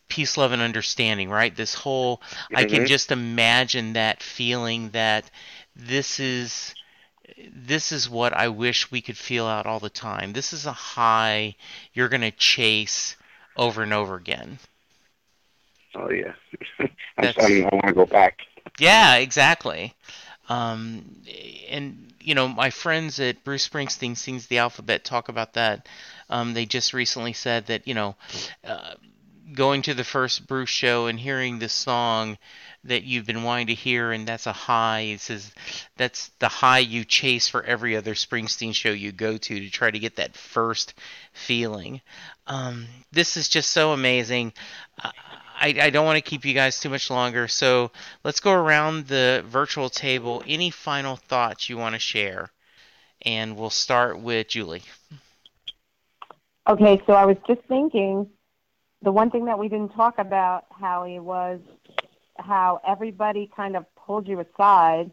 peace, 0.08 0.36
love, 0.36 0.52
and 0.52 0.62
understanding, 0.62 1.28
right? 1.28 1.54
This 1.54 1.74
whole, 1.74 2.18
mm-hmm. 2.18 2.56
I 2.56 2.64
can 2.64 2.78
mm-hmm. 2.78 2.86
just 2.86 3.10
imagine 3.10 3.94
that 3.94 4.22
feeling 4.22 4.90
that 4.90 5.30
this 5.74 6.20
is 6.20 6.74
this 7.52 7.92
is 7.92 8.08
what 8.08 8.32
I 8.32 8.48
wish 8.48 8.90
we 8.90 9.00
could 9.00 9.18
feel 9.18 9.46
out 9.46 9.66
all 9.66 9.80
the 9.80 9.90
time. 9.90 10.32
This 10.32 10.52
is 10.52 10.64
a 10.64 10.72
high 10.72 11.56
you're 11.92 12.08
going 12.08 12.20
to 12.20 12.30
chase 12.30 13.16
over 13.56 13.82
and 13.82 13.92
over 13.92 14.14
again. 14.14 14.58
Oh 15.94 16.10
yeah, 16.10 16.34
I, 17.18 17.34
I 17.38 17.68
want 17.72 17.86
to 17.86 17.92
go 17.92 18.06
back. 18.06 18.40
Yeah, 18.78 19.16
exactly. 19.16 19.94
Um, 20.48 21.22
and 21.70 22.12
you 22.20 22.34
know, 22.34 22.48
my 22.48 22.70
friends 22.70 23.20
at 23.20 23.44
Bruce 23.44 23.68
Springsteen 23.68 24.16
Sings 24.16 24.46
the 24.46 24.58
Alphabet 24.58 25.04
talk 25.04 25.28
about 25.28 25.54
that. 25.54 25.88
Um, 26.28 26.54
they 26.54 26.66
just 26.66 26.92
recently 26.92 27.32
said 27.32 27.66
that 27.66 27.86
you 27.88 27.94
know, 27.94 28.16
uh, 28.64 28.94
going 29.54 29.82
to 29.82 29.94
the 29.94 30.04
first 30.04 30.46
Bruce 30.46 30.68
show 30.70 31.06
and 31.06 31.18
hearing 31.18 31.58
the 31.58 31.68
song 31.68 32.36
that 32.84 33.04
you've 33.04 33.26
been 33.26 33.42
wanting 33.42 33.68
to 33.68 33.74
hear, 33.74 34.12
and 34.12 34.26
that's 34.26 34.46
a 34.46 34.52
high. 34.52 35.00
It 35.00 35.20
says 35.20 35.52
that's 35.96 36.28
the 36.38 36.48
high 36.48 36.78
you 36.80 37.04
chase 37.04 37.48
for 37.48 37.62
every 37.64 37.96
other 37.96 38.14
Springsteen 38.14 38.74
show 38.74 38.90
you 38.90 39.12
go 39.12 39.36
to 39.36 39.60
to 39.60 39.70
try 39.70 39.90
to 39.90 39.98
get 39.98 40.16
that 40.16 40.36
first 40.36 40.94
feeling. 41.32 42.00
Um, 42.46 42.86
this 43.12 43.36
is 43.36 43.48
just 43.48 43.70
so 43.70 43.92
amazing. 43.92 44.52
I, 45.00 45.10
I 45.58 45.90
don't 45.90 46.04
want 46.04 46.16
to 46.16 46.22
keep 46.22 46.44
you 46.44 46.54
guys 46.54 46.78
too 46.78 46.90
much 46.90 47.10
longer, 47.10 47.48
so 47.48 47.90
let's 48.24 48.40
go 48.40 48.52
around 48.52 49.06
the 49.06 49.44
virtual 49.46 49.88
table. 49.88 50.42
Any 50.46 50.70
final 50.70 51.16
thoughts 51.16 51.68
you 51.68 51.76
want 51.76 51.94
to 51.94 51.98
share? 51.98 52.50
And 53.22 53.56
we'll 53.56 53.70
start 53.70 54.20
with 54.20 54.48
Julie. 54.48 54.82
Okay, 56.68 57.02
so 57.06 57.14
I 57.14 57.24
was 57.24 57.36
just 57.46 57.62
thinking 57.68 58.28
the 59.02 59.12
one 59.12 59.30
thing 59.30 59.46
that 59.46 59.58
we 59.58 59.68
didn't 59.68 59.94
talk 59.94 60.18
about, 60.18 60.66
Howie, 60.70 61.20
was 61.20 61.60
how 62.38 62.80
everybody 62.86 63.50
kind 63.54 63.76
of 63.76 63.86
pulled 63.94 64.28
you 64.28 64.40
aside 64.40 65.10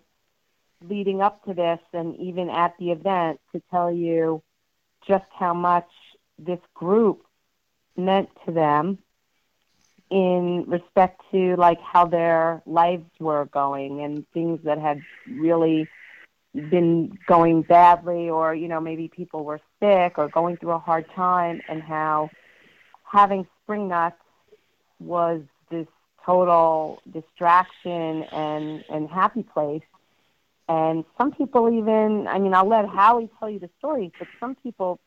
leading 0.88 1.22
up 1.22 1.44
to 1.46 1.54
this 1.54 1.80
and 1.94 2.16
even 2.18 2.50
at 2.50 2.74
the 2.80 2.92
event 2.92 3.40
to 3.54 3.62
tell 3.72 3.92
you 3.92 4.44
just 5.08 5.26
how 5.38 5.54
much 5.54 5.88
this 6.38 6.60
group 6.74 7.26
meant 7.96 8.30
to 8.46 8.52
them 8.52 8.98
in 10.14 10.64
respect 10.68 11.20
to 11.32 11.56
like 11.56 11.82
how 11.82 12.06
their 12.06 12.62
lives 12.68 13.10
were 13.20 13.46
going 13.46 14.02
and 14.04 14.30
things 14.32 14.60
that 14.64 14.78
had 14.78 15.02
really 15.28 15.88
been 16.70 17.18
going 17.26 17.64
badly 17.64 18.30
or 18.30 18.54
you 18.54 18.68
know 18.68 18.80
maybe 18.80 19.08
people 19.08 19.44
were 19.44 19.60
sick 19.82 20.20
or 20.20 20.28
going 20.28 20.56
through 20.58 20.70
a 20.70 20.78
hard 20.78 21.04
time 21.16 21.60
and 21.68 21.82
how 21.82 22.30
having 23.12 23.48
spring 23.64 23.88
nuts 23.88 24.22
was 25.00 25.42
this 25.72 25.88
total 26.24 27.02
distraction 27.12 28.24
and 28.32 28.84
and 28.90 29.10
happy 29.10 29.42
place. 29.42 29.82
And 30.70 31.04
some 31.18 31.32
people 31.32 31.70
even, 31.70 32.28
I 32.28 32.40
mean, 32.40 32.54
I'll 32.54 32.68
let 32.68 32.88
Howie 32.88 33.30
tell 33.38 33.50
you 33.50 33.60
the 33.60 33.70
stories, 33.80 34.12
but 34.18 34.28
some 34.40 34.56
people 34.56 35.00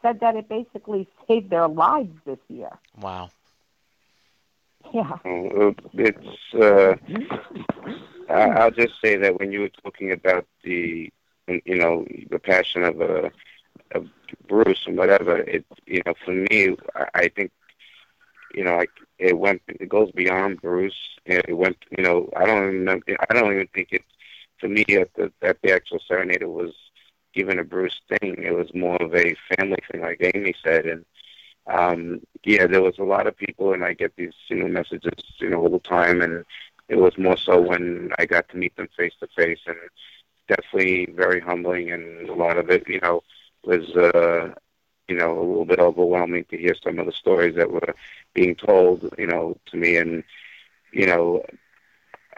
said 0.00 0.20
that 0.20 0.34
it 0.34 0.48
basically 0.48 1.06
saved 1.28 1.50
their 1.50 1.68
lives 1.68 2.16
this 2.24 2.40
year. 2.48 2.70
Wow. 3.00 3.30
Yeah. 4.90 5.16
It's. 5.94 6.54
Uh, 6.54 6.94
I'll 8.28 8.70
just 8.70 8.94
say 9.02 9.16
that 9.16 9.38
when 9.38 9.52
you 9.52 9.60
were 9.60 9.70
talking 9.82 10.12
about 10.12 10.46
the, 10.62 11.10
you 11.46 11.76
know, 11.76 12.06
the 12.30 12.38
passion 12.38 12.82
of 12.82 13.00
a, 13.00 13.26
uh, 13.26 13.28
of 13.94 14.08
Bruce 14.48 14.84
and 14.86 14.96
whatever, 14.96 15.38
it, 15.38 15.64
you 15.86 16.02
know, 16.06 16.14
for 16.24 16.32
me, 16.32 16.76
I 17.14 17.28
think 17.28 17.50
you 18.54 18.64
know, 18.64 18.76
like 18.76 18.90
it 19.18 19.38
went, 19.38 19.62
it 19.66 19.88
goes 19.88 20.10
beyond 20.12 20.60
Bruce. 20.60 20.96
It 21.24 21.56
went, 21.56 21.76
you 21.96 22.02
know, 22.02 22.28
I 22.36 22.46
don't 22.46 22.74
even, 22.74 23.02
I 23.28 23.34
don't 23.34 23.52
even 23.52 23.68
think 23.74 23.88
it. 23.92 24.02
To 24.60 24.68
me, 24.68 24.84
at 24.90 25.12
the 25.14 25.32
at 25.42 25.60
the 25.62 25.72
actual 25.72 25.98
serenade, 26.06 26.42
it 26.42 26.48
was 26.48 26.72
even 27.34 27.58
a 27.58 27.64
Bruce 27.64 28.00
thing. 28.08 28.36
It 28.38 28.54
was 28.54 28.72
more 28.74 28.96
of 29.02 29.14
a 29.14 29.34
family 29.56 29.78
thing, 29.90 30.02
like 30.02 30.20
Amy 30.34 30.54
said, 30.62 30.86
and 30.86 31.04
um, 31.66 32.20
yeah, 32.44 32.66
there 32.66 32.82
was 32.82 32.98
a 32.98 33.04
lot 33.04 33.26
of 33.26 33.36
people, 33.36 33.72
and 33.72 33.84
I 33.84 33.92
get 33.94 34.14
these, 34.16 34.32
you 34.48 34.56
know, 34.56 34.68
messages, 34.68 35.12
you 35.38 35.50
know, 35.50 35.58
all 35.60 35.70
the 35.70 35.78
time, 35.78 36.20
and 36.22 36.44
it 36.88 36.96
was 36.96 37.16
more 37.18 37.36
so 37.36 37.60
when 37.60 38.10
I 38.18 38.26
got 38.26 38.48
to 38.50 38.56
meet 38.56 38.76
them 38.76 38.88
face 38.96 39.14
to 39.20 39.26
face, 39.36 39.60
and 39.66 39.76
it's 39.84 40.60
definitely 40.62 41.12
very 41.14 41.40
humbling, 41.40 41.90
and 41.92 42.28
a 42.28 42.34
lot 42.34 42.58
of 42.58 42.70
it, 42.70 42.88
you 42.88 43.00
know, 43.00 43.22
was 43.64 43.88
uh, 43.96 44.54
you 45.08 45.16
know, 45.16 45.38
a 45.38 45.40
little 45.40 45.64
bit 45.64 45.78
overwhelming 45.80 46.44
to 46.50 46.56
hear 46.56 46.74
some 46.82 46.98
of 46.98 47.06
the 47.06 47.12
stories 47.12 47.54
that 47.56 47.70
were 47.70 47.94
being 48.34 48.54
told, 48.54 49.12
you 49.18 49.26
know, 49.26 49.56
to 49.66 49.76
me. 49.76 49.96
And, 49.96 50.22
you 50.92 51.06
know, 51.06 51.42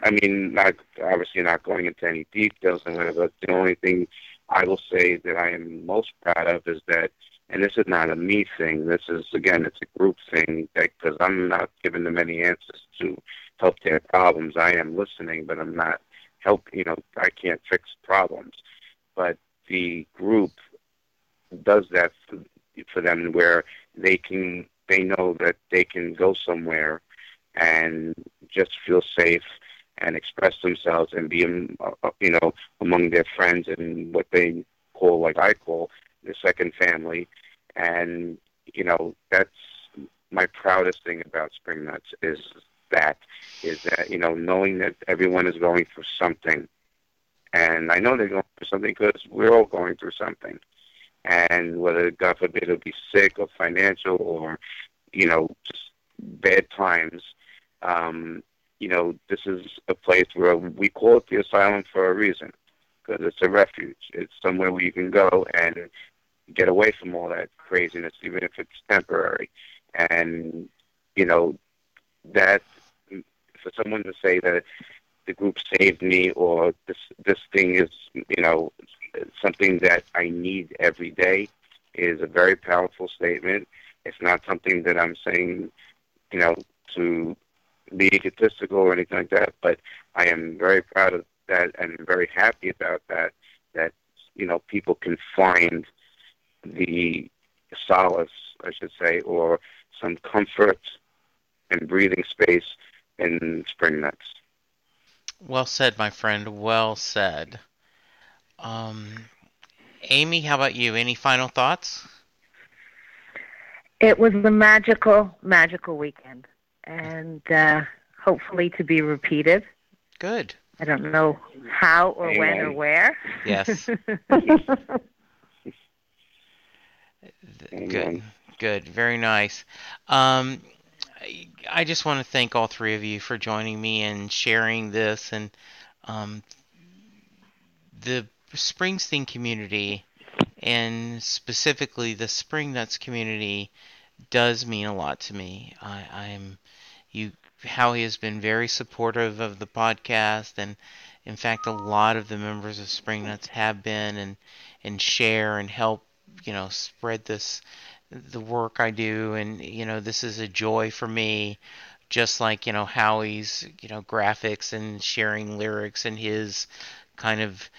I 0.03 0.11
mean, 0.11 0.53
not 0.55 0.75
obviously 1.03 1.43
not 1.43 1.63
going 1.63 1.87
into 1.87 2.07
any 2.09 2.27
details 2.33 2.83
and 2.87 2.97
whatever, 2.97 3.23
but 3.29 3.33
the 3.41 3.53
only 3.53 3.75
thing 3.77 4.07
I 4.49 4.65
will 4.65 4.81
say 4.91 5.17
that 5.17 5.37
I 5.37 5.51
am 5.53 5.87
most 5.87 6.13
proud 6.23 6.47
of 6.47 6.63
is 6.67 6.81
that, 6.89 7.11
and 7.51 7.63
this 7.63 7.75
is 7.77 7.85
not 7.87 8.11
a 8.11 8.17
me 8.17 8.47
thing, 8.59 8.87
this 8.87 9.03
is, 9.09 9.25
again, 9.35 9.67
it's 9.67 9.79
a 9.83 9.99
group 9.99 10.17
thing, 10.33 10.69
because 10.75 11.17
I'm 11.21 11.49
not 11.49 11.71
giving 11.83 12.05
them 12.05 12.19
any 12.19 12.43
answers 12.43 12.87
to 13.01 13.21
help 13.59 13.77
their 13.85 14.01
problems. 14.01 14.55
I 14.57 14.73
am 14.77 14.97
listening, 14.97 15.45
but 15.45 15.59
I'm 15.59 15.77
not 15.77 16.01
help, 16.39 16.69
you 16.73 16.85
know, 16.85 16.97
I 17.17 17.31
can't 17.31 17.61
fix 17.69 17.91
problems. 18.03 18.55
But 19.15 19.39
the 19.69 20.07
group 20.15 20.53
does 21.63 21.87
that 21.91 22.13
for, 22.93 23.01
them 23.01 23.33
where 23.33 23.65
they 23.97 24.17
can 24.17 24.67
they 24.89 25.03
know 25.03 25.37
that 25.41 25.57
they 25.71 25.85
can 25.85 26.13
go 26.15 26.35
somewhere 26.35 27.01
and 27.55 28.15
just 28.49 28.73
feel 28.87 29.01
safe 29.17 29.45
and 29.99 30.17
express 30.17 30.55
themselves 30.63 31.13
and 31.13 31.31
be 31.31 31.45
uh, 31.81 31.91
uh, 32.03 32.11
you 32.21 32.31
know 32.31 32.53
among 32.81 33.11
their 33.11 33.25
friends 33.37 33.69
and 33.69 34.13
what 34.13 34.27
they 34.33 34.65
call 34.95 35.21
like 35.21 35.39
I 35.39 35.55
call 35.55 35.91
the 36.25 36.35
second 36.45 36.73
family 36.75 37.29
and 37.77 38.39
you 38.73 38.85
know 38.85 39.15
that's 39.31 39.51
my 40.31 40.47
proudest 40.47 41.03
thing 41.05 41.23
about 41.25 41.53
spring 41.53 41.85
nuts 41.85 42.15
is 42.23 42.39
that 42.91 43.19
is 43.63 43.79
that 43.83 44.11
you 44.11 44.19
know 44.19 44.35
knowing 44.35 44.79
that 44.79 44.95
everyone 45.09 45.47
is 45.47 45.57
going 45.59 45.87
through 45.95 46.05
something 46.19 46.69
and 47.53 47.93
I 47.93 47.99
know 48.01 48.17
they're 48.17 48.29
going 48.29 48.43
through 48.59 48.67
something 48.69 48.95
because 48.99 49.21
we're 49.31 49.53
all 49.53 49.65
going 49.65 49.97
through 49.97 50.13
something 50.13 50.59
and 51.25 51.81
whether 51.81 52.11
God 52.11 52.39
forbid 52.39 52.65
it'll 52.65 52.77
be 52.79 52.95
sick 53.15 53.39
or 53.39 53.49
financial 53.57 54.17
or 54.21 54.59
you 55.13 55.27
know 55.27 55.49
just 55.65 55.91
bad 56.19 56.67
times. 56.71 57.23
Um, 57.83 58.43
you 58.81 58.89
know, 58.89 59.15
this 59.29 59.41
is 59.47 59.63
a 59.89 59.95
place 59.95 60.27
where 60.35 60.57
we 60.57 60.89
call 60.89 61.19
it 61.19 61.25
the 61.31 61.41
asylum 61.41 61.85
for 61.93 62.11
a 62.11 62.15
reason 62.15 62.53
because 63.07 63.25
it's 63.25 63.43
a 63.43 63.49
refuge. 63.49 63.97
It's 64.13 64.33
somewhere 64.43 64.73
where 64.73 64.83
you 64.83 64.93
can 64.93 65.11
go 65.11 65.47
and 65.55 65.89
get 66.53 66.69
away 66.69 66.93
from 66.93 67.15
all 67.15 67.29
that 67.29 67.49
craziness, 67.57 68.13
even 68.23 68.43
if 68.43 68.53
it's 68.59 68.83
temporary. 68.89 69.51
And 69.95 70.69
you 71.17 71.25
know 71.25 71.57
that 72.33 72.63
for 73.63 73.71
someone 73.81 74.03
to 74.05 74.13
say 74.23 74.41
that 74.41 74.65
the 75.27 75.33
group 75.33 75.57
saved 75.79 76.03
me 76.03 76.31
or 76.31 76.75
this 76.87 76.97
this 77.25 77.39
thing 77.53 77.77
is 77.77 77.91
you 78.15 78.43
know 78.43 78.73
something 79.41 79.79
that 79.79 80.05
I 80.15 80.29
need 80.29 80.77
every 80.81 81.11
day 81.11 81.49
is 81.95 82.21
a 82.21 82.27
very 82.27 82.57
powerful 82.57 83.09
statement. 83.09 83.69
It's 84.05 84.21
not 84.21 84.43
something 84.47 84.83
that 84.83 84.99
I'm 84.99 85.17
saying, 85.25 85.71
you 86.33 86.39
know, 86.39 86.55
to 86.97 87.37
be 87.97 88.07
egotistical 88.07 88.79
or 88.79 88.93
anything 88.93 89.19
like 89.19 89.31
that, 89.31 89.55
but 89.63 89.79
I 90.15 90.27
am 90.27 90.59
very 90.59 90.83
proud 90.83 91.15
of 91.15 91.25
that 91.49 91.75
and 91.79 91.97
very 92.01 92.29
happy 92.35 92.71
about 92.71 93.03
that, 93.09 93.33
that, 93.75 93.93
you 94.35 94.47
know, 94.47 94.61
people 94.67 94.95
can 94.95 95.17
find 95.37 95.87
the 96.65 97.31
solace, 97.87 98.31
I 98.63 98.71
should 98.73 98.91
say, 99.03 99.21
or 99.21 99.61
some 100.01 100.17
comfort 100.17 100.81
and 101.71 101.89
breathing 101.89 102.25
space 102.29 102.65
in 103.19 103.65
spring 103.69 104.01
nuts. 104.01 104.27
Well 105.47 105.67
said, 105.67 105.99
my 105.99 106.11
friend. 106.11 106.59
Well 106.59 106.97
said. 106.97 107.61
Um, 108.59 109.27
Amy, 110.05 110.41
how 110.43 110.55
about 110.57 110.75
you? 110.75 110.95
Any 110.95 111.15
final 111.15 111.49
thoughts? 111.49 112.07
It 114.01 114.19
was 114.19 114.35
a 114.35 114.51
magical, 114.51 115.37
magical 115.43 115.97
weekend. 115.97 116.47
and 116.85 117.43
uh, 117.51 117.83
hopefully 118.23 118.71
to 118.71 118.85
be 118.85 119.01
repeated. 119.01 119.65
Good. 120.19 120.55
I 120.81 120.85
don't 120.85 121.11
know 121.13 121.39
how 121.69 122.11
or 122.11 122.37
when 122.37 122.59
or 122.61 122.73
where. 122.73 123.17
Yes. 123.47 123.89
Amen. 127.73 127.89
Good. 127.89 128.23
Good. 128.59 128.89
Very 128.89 129.19
nice. 129.19 129.65
Um, 130.09 130.61
I- 131.21 131.49
I 131.71 131.85
just 131.85 132.05
want 132.05 132.25
to 132.25 132.31
thank 132.31 132.55
all 132.55 132.67
three 132.67 132.95
of 132.95 133.03
you 133.05 133.21
for 133.21 133.39
joining 133.39 133.81
me 133.81 134.03
and 134.03 134.31
sharing 134.31 134.91
this 134.91 135.33
and 135.33 135.51
um, 136.05 136.43
the 138.03 138.27
Springsteen 138.53 139.27
community 139.27 140.05
and 140.63 141.23
specifically 141.23 142.15
the 142.15 142.29
Spring 142.29 142.73
Nuts 142.73 142.99
community 142.99 143.71
does 144.31 144.67
mean 144.67 144.87
a 144.87 144.95
lot 144.95 145.21
to 145.21 145.35
me. 145.35 145.75
I, 145.81 146.05
I'm 146.13 146.59
you 147.11 147.33
Howie 147.65 148.03
has 148.03 148.17
been 148.19 148.41
very 148.41 148.69
supportive 148.69 149.41
of 149.41 149.59
the 149.59 149.67
podcast 149.67 150.55
and 150.59 150.77
in 151.25 151.37
fact 151.37 151.67
a 151.67 151.73
lot 151.73 152.17
of 152.17 152.29
the 152.29 152.37
members 152.37 152.79
of 152.79 152.89
Spring 152.89 153.25
Nuts 153.25 153.47
have 153.49 153.83
been 153.83 154.17
and 154.17 154.37
and 154.83 155.01
share 155.01 155.59
and 155.59 155.71
help 155.71 156.04
you 156.45 156.53
know 156.53 156.69
spread 156.69 157.25
this 157.25 157.61
the 158.11 158.41
work 158.41 158.81
I 158.81 158.91
do 158.91 159.35
and 159.35 159.65
you 159.65 159.87
know 159.87 160.01
this 160.01 160.25
is 160.25 160.39
a 160.39 160.49
joy 160.49 160.91
for 160.91 161.09
me 161.09 161.59
just 162.11 162.41
like 162.41 162.67
you 162.67 162.73
know 162.73 162.85
Howie's 162.85 163.67
you 163.81 163.89
know 163.89 164.03
graphics 164.03 164.73
and 164.73 165.03
sharing 165.03 165.59
lyrics 165.59 166.05
and 166.05 166.19
his 166.19 166.67
kind 167.17 167.41
of 167.41 167.71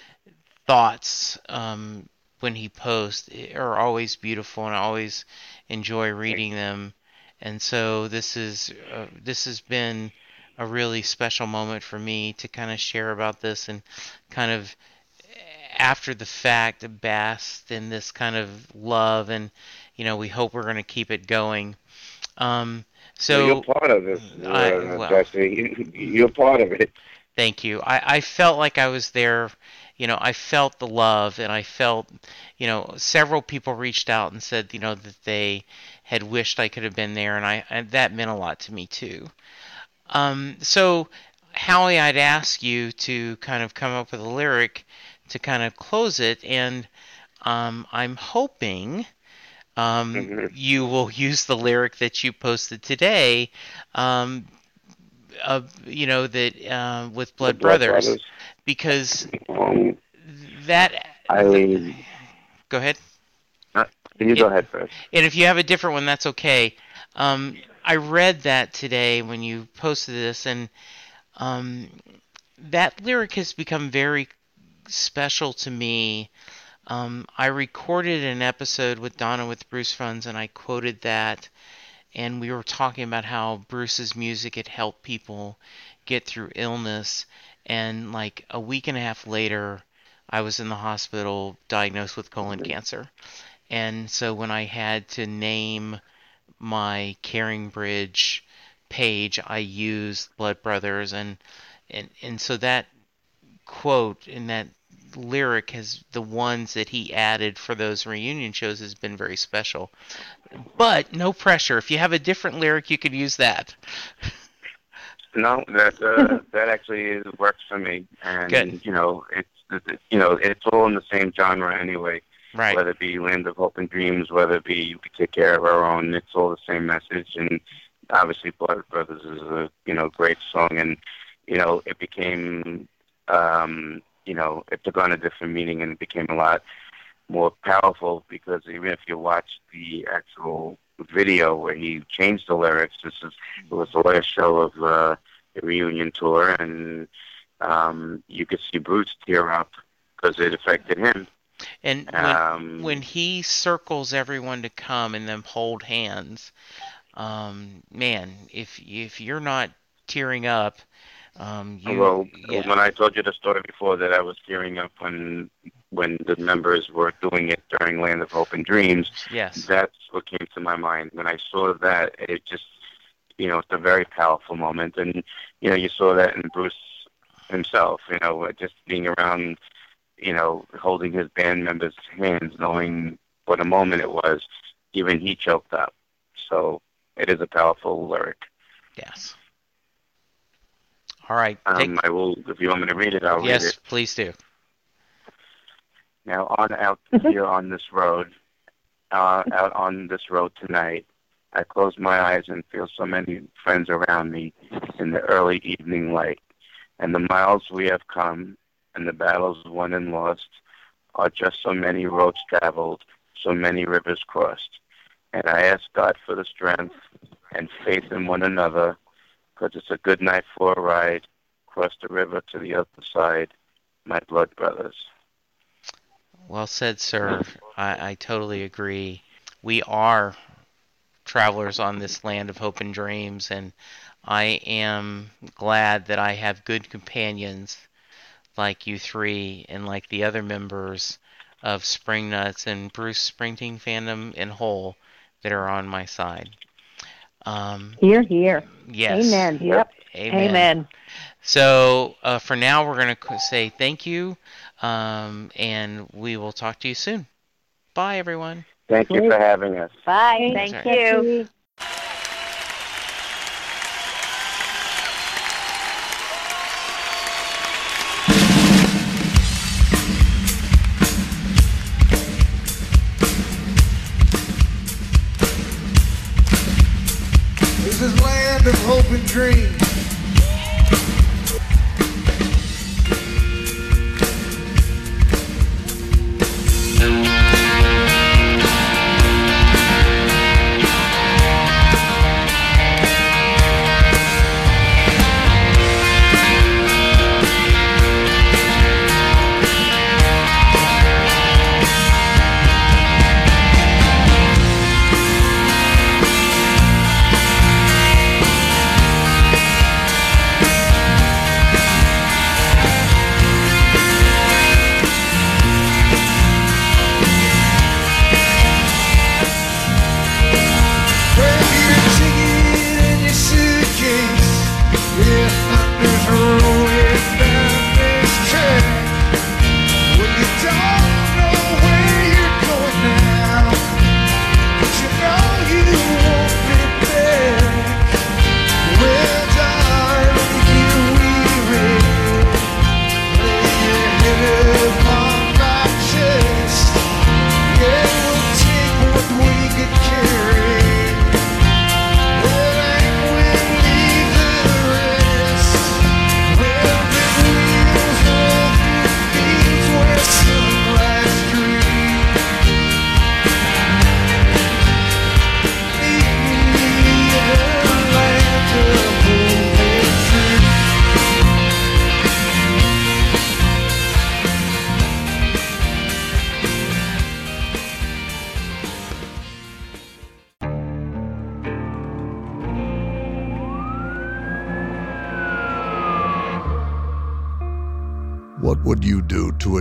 thoughts 0.67 1.37
um, 1.49 2.09
when 2.39 2.55
he 2.55 2.69
posts 2.69 3.29
are 3.53 3.77
always 3.77 4.15
beautiful 4.15 4.65
and 4.65 4.75
I 4.75 4.79
always 4.79 5.25
enjoy 5.69 6.09
reading 6.09 6.51
them. 6.51 6.93
And 7.41 7.61
so 7.61 8.07
this 8.07 8.37
is 8.37 8.73
uh, 8.93 9.07
this 9.23 9.45
has 9.45 9.61
been 9.61 10.11
a 10.57 10.65
really 10.65 11.01
special 11.01 11.47
moment 11.47 11.83
for 11.83 11.99
me 11.99 12.33
to 12.33 12.47
kind 12.47 12.71
of 12.71 12.79
share 12.79 13.11
about 13.11 13.41
this 13.41 13.67
and 13.69 13.81
kind 14.29 14.51
of 14.51 14.75
after 15.77 16.13
the 16.13 16.25
fact 16.25 16.85
bask 17.01 17.71
in 17.71 17.89
this 17.89 18.11
kind 18.11 18.35
of 18.35 18.49
love 18.75 19.29
and 19.29 19.51
you 19.95 20.05
know 20.05 20.17
we 20.17 20.27
hope 20.27 20.53
we're 20.53 20.63
going 20.63 20.75
to 20.75 20.83
keep 20.83 21.11
it 21.11 21.27
going 21.27 21.75
um 22.37 22.85
so 23.17 23.47
you're 23.47 23.63
part 23.63 23.91
of 23.91 24.03
this, 24.03 24.21
I- 24.45 24.71
uh, 24.71 24.97
well-. 24.97 25.23
You're 25.93 26.29
part 26.29 26.61
of 26.61 26.71
it. 26.73 26.91
Thank 27.35 27.63
you. 27.63 27.81
I, 27.81 28.01
I 28.17 28.21
felt 28.21 28.57
like 28.57 28.77
I 28.77 28.87
was 28.87 29.11
there. 29.11 29.51
You 29.97 30.07
know, 30.07 30.17
I 30.19 30.33
felt 30.33 30.79
the 30.79 30.87
love, 30.87 31.39
and 31.39 31.51
I 31.51 31.63
felt, 31.63 32.09
you 32.57 32.67
know, 32.67 32.93
several 32.97 33.41
people 33.41 33.73
reached 33.73 34.09
out 34.09 34.33
and 34.33 34.43
said, 34.43 34.73
you 34.73 34.79
know, 34.79 34.95
that 34.95 35.23
they 35.23 35.63
had 36.03 36.23
wished 36.23 36.59
I 36.59 36.67
could 36.67 36.83
have 36.83 36.95
been 36.95 37.13
there, 37.13 37.37
and 37.37 37.45
I 37.45 37.63
and 37.69 37.89
that 37.91 38.13
meant 38.13 38.29
a 38.29 38.35
lot 38.35 38.59
to 38.61 38.73
me 38.73 38.87
too. 38.87 39.27
Um, 40.09 40.57
so, 40.61 41.07
Howie, 41.53 41.99
I'd 41.99 42.17
ask 42.17 42.61
you 42.61 42.91
to 42.91 43.37
kind 43.37 43.63
of 43.63 43.73
come 43.73 43.91
up 43.93 44.11
with 44.11 44.19
a 44.19 44.29
lyric 44.29 44.85
to 45.29 45.39
kind 45.39 45.63
of 45.63 45.75
close 45.75 46.19
it, 46.19 46.43
and 46.43 46.87
um, 47.43 47.85
I'm 47.91 48.15
hoping 48.15 49.05
um, 49.77 50.13
Mhm. 50.15 50.51
you 50.53 50.85
will 50.85 51.11
use 51.27 51.45
the 51.45 51.57
lyric 51.57 51.97
that 51.97 52.23
you 52.23 52.33
posted 52.33 52.81
today. 52.83 53.51
Um, 53.95 54.45
uh, 55.43 55.61
you 55.85 56.07
know 56.07 56.27
that 56.27 56.65
uh, 56.67 57.09
with 57.13 57.35
Blood, 57.37 57.59
Blood 57.59 57.79
Brothers, 57.79 58.17
because 58.65 59.27
Um, 59.49 59.97
that. 60.65 60.93
I 61.29 61.43
Go 62.69 62.77
ahead. 62.77 62.97
can 64.17 64.29
you 64.29 64.35
go 64.35 64.47
ahead 64.47 64.67
first? 64.69 64.93
And 65.13 65.25
if 65.25 65.35
you 65.35 65.45
have 65.45 65.57
a 65.57 65.63
different 65.63 65.93
one, 65.93 66.05
that's 66.05 66.25
okay. 66.27 66.75
Um, 67.15 67.57
I 67.83 67.95
read 67.95 68.41
that 68.41 68.73
today 68.73 69.21
when 69.21 69.41
you 69.43 69.67
posted 69.77 70.15
this, 70.15 70.45
and 70.45 70.69
um, 71.37 71.89
that 72.57 73.01
lyric 73.03 73.33
has 73.33 73.53
become 73.53 73.89
very 73.89 74.27
special 74.87 75.53
to 75.53 75.71
me. 75.71 76.29
Um, 76.87 77.25
I 77.37 77.47
recorded 77.47 78.23
an 78.23 78.41
episode 78.41 78.99
with 78.99 79.17
Donna 79.17 79.47
with 79.47 79.69
Bruce 79.69 79.93
Funds, 79.93 80.25
and 80.25 80.37
I 80.37 80.47
quoted 80.47 81.01
that, 81.01 81.49
and 82.13 82.39
we 82.39 82.51
were 82.51 82.63
talking 82.63 83.03
about 83.03 83.25
how 83.25 83.65
Bruce's 83.67 84.15
music 84.15 84.55
had 84.55 84.67
helped 84.67 85.03
people 85.03 85.57
get 86.05 86.25
through 86.25 86.51
illness. 86.55 87.25
And 87.65 88.11
like 88.11 88.45
a 88.49 88.59
week 88.59 88.87
and 88.87 88.97
a 88.97 89.01
half 89.01 89.25
later, 89.25 89.83
I 90.29 90.41
was 90.41 90.59
in 90.59 90.69
the 90.69 90.75
hospital 90.75 91.57
diagnosed 91.67 92.15
with 92.17 92.31
colon 92.31 92.63
cancer. 92.63 93.09
And 93.69 94.09
so 94.09 94.33
when 94.33 94.51
I 94.51 94.65
had 94.65 95.07
to 95.09 95.25
name 95.25 95.99
my 96.59 97.15
Caring 97.21 97.69
Bridge 97.69 98.43
page, 98.89 99.39
I 99.45 99.57
used 99.57 100.35
Blood 100.37 100.61
Brothers, 100.61 101.13
and 101.13 101.37
and 101.89 102.09
and 102.21 102.39
so 102.39 102.57
that 102.57 102.87
quote 103.65 104.27
and 104.27 104.49
that 104.49 104.67
lyric 105.15 105.71
has 105.71 106.03
the 106.11 106.21
ones 106.21 106.73
that 106.73 106.89
he 106.89 107.13
added 107.13 107.57
for 107.57 107.73
those 107.73 108.05
reunion 108.05 108.51
shows 108.51 108.79
has 108.79 108.93
been 108.93 109.15
very 109.15 109.35
special. 109.35 109.89
But 110.77 111.13
no 111.13 111.31
pressure. 111.33 111.77
If 111.77 111.89
you 111.89 111.97
have 111.97 112.13
a 112.13 112.19
different 112.19 112.59
lyric, 112.59 112.89
you 112.89 112.97
could 112.97 113.13
use 113.13 113.37
that. 113.37 113.75
No, 115.35 115.63
that 115.67 116.01
uh, 116.01 116.39
that 116.51 116.69
actually 116.69 117.05
is, 117.05 117.25
works 117.37 117.59
for 117.67 117.77
me, 117.77 118.05
and 118.23 118.49
Good. 118.49 118.85
you 118.85 118.91
know, 118.91 119.25
it's 119.31 119.49
it's- 119.71 119.99
you 120.11 120.19
know, 120.19 120.33
it's 120.33 120.65
all 120.71 120.85
in 120.85 120.95
the 120.95 121.03
same 121.11 121.33
genre 121.35 121.77
anyway. 121.79 122.21
Right. 122.53 122.75
Whether 122.75 122.91
it 122.91 122.99
be 122.99 123.19
Land 123.19 123.47
of 123.47 123.57
Hope 123.57 123.77
and 123.77 123.89
Dreams, 123.89 124.31
whether 124.31 124.55
it 124.55 124.63
be 124.63 124.95
We 124.95 125.09
Take 125.17 125.33
Care 125.33 125.55
of 125.57 125.65
Our 125.65 125.83
Own, 125.83 126.13
it's 126.13 126.33
all 126.33 126.51
the 126.51 126.57
same 126.65 126.85
message. 126.85 127.35
And 127.35 127.59
obviously, 128.11 128.51
Blood 128.51 128.83
Brothers 128.89 129.23
is 129.23 129.41
a 129.41 129.69
you 129.85 129.93
know 129.93 130.07
great 130.09 130.37
song, 130.53 130.77
and 130.77 130.95
you 131.47 131.57
know 131.57 131.81
it 131.85 131.99
became 131.99 132.87
um, 133.27 134.01
you 134.25 134.33
know 134.33 134.63
it 134.71 134.83
took 134.83 134.97
on 134.97 135.11
a 135.11 135.17
different 135.17 135.53
meaning 135.53 135.81
and 135.81 135.91
it 135.93 135.99
became 135.99 136.27
a 136.29 136.35
lot 136.35 136.61
more 137.29 137.51
powerful 137.63 138.23
because 138.29 138.61
even 138.67 138.87
if 138.87 138.99
you 139.07 139.17
watch 139.17 139.59
the 139.73 140.07
actual 140.11 140.77
video 141.13 141.55
where 141.55 141.75
he 141.75 142.01
changed 142.09 142.45
the 142.47 142.55
lyrics, 142.55 142.95
this 143.03 143.13
is 143.23 143.33
it 143.69 143.73
was 143.73 143.89
the 143.93 143.99
last 143.99 144.25
show 144.25 144.57
of 144.61 144.83
uh, 144.83 145.15
the 145.55 145.61
reunion 145.65 146.11
tour, 146.11 146.49
and 146.59 147.07
um, 147.61 148.23
you 148.27 148.45
could 148.45 148.59
see 148.71 148.77
Bruce 148.79 149.15
tear 149.25 149.51
up 149.51 149.71
because 150.15 150.39
it 150.39 150.53
affected 150.53 150.97
him. 150.97 151.27
And 151.83 152.09
when 152.15 152.39
Um, 152.39 152.77
when 152.77 153.01
he 153.01 153.41
circles 153.41 154.13
everyone 154.13 154.61
to 154.63 154.69
come 154.69 155.13
and 155.15 155.27
then 155.27 155.41
hold 155.43 155.83
hands, 155.83 156.51
um, 157.13 157.83
man, 157.91 158.47
if 158.51 158.79
if 158.79 159.19
you're 159.21 159.39
not 159.39 159.71
tearing 160.07 160.45
up, 160.45 160.79
um, 161.37 161.77
you 161.81 161.99
well, 161.99 162.27
yeah, 162.47 162.63
when 162.63 162.79
I 162.79 162.89
told 162.89 163.15
you 163.15 163.23
the 163.23 163.33
story 163.33 163.61
before 163.65 163.95
that 163.97 164.13
I 164.13 164.21
was 164.21 164.37
tearing 164.47 164.77
up 164.77 164.91
when 164.99 165.49
when 165.89 166.17
the 166.25 166.35
members 166.37 166.89
were 166.89 167.13
doing 167.21 167.49
it 167.49 167.61
during 167.79 168.01
Land 168.01 168.21
of 168.21 168.31
Hope 168.31 168.53
and 168.53 168.65
Dreams, 168.65 169.11
yes, 169.29 169.67
that's 169.67 169.97
what 170.11 170.25
came 170.25 170.47
to 170.53 170.59
my 170.61 170.75
mind. 170.75 171.11
When 171.13 171.27
I 171.27 171.37
saw 171.51 171.73
that, 171.73 172.15
it 172.19 172.45
just, 172.45 172.65
you 173.37 173.47
know, 173.47 173.59
it's 173.59 173.67
a 173.71 173.77
very 173.77 174.05
powerful 174.05 174.55
moment. 174.55 174.95
And, 174.97 175.23
you 175.61 175.69
know, 175.69 175.75
you 175.75 175.89
saw 175.89 176.13
that 176.15 176.35
in 176.35 176.43
Bruce 176.53 176.73
himself, 177.49 178.01
you 178.09 178.17
know, 178.21 178.49
just 178.57 178.75
being 178.87 179.07
around, 179.07 179.57
you 180.17 180.33
know, 180.33 180.65
holding 180.79 181.13
his 181.13 181.27
band 181.29 181.63
members' 181.63 181.95
hands, 182.17 182.55
knowing 182.59 183.17
what 183.45 183.59
a 183.61 183.65
moment 183.65 184.01
it 184.01 184.11
was, 184.11 184.45
even 184.93 185.19
he 185.19 185.35
choked 185.35 185.73
up. 185.73 185.93
So 186.49 186.81
it 187.17 187.29
is 187.29 187.41
a 187.41 187.47
powerful 187.47 188.07
lyric. 188.07 188.37
yes. 188.97 189.35
All 191.29 191.37
right, 191.37 191.57
take, 191.77 191.89
Um, 191.89 191.99
I 192.03 192.09
will, 192.09 192.35
if 192.47 192.59
you 192.59 192.69
want 192.69 192.81
me 192.81 192.87
to 192.87 192.95
read 192.95 193.13
it, 193.13 193.23
I'll 193.23 193.37
read 193.37 193.45
it. 193.45 193.63
yes, 193.63 193.79
please 193.87 194.13
do. 194.13 194.33
Now 196.25 196.47
on 196.57 196.71
out 196.73 196.99
here 197.21 197.45
on 197.45 197.69
this 197.69 197.91
road, 197.91 198.31
uh, 199.11 199.43
out 199.51 199.73
on 199.73 200.07
this 200.07 200.29
road 200.29 200.51
tonight, 200.59 201.05
I 201.53 201.63
close 201.63 201.97
my 201.97 202.19
eyes 202.19 202.43
and 202.47 202.63
feel 202.71 202.87
so 202.95 203.05
many 203.05 203.41
friends 203.63 203.89
around 203.89 204.31
me 204.31 204.53
in 204.99 205.11
the 205.11 205.21
early 205.21 205.61
evening 205.63 206.13
light. 206.13 206.39
And 206.99 207.13
the 207.13 207.25
miles 207.29 207.63
we 207.71 207.85
have 207.87 208.07
come 208.07 208.57
and 208.93 209.07
the 209.07 209.13
battles 209.13 209.57
won 209.65 209.93
and 209.93 210.11
lost 210.11 210.47
are 211.15 211.29
just 211.29 211.61
so 211.63 211.73
many 211.73 212.05
roads 212.05 212.37
traveled, 212.49 213.03
so 213.41 213.53
many 213.53 213.85
rivers 213.85 214.21
crossed. 214.27 214.79
And 215.33 215.47
I 215.47 215.63
ask 215.63 215.83
God 215.93 216.17
for 216.25 216.35
the 216.35 216.45
strength 216.45 216.95
and 217.53 217.69
faith 217.85 218.11
in 218.11 218.27
one 218.27 218.43
another, 218.43 218.97
because 219.55 219.75
it's 219.75 219.91
a 219.91 219.97
good 219.97 220.21
night 220.21 220.43
for 220.57 220.73
a 220.73 220.81
ride, 220.81 221.27
cross 221.67 221.93
the 222.01 222.13
river 222.13 222.41
to 222.51 222.59
the 222.59 222.75
other 222.75 222.87
side, 223.13 223.53
my 224.05 224.19
blood 224.27 224.55
brothers. 224.55 224.95
Well 226.47 226.67
said, 226.67 226.99
sir. 226.99 227.41
I, 227.77 228.09
I 228.09 228.15
totally 228.15 228.63
agree. 228.63 229.23
We 229.61 229.81
are 229.83 230.35
travelers 231.23 231.79
on 231.79 231.99
this 231.99 232.23
land 232.23 232.49
of 232.49 232.57
hope 232.57 232.81
and 232.81 232.93
dreams, 232.93 233.49
and 233.49 233.73
I 234.23 234.59
am 234.65 235.31
glad 235.55 236.05
that 236.07 236.19
I 236.19 236.33
have 236.33 236.65
good 236.65 236.89
companions 236.89 237.77
like 238.57 238.87
you 238.87 238.99
three 238.99 239.65
and 239.69 239.85
like 239.85 240.07
the 240.09 240.23
other 240.23 240.43
members 240.43 241.17
of 241.63 241.83
Spring 241.83 242.29
Nuts 242.29 242.67
and 242.67 242.93
Bruce 242.93 243.31
Springsteen 243.31 243.79
fandom 243.79 244.33
in 244.35 244.49
whole 244.49 244.95
that 245.41 245.51
are 245.51 245.67
on 245.67 245.87
my 245.87 246.05
side. 246.05 246.49
Um, 247.45 247.95
Here, 247.99 248.23
here. 248.23 248.63
yes. 248.87 249.27
Amen. 249.27 249.59
Yep. 249.61 249.91
Amen. 250.15 250.49
Amen. 250.49 250.87
So 251.41 252.15
uh, 252.23 252.39
for 252.39 252.55
now, 252.55 252.87
we're 252.87 252.95
going 252.95 253.15
to 253.15 253.39
say 253.39 253.69
thank 253.69 254.05
you, 254.05 254.35
um, 254.81 255.51
and 255.55 256.07
we 256.13 256.37
will 256.37 256.51
talk 256.51 256.79
to 256.79 256.87
you 256.87 256.95
soon. 256.95 257.27
Bye, 257.93 258.17
everyone. 258.17 258.65
Thank 258.89 259.09
you 259.11 259.29
for 259.29 259.37
having 259.37 259.77
us. 259.77 259.91
Bye. 260.05 260.51
Thanks, 260.53 260.71
Thank 260.83 260.85
Sorry. 260.85 261.27
you. 261.27 261.47
And 279.11 279.25
dreams. 279.27 279.84